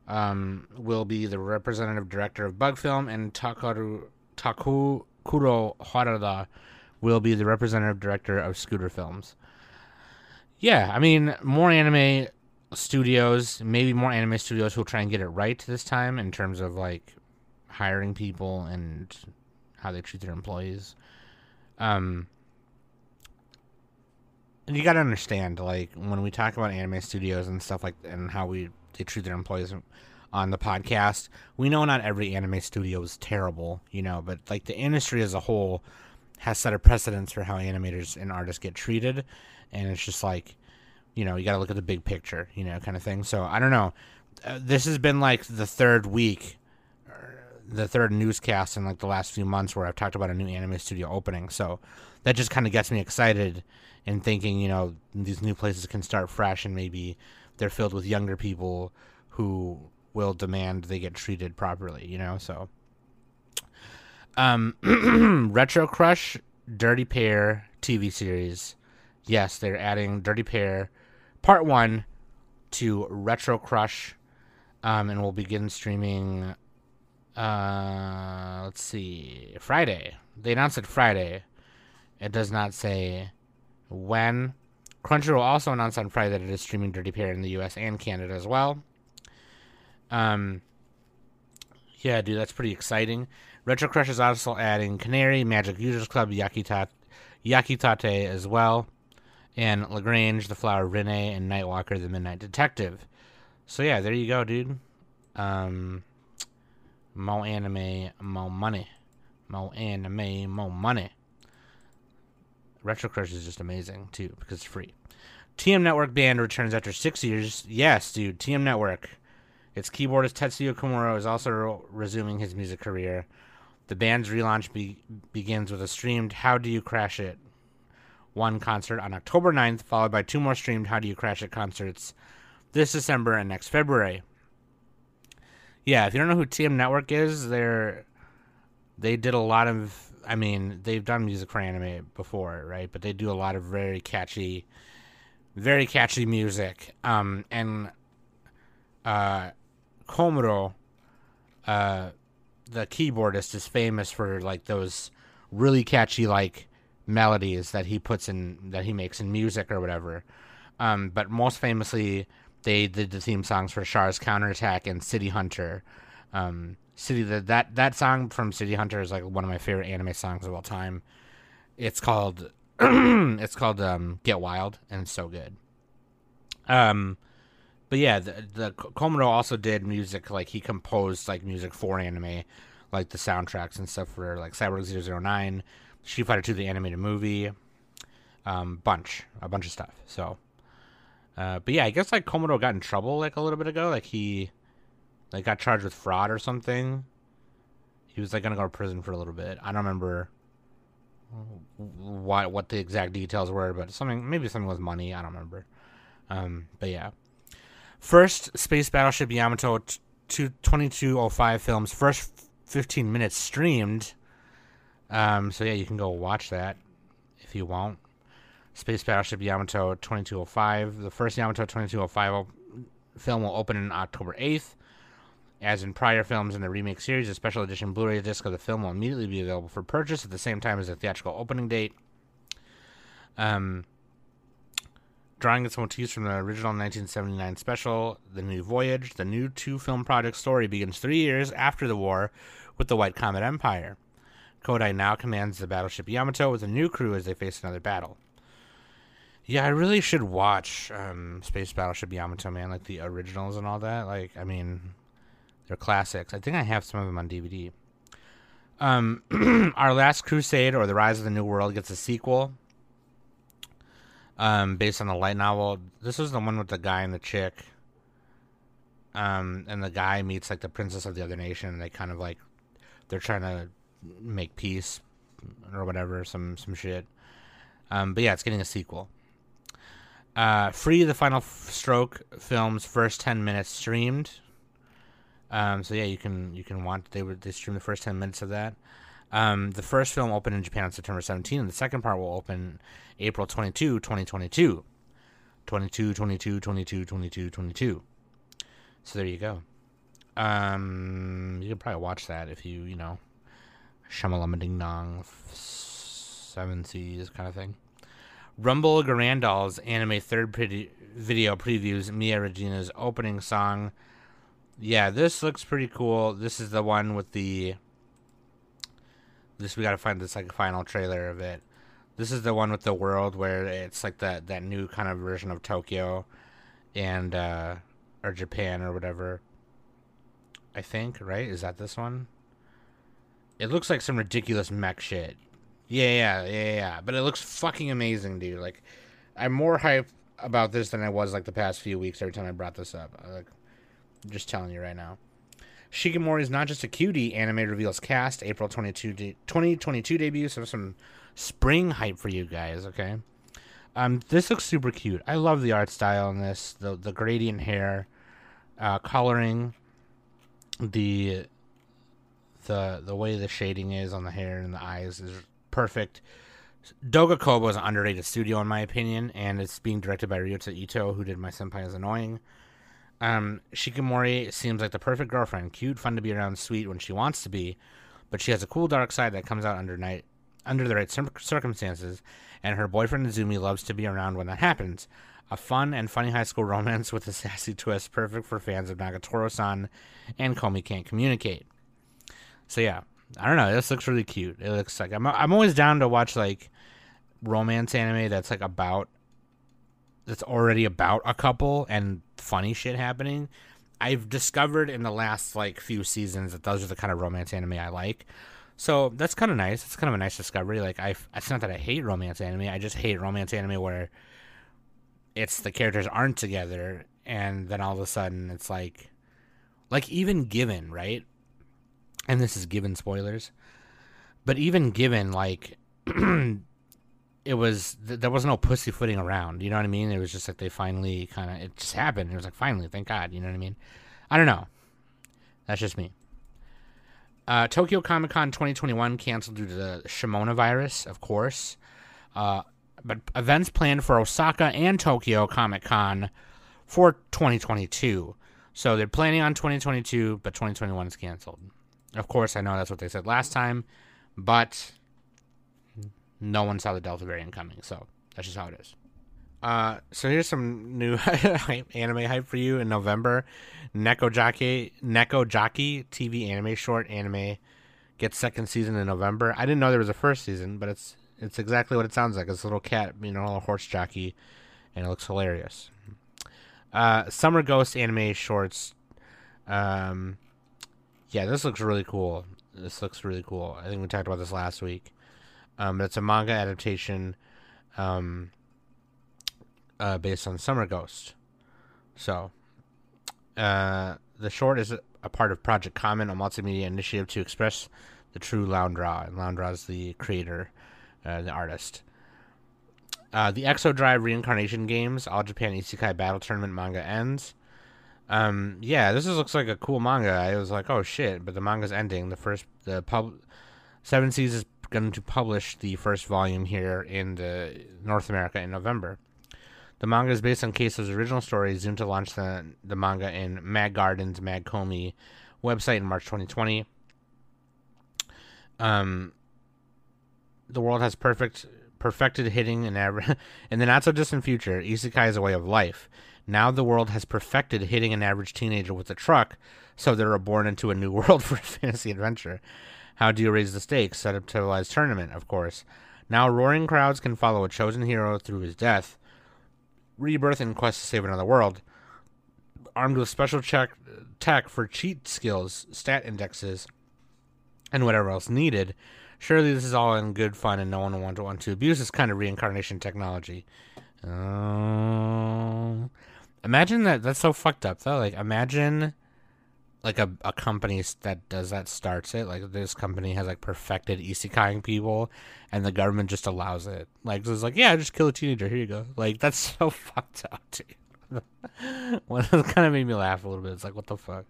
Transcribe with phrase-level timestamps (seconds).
[0.07, 4.03] um, will be the representative director of Bug Film, and Takaru,
[4.35, 5.05] Takuro
[5.77, 6.47] Harada
[7.01, 9.35] will be the representative director of Scooter Films.
[10.59, 12.27] Yeah, I mean, more anime
[12.73, 16.59] studios, maybe more anime studios who'll try and get it right this time in terms
[16.59, 17.15] of like
[17.67, 19.15] hiring people and
[19.77, 20.95] how they treat their employees.
[21.77, 22.27] Um,
[24.67, 27.95] and you got to understand, like when we talk about anime studios and stuff like,
[28.03, 29.73] and how we they treat their employees
[30.33, 34.65] on the podcast, we know not every anime studio is terrible, you know, but like
[34.65, 35.81] the industry as a whole
[36.39, 39.25] has set a precedence for how animators and artists get treated,
[39.71, 40.55] and it's just like,
[41.13, 43.23] you know, you got to look at the big picture, you know, kind of thing.
[43.23, 43.93] So I don't know.
[44.43, 46.57] Uh, this has been like the third week,
[47.67, 50.47] the third newscast in like the last few months where I've talked about a new
[50.47, 51.49] anime studio opening.
[51.49, 51.79] So
[52.23, 53.63] that just kind of gets me excited
[54.05, 57.17] and thinking, you know, these new places can start fresh and maybe
[57.57, 58.93] they're filled with younger people
[59.29, 59.77] who
[60.13, 62.37] will demand they get treated properly, you know.
[62.37, 62.69] So
[64.39, 64.75] um,
[65.51, 66.37] Retro Crush
[66.77, 68.75] Dirty Pair TV series.
[69.25, 70.89] Yes, they're adding Dirty Pair
[71.41, 72.05] Part 1
[72.71, 74.15] to Retro Crush.
[74.81, 76.55] Um, and we'll begin streaming.
[77.35, 80.15] Uh, let's see, Friday.
[80.41, 81.43] They announced it Friday.
[82.21, 83.31] It does not say
[83.89, 84.53] when.
[85.03, 87.75] Crunchyroll also announced on Friday that it is streaming Dirty Pair in the U.S.
[87.75, 88.81] and Canada as well.
[90.11, 90.61] Um,
[91.99, 93.27] yeah, dude, that's pretty exciting.
[93.65, 96.87] Retro Crush is also adding Canary, Magic Users Club, Yakitate,
[97.45, 98.87] Yakitate as well,
[99.55, 103.05] and Lagrange, The Flower Rene, and Nightwalker, The Midnight Detective.
[103.65, 104.79] So yeah, there you go, dude.
[105.35, 106.03] Um,
[107.13, 108.87] mo anime, more money.
[109.47, 111.11] More anime, more money.
[112.83, 114.93] Retro Crush is just amazing too because it's free.
[115.57, 117.65] TM Network Band returns after six years.
[117.67, 118.39] Yes, dude.
[118.39, 119.09] TM Network.
[119.75, 123.25] Its keyboardist Tetsuya Komuro is also resuming his music career.
[123.89, 127.39] The band's relaunch be- begins with a streamed How Do You Crash It
[128.33, 131.51] 1 concert on October 9th, followed by two more streamed How Do You Crash It
[131.51, 132.13] concerts
[132.71, 134.21] this December and next February.
[135.87, 138.05] Yeah, if you don't know who TM Network is, they're
[138.99, 142.91] they did a lot of I mean, they've done music for anime before, right?
[142.91, 144.67] But they do a lot of very catchy
[145.55, 146.95] very catchy music.
[147.03, 147.89] Um and
[149.03, 149.49] uh
[150.07, 150.75] Komuro
[151.65, 152.11] uh
[152.69, 155.11] the keyboardist is famous for like those
[155.51, 156.67] really catchy like
[157.07, 160.23] melodies that he puts in that he makes in music or whatever.
[160.79, 162.27] Um, but most famously,
[162.63, 165.83] they did the theme songs for Char's Counterattack and City Hunter.
[166.31, 169.87] Um, City the, that that song from City Hunter is like one of my favorite
[169.87, 171.01] anime songs of all time.
[171.77, 175.55] It's called it's called um, Get Wild and it's so good.
[176.67, 177.17] Um,
[177.89, 182.43] but yeah, the, the Komuro also did music like he composed like music for anime,
[182.91, 185.63] like the soundtracks and stuff for like Cyborg 009,
[186.03, 187.51] Street Fighter 2 the animated movie,
[188.45, 189.93] um, bunch, a bunch of stuff.
[190.05, 190.37] So,
[191.35, 193.89] uh, but yeah, I guess like Komuro got in trouble like a little bit ago,
[193.89, 194.51] like he
[195.33, 197.05] like got charged with fraud or something.
[198.05, 199.57] He was like gonna go to prison for a little bit.
[199.63, 200.29] I don't remember
[201.77, 205.13] what what the exact details were, but something maybe something with money.
[205.13, 205.65] I don't remember.
[206.29, 207.11] Um, but yeah.
[207.99, 209.79] First Space Battleship Yamato
[210.27, 214.13] t- 2205 films, first 15 minutes streamed.
[215.09, 216.77] Um, so yeah, you can go watch that
[217.39, 217.99] if you want.
[218.73, 220.99] Space Battleship Yamato 2205.
[220.99, 222.45] The first Yamato 2205
[223.17, 224.75] film will open on October 8th.
[225.61, 228.53] As in prior films in the remake series, a special edition Blu ray disc of
[228.53, 231.35] the film will immediately be available for purchase at the same time as the theatrical
[231.37, 231.93] opening date.
[233.37, 233.83] Um,
[235.39, 240.03] drawing its motifs from the original 1979 special, The New Voyage, the new two film
[240.03, 242.31] project story begins three years after the war
[242.77, 243.97] with the White Comet Empire.
[244.63, 248.17] Kodai now commands the battleship Yamato with a new crew as they face another battle.
[249.45, 253.79] Yeah, I really should watch um, Space Battleship Yamato, man, like the originals and all
[253.79, 254.03] that.
[254.03, 254.93] Like, I mean,
[255.67, 256.33] they're classics.
[256.33, 257.71] I think I have some of them on DVD.
[258.79, 259.23] Um,
[259.75, 262.53] Our Last Crusade or The Rise of the New World gets a sequel
[264.39, 265.77] um, based on the light novel.
[266.01, 267.53] This is the one with the guy and the chick.
[269.13, 272.09] Um, and the guy meets like the princess of the other nation, and they kind
[272.09, 272.37] of like
[273.09, 273.67] they're trying to
[274.21, 275.01] make peace
[275.73, 277.05] or whatever, some some shit.
[277.91, 279.09] Um, but yeah, it's getting a sequel.
[280.35, 284.31] Uh, free the final stroke film's first ten minutes streamed.
[285.51, 287.01] Um, so yeah, you can you can watch.
[287.11, 288.75] They would they stream the first ten minutes of that.
[289.31, 292.33] Um, the first film opened in Japan on September 17, and the second part will
[292.33, 292.81] open
[293.19, 294.83] April 22, 2022.
[295.65, 298.01] 22, 22, 22, 22, 22.
[299.03, 299.61] So there you go.
[300.35, 303.19] Um, you can probably watch that if you, you know,
[304.09, 305.23] Shamalama Ding Dong,
[305.53, 307.75] Seven Seas kind of thing.
[308.57, 313.91] Rumble Garanndoll's anime third pre- video previews Mia Regina's opening song.
[314.79, 316.33] Yeah, this looks pretty cool.
[316.33, 317.75] This is the one with the
[319.59, 321.61] this we got to find this like final trailer of it.
[322.17, 325.19] This is the one with the world where it's like that that new kind of
[325.19, 326.25] version of Tokyo,
[326.95, 327.75] and uh,
[328.23, 329.41] or Japan or whatever.
[330.75, 332.27] I think right is that this one.
[333.57, 335.35] It looks like some ridiculous mech shit.
[335.89, 337.01] Yeah, yeah, yeah, yeah.
[337.03, 338.61] But it looks fucking amazing, dude.
[338.61, 338.81] Like,
[339.35, 342.21] I'm more hyped about this than I was like the past few weeks.
[342.21, 343.47] Every time I brought this up, like,
[344.23, 345.17] I'm just telling you right now.
[345.91, 347.33] Shikimori is not just a cutie.
[347.33, 350.47] Anime reveals cast April 22 de- 2022 debut.
[350.47, 350.95] So some
[351.35, 352.85] spring hype for you guys.
[352.85, 353.17] Okay.
[353.95, 355.21] Um, this looks super cute.
[355.27, 356.75] I love the art style in this.
[356.79, 358.07] The the gradient hair,
[358.79, 359.73] uh, coloring,
[360.79, 361.47] the
[362.65, 366.21] the the way the shading is on the hair and the eyes is perfect.
[367.07, 370.73] Doga Kobo is an underrated studio in my opinion, and it's being directed by Ryota
[370.73, 372.39] Ito, who did My Senpai is Annoying.
[373.21, 377.11] Um, Shikimori seems like the perfect girlfriend, cute, fun to be around, sweet when she
[377.11, 377.77] wants to be,
[378.29, 380.25] but she has a cool dark side that comes out under night
[380.65, 382.21] under the right circumstances,
[382.61, 385.07] and her boyfriend Izumi loves to be around when that happens.
[385.49, 388.97] A fun and funny high school romance with a sassy twist, perfect for fans of
[388.97, 389.89] Nagatoro-san
[390.37, 391.65] and Komi Can't Communicate.
[392.67, 393.01] So yeah,
[393.37, 393.73] I don't know.
[393.73, 394.57] This looks really cute.
[394.59, 396.69] It looks like I'm I'm always down to watch like
[397.41, 399.09] romance anime that's like about
[400.29, 403.49] that's already about a couple and funny shit happening.
[403.99, 407.53] I've discovered in the last like few seasons that those are the kind of romance
[407.53, 408.25] anime I like.
[408.77, 409.83] So that's kind of nice.
[409.83, 410.79] It's kind of a nice discovery.
[410.79, 412.69] Like I, it's not that I hate romance anime.
[412.69, 414.09] I just hate romance anime where
[415.35, 419.09] it's the characters aren't together, and then all of a sudden it's like,
[419.89, 421.23] like even Given, right?
[422.27, 423.51] And this is Given spoilers,
[424.45, 425.77] but even Given, like
[427.49, 429.63] it was there was no pussyfooting around.
[429.63, 430.11] You know what I mean?
[430.11, 432.31] It was just like they finally kind of it just happened.
[432.31, 433.33] It was like finally, thank God.
[433.33, 433.75] You know what I mean?
[434.29, 434.67] I don't know.
[435.65, 436.11] That's just me.
[437.47, 441.75] Uh, Tokyo Comic Con 2021 canceled due to the Shimona virus, of course.
[442.35, 442.61] Uh,
[443.03, 446.29] but events planned for Osaka and Tokyo Comic Con
[446.85, 448.35] for 2022.
[448.73, 451.59] So they're planning on 2022, but 2021 is canceled.
[452.15, 453.85] Of course, I know that's what they said last time,
[454.37, 454.91] but
[456.39, 458.95] no one saw the Delta variant coming, so that's just how it is.
[459.61, 461.15] Uh, so here's some new
[461.93, 463.45] anime hype for you in November.
[463.93, 467.57] Neko Jockey, Neko Jockey TV anime short anime
[468.17, 469.53] gets second season in November.
[469.57, 472.37] I didn't know there was a first season, but it's it's exactly what it sounds
[472.37, 472.47] like.
[472.47, 474.35] It's a little cat, you know, a horse jockey,
[474.95, 475.89] and it looks hilarious.
[476.93, 478.93] Uh, Summer Ghost anime shorts.
[479.67, 480.37] Um,
[481.29, 482.45] yeah, this looks really cool.
[482.73, 483.77] This looks really cool.
[483.79, 485.11] I think we talked about this last week.
[485.79, 487.35] Um, but it's a manga adaptation,
[487.97, 488.51] um,
[489.99, 491.33] uh, based on Summer Ghost.
[492.15, 492.51] So,
[493.57, 497.89] uh, the short is a part of Project Common, a multimedia initiative to express
[498.33, 499.25] the true loundraw.
[499.25, 500.71] And loundraw is the creator,
[501.25, 502.03] uh, the artist.
[503.31, 507.53] Uh, the Exodrive Reincarnation Games All Japan Isekai Battle Tournament manga ends.
[508.27, 510.31] Um, yeah, this is, looks like a cool manga.
[510.31, 512.29] I was like, oh shit, but the manga's ending.
[512.29, 513.33] The first, the pub,
[514.03, 518.71] Seven Seas is going to publish the first volume here in the North America in
[518.71, 519.19] November.
[519.99, 521.75] The manga is based on Keiso's original story.
[521.75, 525.13] Zunta launched the, the manga in Mag Gardens Mag Komi
[525.63, 526.85] website in March 2020.
[528.79, 529.33] Um,
[530.69, 531.65] the world has perfect
[531.99, 533.35] perfected hitting in average
[533.71, 534.81] in the not so distant future.
[534.81, 536.09] Isekai is a way of life.
[536.47, 539.57] Now the world has perfected hitting an average teenager with a truck,
[539.97, 542.61] so they're born into a new world for a fantasy adventure.
[543.19, 544.17] How do you raise the stakes?
[544.17, 545.83] Set up televised tournament, of course.
[546.29, 549.17] Now roaring crowds can follow a chosen hero through his death
[550.17, 551.81] rebirth and quest to save another world.
[552.95, 553.89] Armed with special check,
[554.39, 556.87] tech for cheat skills, stat indexes,
[557.91, 558.95] and whatever else needed.
[559.37, 561.71] Surely this is all in good fun and no one will want to want to
[561.71, 563.65] abuse this kind of reincarnation technology.
[564.25, 566.07] Uh,
[566.63, 567.21] imagine that.
[567.21, 568.17] That's so fucked up though.
[568.17, 569.13] Like imagine
[570.03, 572.47] like a, a company that does that starts it.
[572.47, 575.29] Like this company has like perfected isekaiing people
[575.71, 577.07] and the government just allows it.
[577.23, 578.67] Like it's like yeah just kill a teenager.
[578.69, 579.05] Here you go.
[579.15, 580.95] Like that's so fucked up dude.
[582.27, 583.73] Well, it kind of made me laugh a little bit.
[583.73, 584.45] It's like what the fuck?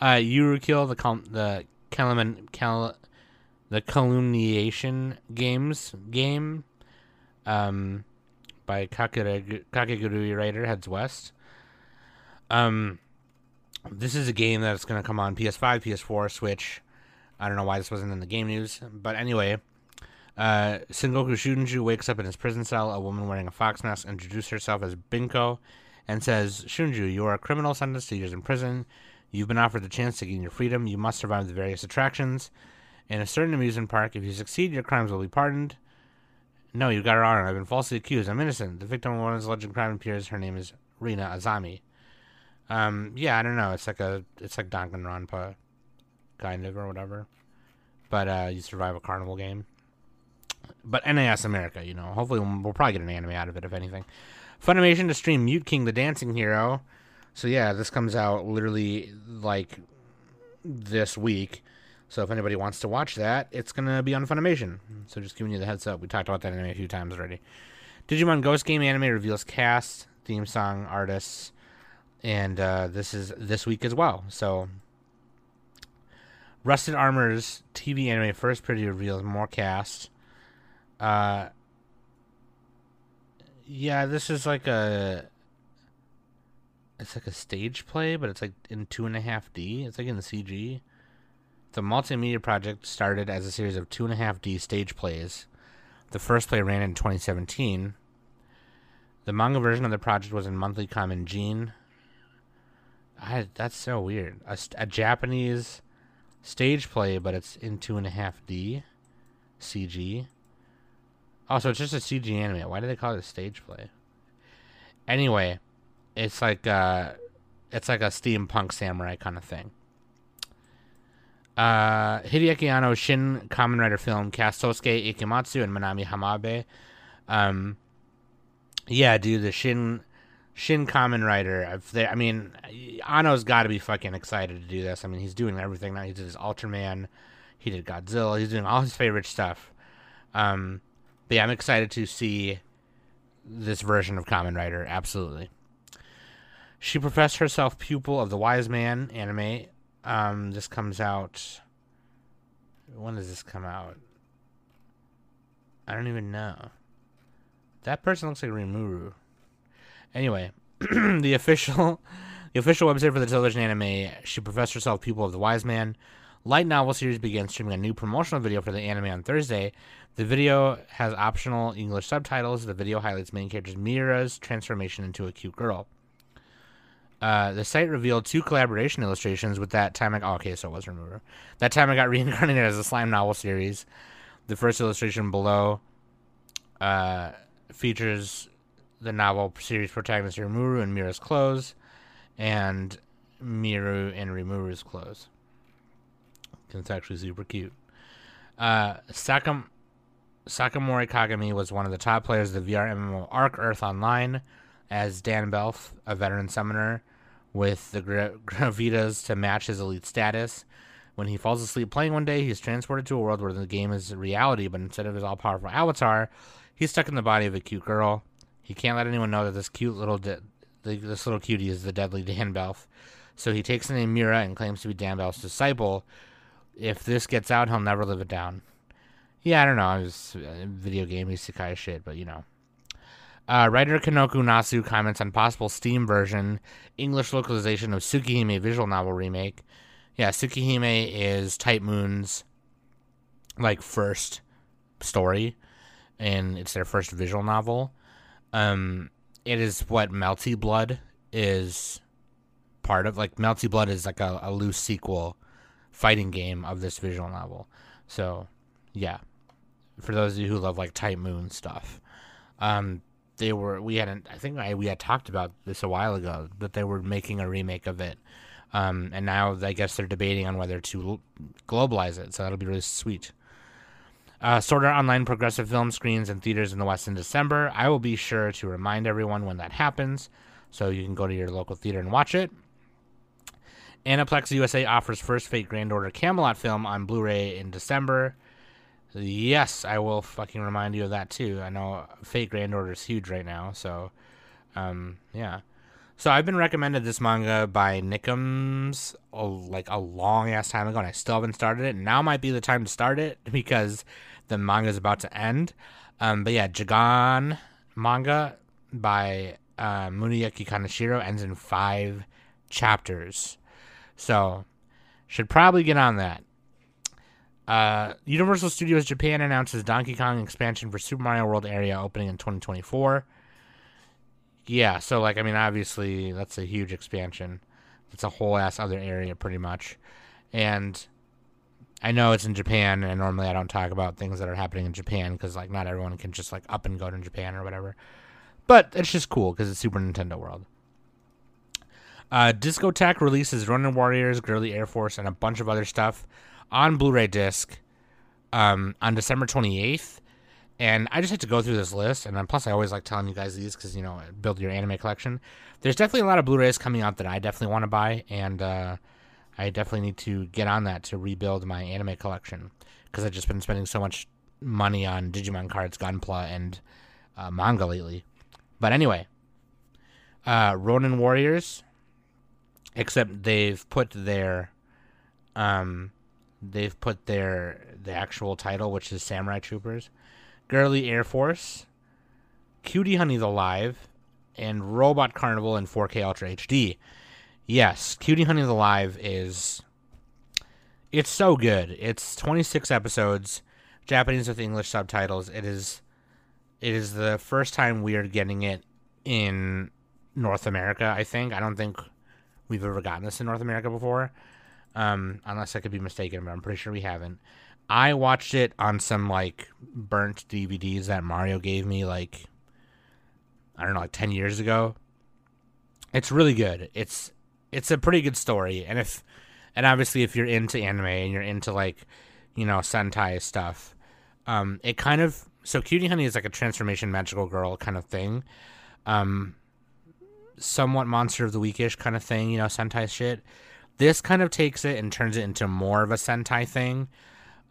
[0.00, 2.96] Uh Yuru-Kill the cal- the Kalaman Cal-
[3.70, 6.64] the calumniation games game
[7.44, 8.04] um
[8.64, 11.32] by Kakegurui, Kakegurui writer heads west.
[12.48, 13.00] Um
[13.90, 16.80] this is a game that's going to come on PS5, PS4, Switch.
[17.40, 19.58] I don't know why this wasn't in the game news, but anyway,
[20.36, 22.90] uh, Sengoku Shunju wakes up in his prison cell.
[22.90, 25.58] A woman wearing a fox mask introduces herself as Binko
[26.06, 28.86] and says, Shunju, you are a criminal sentenced to years in prison.
[29.30, 30.86] You've been offered the chance to gain your freedom.
[30.86, 32.50] You must survive the various attractions.
[33.08, 35.76] In a certain amusement park, if you succeed, your crimes will be pardoned.
[36.72, 37.46] No, you got it wrong.
[37.46, 38.28] I've been falsely accused.
[38.28, 38.80] I'm innocent.
[38.80, 40.28] The victim of one of alleged crime appears.
[40.28, 41.80] Her name is Rina Azami.
[42.70, 43.72] Um, yeah, I don't know.
[43.72, 45.54] It's like a, it's like Danganronpa,
[46.38, 47.26] kind of or whatever.
[48.10, 49.66] But uh, you survive a carnival game.
[50.84, 52.12] But NAS America, you know.
[52.14, 54.04] Hopefully, we'll, we'll probably get an anime out of it, if anything.
[54.64, 56.82] Funimation to stream Mute King, the Dancing Hero.
[57.34, 59.78] So yeah, this comes out literally like
[60.64, 61.62] this week.
[62.08, 64.78] So if anybody wants to watch that, it's gonna be on Funimation.
[65.06, 66.00] So just giving you the heads up.
[66.00, 67.40] We talked about that anime a few times already.
[68.08, 71.52] Digimon Ghost Game anime reveals cast, theme song, artists,
[72.22, 74.24] and uh, this is this week as well.
[74.28, 74.68] So,
[76.64, 80.10] Rusted Armor's TV anime first pretty reveals more cast.
[80.98, 81.48] Uh,
[83.66, 85.26] yeah, this is like a.
[87.00, 89.84] It's like a stage play, but it's like in two and a half D.
[89.84, 90.80] It's like in the CG.
[91.72, 95.46] The multimedia project started as a series of two and a half D stage plays.
[96.10, 97.94] The first play ran in 2017.
[99.26, 101.74] The manga version of the project was in monthly Comic Gene
[103.20, 104.40] I, that's so weird.
[104.46, 105.82] A, a, Japanese
[106.42, 108.84] stage play, but it's in two and a half D
[109.60, 110.26] CG.
[111.50, 112.68] Oh, so it's just a CG anime.
[112.68, 113.90] Why do they call it a stage play?
[115.06, 115.58] Anyway,
[116.14, 117.12] it's like uh
[117.72, 119.70] it's like a steampunk samurai kind of thing.
[121.56, 126.64] Uh, Hideaki Anno's Shin Kamen Rider film cast Sosuke Ikematsu and Minami Hamabe.
[127.26, 127.76] Um,
[128.86, 130.02] yeah, dude, the Shin
[130.58, 131.80] Shin Kamen Rider.
[131.94, 132.50] I mean,
[133.08, 135.04] Anno's got to be fucking excited to do this.
[135.04, 136.02] I mean, he's doing everything now.
[136.02, 137.06] He did his Ultraman.
[137.56, 138.40] He did Godzilla.
[138.40, 139.72] He's doing all his favorite stuff.
[140.34, 140.80] Um,
[141.28, 142.58] but yeah, I'm excited to see
[143.44, 144.84] this version of Kamen Rider.
[144.84, 145.48] Absolutely.
[146.80, 149.66] She professed herself pupil of the Wise Man anime.
[150.02, 151.60] Um, this comes out.
[152.96, 153.96] When does this come out?
[155.86, 156.70] I don't even know.
[157.84, 159.12] That person looks like Rimuru.
[160.18, 160.50] Anyway,
[160.80, 162.00] the official
[162.52, 165.96] the official website for the television anime, she professed herself pupil of the wise man.
[166.44, 169.70] Light novel series began streaming a new promotional video for the anime on Thursday.
[170.16, 172.66] The video has optional English subtitles.
[172.66, 175.86] The video highlights main character Mira's transformation into a cute girl.
[177.22, 180.16] Uh, the site revealed two collaboration illustrations with that time.
[180.16, 181.20] I, oh, okay, so it was removed.
[181.58, 183.86] That time I got reincarnated as a slime novel series.
[184.48, 185.80] The first illustration below
[186.80, 187.30] uh,
[187.72, 188.48] features
[189.00, 191.74] the novel series protagonist Rimuru in Mira's clothes,
[192.36, 192.98] and
[193.40, 195.28] Miru in Rimuru's clothes.
[196.72, 197.72] It's actually super cute.
[198.58, 199.64] Uh, Sakam-
[200.46, 204.42] Sakamori Kagami was one of the top players of the VR MMO Arc Earth Online
[204.90, 207.02] as Dan Belf, a veteran summoner
[207.52, 210.64] with the Gra- Gravitas to match his elite status.
[211.14, 213.92] When he falls asleep playing one day, he's transported to a world where the game
[213.92, 216.30] is reality, but instead of his all powerful avatar,
[216.74, 218.22] he's stuck in the body of a cute girl.
[218.68, 220.42] He can't let anyone know that this cute little de-
[220.82, 222.86] this little cutie is the deadly Dan Belf.
[223.34, 226.04] So he takes the name Mira and claims to be Dan Belf's disciple.
[226.76, 228.60] If this gets out, he'll never live it down.
[229.40, 229.90] Yeah, I don't know.
[229.92, 232.44] It was a video game isekai shit, but you know.
[233.48, 236.60] Uh, writer Kinoko Nasu comments on possible Steam version
[236.98, 239.62] English localization of Tsukihime visual novel remake.
[240.16, 242.44] Yeah, Tsukihime is Type Moon's
[243.58, 244.42] like first
[245.00, 245.56] story,
[246.18, 247.94] and it's their first visual novel.
[248.52, 249.10] Um,
[249.44, 250.98] it is what Melty Blood
[251.32, 252.00] is
[252.82, 253.16] part of.
[253.16, 255.36] Like Melty Blood is like a, a loose sequel
[255.90, 257.66] fighting game of this visual novel.
[258.06, 258.46] So,
[258.92, 259.18] yeah,
[260.00, 262.00] for those of you who love like Type Moon stuff,
[262.58, 263.02] um,
[263.36, 266.48] they were we hadn't I think I, we had talked about this a while ago
[266.58, 268.18] that they were making a remake of it,
[268.72, 271.20] um, and now I guess they're debating on whether to
[271.68, 272.34] globalize it.
[272.34, 273.32] So that'll be really sweet.
[274.40, 277.72] Uh, Sword Art Online progressive film screens in theaters in the West in December.
[277.74, 280.30] I will be sure to remind everyone when that happens,
[280.70, 282.50] so you can go to your local theater and watch it.
[284.06, 288.36] Aniplex USA offers first Fate Grand Order Camelot film on Blu-ray in December.
[289.12, 291.60] Yes, I will fucking remind you of that too.
[291.60, 294.12] I know Fate Grand Order is huge right now, so
[294.76, 295.60] um, yeah.
[296.16, 300.98] So I've been recommended this manga by Nickums oh, like a long ass time ago,
[300.98, 301.96] and I still haven't started it.
[301.96, 304.04] Now might be the time to start it because
[304.48, 305.72] the manga is about to end.
[306.20, 307.58] Um, but yeah, Jagan
[307.94, 308.56] manga
[308.92, 312.24] by uh, Muneyuki Kaneshiro ends in five
[312.68, 313.58] chapters,
[314.16, 314.64] so
[315.26, 316.42] should probably get on that.
[317.68, 322.38] Uh, Universal Studios Japan announces Donkey Kong expansion for Super Mario World area opening in
[322.38, 323.26] 2024.
[324.66, 327.60] Yeah, so like I mean, obviously that's a huge expansion.
[328.12, 329.98] It's a whole ass other area pretty much,
[330.52, 331.06] and
[332.02, 334.86] I know it's in Japan, and normally I don't talk about things that are happening
[334.86, 337.64] in Japan because like not everyone can just like up and go to Japan or
[337.64, 337.96] whatever.
[338.66, 340.64] But it's just cool because it's Super Nintendo World.
[342.30, 346.26] Uh, Discotek releases Ronin Warriors, Girly Air Force, and a bunch of other stuff
[346.70, 347.78] on Blu-ray disc
[348.52, 350.20] um, on December 28th.
[350.78, 353.02] And I just had to go through this list, and then plus I always like
[353.02, 355.40] telling you guys these because you know build your anime collection.
[355.80, 358.62] There's definitely a lot of Blu-rays coming out that I definitely want to buy, and
[358.62, 358.96] uh,
[359.58, 362.70] I definitely need to get on that to rebuild my anime collection
[363.06, 364.28] because I've just been spending so much
[364.60, 366.80] money on Digimon cards, Gunpla, and
[367.36, 368.24] uh, manga lately.
[368.78, 369.26] But anyway,
[370.46, 371.82] uh, Ronin Warriors,
[372.94, 374.70] except they've put their
[375.56, 376.12] um,
[376.62, 380.10] they've put their the actual title, which is Samurai Troopers,
[380.68, 381.86] Girly Air Force,
[382.84, 384.08] Cutie Honey the Live,
[384.56, 386.96] and Robot Carnival in 4K Ultra HD.
[387.70, 389.82] Yes, Cutie Honey the Live is
[391.12, 391.94] it's so good.
[392.00, 393.60] It's 26 episodes,
[394.06, 395.50] Japanese with English subtitles.
[395.50, 396.00] It is
[396.80, 398.84] it is the first time we are getting it
[399.26, 399.90] in
[400.34, 401.52] North America, I think.
[401.52, 402.00] I don't think
[402.68, 404.32] we've ever gotten this in North America before
[404.94, 407.38] um, unless I could be mistaken, but I'm pretty sure we haven't.
[407.90, 412.46] I watched it on some like burnt DVDs that Mario gave me like
[413.76, 414.94] I don't know, like 10 years ago.
[416.14, 416.88] It's really good.
[416.94, 417.30] It's
[417.72, 419.22] it's a pretty good story and if
[419.76, 422.06] and obviously if you're into anime and you're into like,
[422.54, 423.94] you know, Sentai stuff,
[424.46, 428.04] um it kind of so Cutie Honey is like a transformation magical girl kind of
[428.04, 428.44] thing.
[429.06, 429.54] Um
[430.58, 433.40] somewhat monster of the weekish kind of thing, you know, Sentai shit.
[433.98, 437.08] This kind of takes it and turns it into more of a Sentai thing.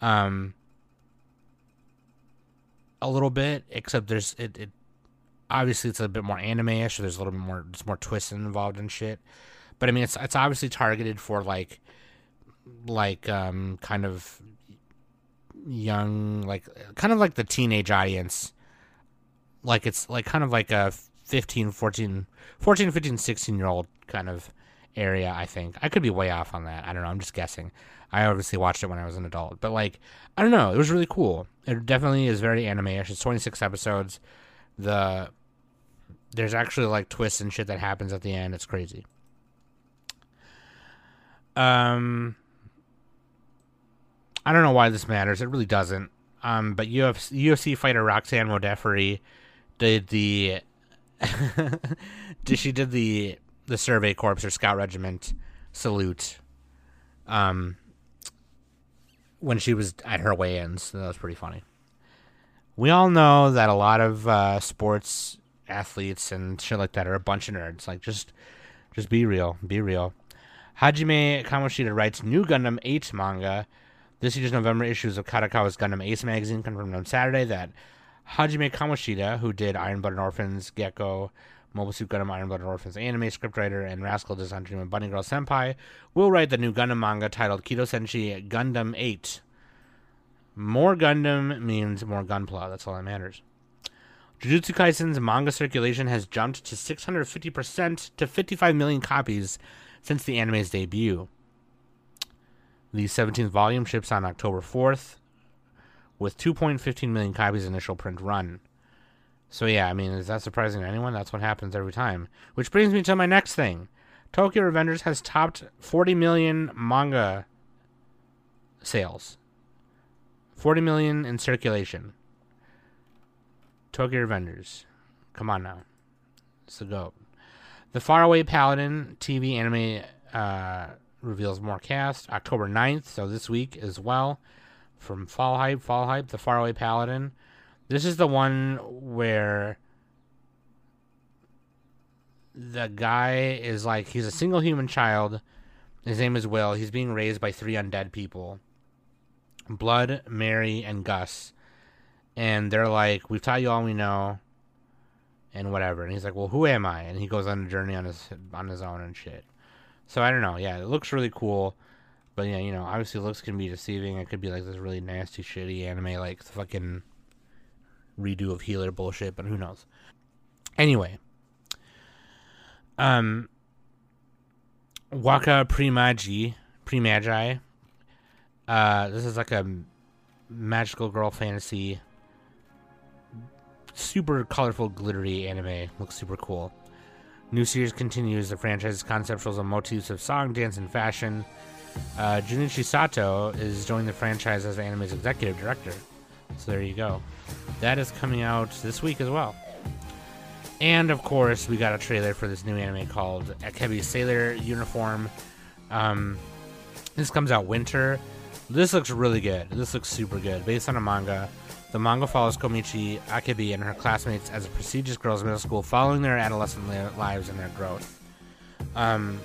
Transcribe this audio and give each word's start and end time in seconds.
Um, 0.01 0.53
a 3.01 3.09
little 3.09 3.29
bit, 3.29 3.63
except 3.69 4.07
there's 4.07 4.35
it, 4.37 4.57
it 4.57 4.69
obviously 5.49 5.89
it's 5.89 5.99
a 5.99 6.09
bit 6.09 6.23
more 6.23 6.39
anime-ish, 6.39 6.97
so 6.97 7.03
there's 7.03 7.15
a 7.15 7.19
little 7.19 7.31
bit 7.31 7.41
more 7.41 7.65
there's 7.69 7.85
more 7.85 7.97
twists 7.97 8.31
involved 8.31 8.77
and 8.77 8.91
shit. 8.91 9.19
But 9.79 9.89
I 9.89 9.91
mean 9.91 10.03
it's 10.03 10.17
it's 10.19 10.35
obviously 10.35 10.69
targeted 10.69 11.19
for 11.19 11.43
like 11.43 11.79
like 12.85 13.29
um 13.29 13.77
kind 13.81 14.05
of 14.05 14.41
young 15.65 16.41
like 16.43 16.65
kind 16.95 17.11
of 17.13 17.19
like 17.19 17.35
the 17.35 17.43
teenage 17.43 17.91
audience. 17.91 18.53
Like 19.63 19.85
it's 19.85 20.09
like 20.09 20.25
kind 20.25 20.43
of 20.43 20.51
like 20.51 20.71
a 20.71 20.91
15 21.25 21.71
14 21.71 22.25
14 22.59 22.91
15 22.91 23.17
16 23.17 23.57
year 23.57 23.67
old 23.67 23.87
kind 24.07 24.29
of 24.29 24.51
area, 24.95 25.31
I 25.35 25.45
think. 25.45 25.77
I 25.81 25.89
could 25.89 26.01
be 26.01 26.09
way 26.09 26.31
off 26.31 26.53
on 26.53 26.65
that. 26.65 26.85
I 26.87 26.93
don't 26.93 27.03
know. 27.03 27.09
I'm 27.09 27.19
just 27.19 27.33
guessing. 27.33 27.71
I 28.11 28.25
obviously 28.25 28.57
watched 28.57 28.83
it 28.83 28.87
when 28.87 28.99
I 28.99 29.05
was 29.05 29.17
an 29.17 29.25
adult, 29.25 29.59
but 29.59 29.71
like, 29.71 29.99
I 30.37 30.41
don't 30.41 30.51
know. 30.51 30.71
It 30.73 30.77
was 30.77 30.89
really 30.89 31.07
cool. 31.09 31.45
It 31.65 31.85
definitely 31.85 32.27
is 32.27 32.39
very 32.39 32.65
anime-ish. 32.65 33.09
It's 33.09 33.19
26 33.19 33.61
episodes. 33.61 34.19
The 34.79 35.29
there's 36.31 36.53
actually 36.53 36.87
like 36.87 37.09
twists 37.09 37.41
and 37.41 37.51
shit 37.51 37.67
that 37.67 37.79
happens 37.79 38.13
at 38.13 38.21
the 38.21 38.33
end. 38.33 38.53
It's 38.53 38.65
crazy. 38.65 39.05
Um, 41.57 42.35
I 44.45 44.53
don't 44.53 44.63
know 44.63 44.71
why 44.71 44.89
this 44.89 45.07
matters. 45.07 45.41
It 45.41 45.49
really 45.49 45.65
doesn't. 45.65 46.11
Um, 46.43 46.75
but 46.75 46.87
UFC, 46.87 47.43
UFC 47.45 47.77
fighter 47.77 48.03
Roxanne 48.03 48.47
Modafferi 48.47 49.19
did 49.79 50.07
the 50.07 50.61
did 52.45 52.59
she 52.59 52.71
did 52.71 52.91
the 52.91 53.37
the 53.65 53.77
Survey 53.77 54.13
Corps 54.13 54.45
or 54.45 54.49
Scout 54.49 54.77
Regiment 54.77 55.33
salute. 55.71 56.37
Um, 57.27 57.77
when 59.39 59.59
she 59.59 59.73
was 59.73 59.93
at 60.05 60.21
her 60.21 60.33
weigh-ins, 60.33 60.83
so 60.83 60.99
that 60.99 61.07
was 61.07 61.17
pretty 61.17 61.35
funny. 61.35 61.63
We 62.75 62.89
all 62.89 63.09
know 63.09 63.51
that 63.51 63.69
a 63.69 63.73
lot 63.73 63.99
of 64.01 64.27
uh, 64.27 64.59
sports 64.59 65.37
athletes 65.67 66.31
and 66.31 66.59
shit 66.61 66.79
like 66.79 66.93
that 66.93 67.07
are 67.07 67.13
a 67.13 67.19
bunch 67.19 67.49
of 67.49 67.55
nerds. 67.55 67.87
Like, 67.87 68.01
just, 68.01 68.31
just 68.95 69.09
be 69.09 69.25
real, 69.25 69.57
be 69.65 69.81
real. 69.81 70.13
Hajime 70.81 71.43
Kamoshida 71.43 71.95
writes 71.95 72.21
new 72.21 72.45
Gundam 72.45 72.77
8 72.83 73.11
manga. 73.11 73.65
This 74.19 74.37
year's 74.37 74.51
November 74.51 74.85
issues 74.85 75.17
of 75.17 75.25
Kadokawa's 75.25 75.75
Gundam 75.75 76.05
Ace 76.05 76.23
magazine 76.23 76.61
confirmed 76.61 76.93
on 76.93 77.03
Saturday 77.03 77.45
that 77.45 77.71
Hajime 78.33 78.71
Kamoshida, 78.71 79.39
who 79.39 79.51
did 79.53 79.75
Iron 79.75 80.01
Blooded 80.01 80.19
Orphans, 80.19 80.71
Gekko, 80.75 81.31
Mobile 81.73 81.93
Suit 81.93 82.09
Gundam 82.09 82.29
Iron 82.29 82.47
Blooded 82.47 82.67
Orphans 82.67 82.95
anime 82.95 83.23
scriptwriter 83.23 83.91
and 83.91 84.03
Rascal 84.03 84.35
Does 84.35 84.51
Not 84.51 84.65
Dream 84.65 84.79
of 84.79 84.91
Bunny 84.91 85.07
Girl 85.07 85.23
Senpai, 85.23 85.73
will 86.13 86.29
write 86.29 86.51
the 86.51 86.59
new 86.59 86.71
Gundam 86.71 86.99
manga 86.99 87.27
titled 87.27 87.63
Kido 87.63 87.81
Senshi 87.81 88.47
Gundam 88.47 88.93
8. 88.95 89.41
More 90.55 90.95
Gundam 90.95 91.59
means 91.59 92.05
more 92.05 92.23
gunpla. 92.23 92.69
That's 92.69 92.85
all 92.85 92.93
that 92.93 93.03
matters. 93.03 93.41
Jujutsu 94.39 94.75
Kaisen's 94.75 95.19
manga 95.19 95.51
circulation 95.51 96.05
has 96.05 96.27
jumped 96.27 96.63
to 96.65 96.75
650% 96.75 98.11
to 98.15 98.27
55 98.27 98.75
million 98.75 99.01
copies 99.01 99.57
since 100.07 100.23
the 100.23 100.39
anime's 100.39 100.69
debut. 100.69 101.27
The 102.93 103.05
17th 103.05 103.49
volume 103.49 103.83
ships 103.83 104.09
on 104.09 104.23
October 104.23 104.61
4th 104.61 105.17
with 106.17 106.37
2.15 106.37 107.09
million 107.09 107.33
copies 107.33 107.65
initial 107.65 107.97
print 107.97 108.21
run. 108.21 108.61
So 109.49 109.65
yeah, 109.65 109.89
I 109.89 109.93
mean, 109.93 110.11
is 110.11 110.27
that 110.27 110.41
surprising 110.41 110.79
to 110.79 110.87
anyone? 110.87 111.11
That's 111.11 111.33
what 111.33 111.41
happens 111.41 111.75
every 111.75 111.91
time. 111.91 112.29
Which 112.55 112.71
brings 112.71 112.93
me 112.93 113.03
to 113.03 113.17
my 113.17 113.25
next 113.25 113.55
thing. 113.55 113.89
Tokyo 114.31 114.63
Revengers 114.63 115.01
has 115.01 115.19
topped 115.19 115.65
40 115.79 116.15
million 116.15 116.71
manga 116.73 117.45
sales. 118.81 119.37
40 120.55 120.79
million 120.79 121.25
in 121.25 121.37
circulation. 121.37 122.13
Tokyo 123.91 124.25
Revengers. 124.25 124.85
Come 125.33 125.49
on 125.49 125.63
now. 125.63 125.79
It's 126.65 126.79
the 126.79 126.85
GOAT. 126.85 127.13
The 127.97 128.01
Faraway 128.01 128.43
Paladin 128.43 129.17
TV 129.19 129.55
anime 129.55 130.03
uh, 130.31 130.85
reveals 131.23 131.59
more 131.59 131.79
cast 131.79 132.29
October 132.29 132.69
9th, 132.69 133.05
so 133.05 133.27
this 133.27 133.49
week 133.49 133.75
as 133.75 133.99
well. 133.99 134.39
From 134.99 135.25
Fall 135.25 135.57
Hype, 135.57 135.81
Fall 135.81 136.05
Hype, 136.05 136.27
The 136.27 136.37
Faraway 136.37 136.73
Paladin. 136.73 137.31
This 137.87 138.05
is 138.05 138.17
the 138.17 138.27
one 138.27 138.77
where 138.83 139.79
the 142.53 142.87
guy 142.93 143.59
is 143.63 143.83
like, 143.83 144.09
he's 144.09 144.27
a 144.27 144.31
single 144.31 144.59
human 144.59 144.87
child. 144.87 145.41
His 146.05 146.19
name 146.19 146.35
is 146.35 146.45
Will. 146.45 146.73
He's 146.73 146.91
being 146.91 147.13
raised 147.13 147.41
by 147.41 147.51
three 147.51 147.73
undead 147.73 148.11
people 148.11 148.59
Blood, 149.67 150.21
Mary, 150.29 150.83
and 150.83 151.03
Gus. 151.03 151.51
And 152.35 152.69
they're 152.69 152.89
like, 152.89 153.31
We've 153.31 153.41
taught 153.41 153.63
you 153.63 153.71
all 153.71 153.83
we 153.83 153.95
know 153.95 154.37
and 155.53 155.71
whatever. 155.71 156.03
And 156.03 156.11
he's 156.11 156.23
like, 156.23 156.35
"Well, 156.35 156.47
who 156.47 156.65
am 156.65 156.85
I?" 156.85 157.01
And 157.03 157.19
he 157.19 157.27
goes 157.27 157.47
on 157.47 157.65
a 157.65 157.69
journey 157.69 157.95
on 157.95 158.05
his 158.05 158.29
on 158.53 158.67
his 158.67 158.81
own 158.81 159.01
and 159.01 159.15
shit. 159.15 159.43
So 160.07 160.21
I 160.21 160.31
don't 160.31 160.41
know. 160.41 160.57
Yeah, 160.57 160.77
it 160.77 160.87
looks 160.87 161.11
really 161.11 161.31
cool, 161.33 161.75
but 162.35 162.43
yeah, 162.43 162.57
you 162.57 162.71
know, 162.71 162.83
obviously 162.83 163.19
looks 163.19 163.41
can 163.41 163.57
be 163.57 163.67
deceiving. 163.67 164.17
It 164.17 164.29
could 164.29 164.41
be 164.41 164.49
like 164.49 164.65
this 164.65 164.77
really 164.77 165.01
nasty, 165.01 165.43
shitty 165.43 165.85
anime, 165.85 166.19
like 166.19 166.43
fucking 166.43 167.01
redo 168.19 168.51
of 168.51 168.61
Healer 168.61 168.91
bullshit. 168.91 169.35
But 169.35 169.45
who 169.45 169.57
knows? 169.57 169.85
Anyway, 170.77 171.17
um, 172.97 173.49
Waccha 175.11 175.65
Primagi 175.65 176.55
Primagi. 176.85 177.59
Uh, 178.67 179.09
this 179.09 179.25
is 179.25 179.37
like 179.37 179.51
a 179.51 179.65
magical 180.49 181.09
girl 181.09 181.31
fantasy 181.31 181.99
super 183.97 184.43
colorful, 184.45 184.89
glittery 184.89 185.47
anime. 185.47 185.89
Looks 185.99 186.15
super 186.15 186.37
cool. 186.37 186.71
New 187.51 187.65
series 187.65 187.91
continues 187.91 188.49
the 188.49 188.57
franchise's 188.57 189.03
conceptuals 189.03 189.57
and 189.57 189.67
motifs 189.67 190.09
of 190.09 190.21
song, 190.21 190.53
dance, 190.53 190.77
and 190.77 190.91
fashion. 190.91 191.45
Uh, 192.17 192.41
Junichi 192.41 192.83
Sato 192.83 193.49
is 193.49 193.85
joining 193.85 194.05
the 194.05 194.13
franchise 194.13 194.65
as 194.65 194.75
the 194.75 194.83
anime's 194.83 195.13
executive 195.13 195.57
director. 195.59 195.93
So 196.57 196.71
there 196.71 196.81
you 196.81 196.93
go. 196.93 197.21
That 197.79 197.97
is 197.97 198.11
coming 198.11 198.41
out 198.41 198.71
this 198.83 199.01
week 199.01 199.21
as 199.21 199.29
well. 199.29 199.55
And 200.79 201.09
of 201.09 201.23
course, 201.23 201.67
we 201.67 201.77
got 201.77 201.95
a 201.95 201.97
trailer 201.97 202.33
for 202.33 202.47
this 202.47 202.65
new 202.65 202.75
anime 202.75 203.07
called 203.07 203.45
Akebi 203.61 204.03
Sailor 204.03 204.53
Uniform. 204.53 205.29
Um, 205.89 206.37
this 207.15 207.31
comes 207.31 207.49
out 207.49 207.65
winter. 207.65 208.19
This 208.69 208.93
looks 208.93 209.09
really 209.09 209.41
good. 209.41 209.69
This 209.69 209.93
looks 209.93 210.09
super 210.09 210.37
good. 210.37 210.65
Based 210.65 210.87
on 210.87 210.97
a 210.97 211.01
manga. 211.01 211.49
The 211.97 212.03
manga 212.03 212.27
follows 212.27 212.57
Komichi 212.57 213.19
Akebi 213.21 213.73
and 213.73 213.83
her 213.83 213.95
classmates 213.95 214.51
as 214.51 214.67
a 214.67 214.69
prestigious 214.69 215.17
girls' 215.17 215.43
middle 215.43 215.57
school 215.57 215.81
following 215.81 216.21
their 216.21 216.37
adolescent 216.37 216.87
lives 217.17 217.49
and 217.49 217.57
their 217.57 217.69
growth. 217.69 218.21
Um, 218.95 219.39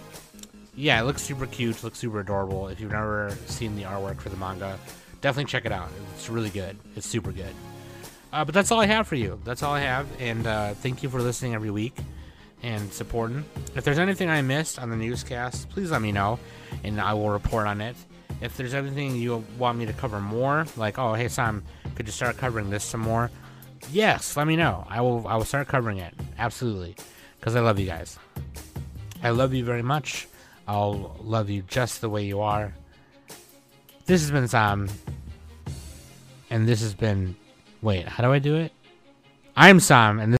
yeah, 0.75 1.01
it 1.01 1.05
looks 1.05 1.23
super 1.23 1.47
cute, 1.47 1.83
looks 1.83 1.99
super 1.99 2.21
adorable. 2.21 2.69
If 2.69 2.79
you've 2.79 2.93
never 2.93 3.35
seen 3.47 3.75
the 3.75 3.85
artwork 3.85 4.21
for 4.21 4.29
the 4.29 4.37
manga, 4.37 4.79
definitely 5.23 5.51
check 5.51 5.65
it 5.65 5.73
out. 5.73 5.89
It's 6.15 6.29
really 6.29 6.51
good. 6.51 6.77
It's 6.95 7.07
super 7.07 7.33
good. 7.33 7.55
Uh, 8.35 8.45
but 8.45 8.53
that's 8.53 8.71
all 8.71 8.81
I 8.81 8.87
have 8.87 9.09
for 9.09 9.15
you. 9.15 9.41
That's 9.45 9.63
all 9.63 9.73
I 9.73 9.81
have. 9.81 10.07
And 10.21 10.47
uh, 10.47 10.75
thank 10.75 11.03
you 11.03 11.09
for 11.09 11.23
listening 11.23 11.55
every 11.55 11.71
week 11.71 11.97
and 12.63 12.93
supporting. 12.93 13.47
If 13.77 13.85
there's 13.85 13.99
anything 13.99 14.29
I 14.29 14.43
missed 14.43 14.79
on 14.79 14.91
the 14.91 14.97
newscast, 14.97 15.71
please 15.71 15.91
let 15.91 16.03
me 16.03 16.13
know 16.13 16.39
and 16.85 17.01
I 17.01 17.15
will 17.15 17.31
report 17.31 17.67
on 17.67 17.81
it. 17.81 17.97
If 18.43 18.57
there's 18.57 18.75
anything 18.75 19.15
you 19.15 19.45
want 19.57 19.79
me 19.79 19.87
to 19.87 19.93
cover 19.93 20.21
more, 20.21 20.67
like, 20.77 20.99
oh, 20.99 21.15
hey, 21.15 21.29
Sam, 21.29 21.63
could 21.95 22.07
you 22.07 22.13
start 22.13 22.37
covering 22.37 22.71
this 22.71 22.83
some 22.83 23.01
more? 23.01 23.31
Yes, 23.91 24.37
let 24.37 24.47
me 24.47 24.57
know. 24.57 24.85
I 24.89 25.01
will. 25.01 25.27
I 25.27 25.37
will 25.37 25.45
start 25.45 25.69
covering 25.69 25.99
it. 25.99 26.15
Absolutely, 26.39 26.97
because 27.39 27.57
I 27.57 27.61
love 27.61 27.79
you 27.79 27.87
guys. 27.87 28.19
I 29.23 29.31
love 29.31 29.55
you 29.55 29.65
very 29.65 29.83
much. 29.83 30.29
I'll 30.69 31.17
love 31.21 31.51
you 31.51 31.63
just 31.63 32.01
the 32.01 32.09
way 32.09 32.25
you 32.25 32.41
are. 32.41 32.75
This 34.07 34.21
has 34.21 34.31
been 34.31 34.49
Sam, 34.49 34.89
and 36.51 36.69
this 36.69 36.81
has 36.83 36.95
been. 36.95 37.37
Wait, 37.81 38.07
how 38.07 38.23
do 38.23 38.33
I 38.33 38.39
do 38.39 38.57
it? 38.57 38.73
I'm 39.57 39.81
Sam, 39.81 40.21
and 40.21 40.27
this. 40.27 40.31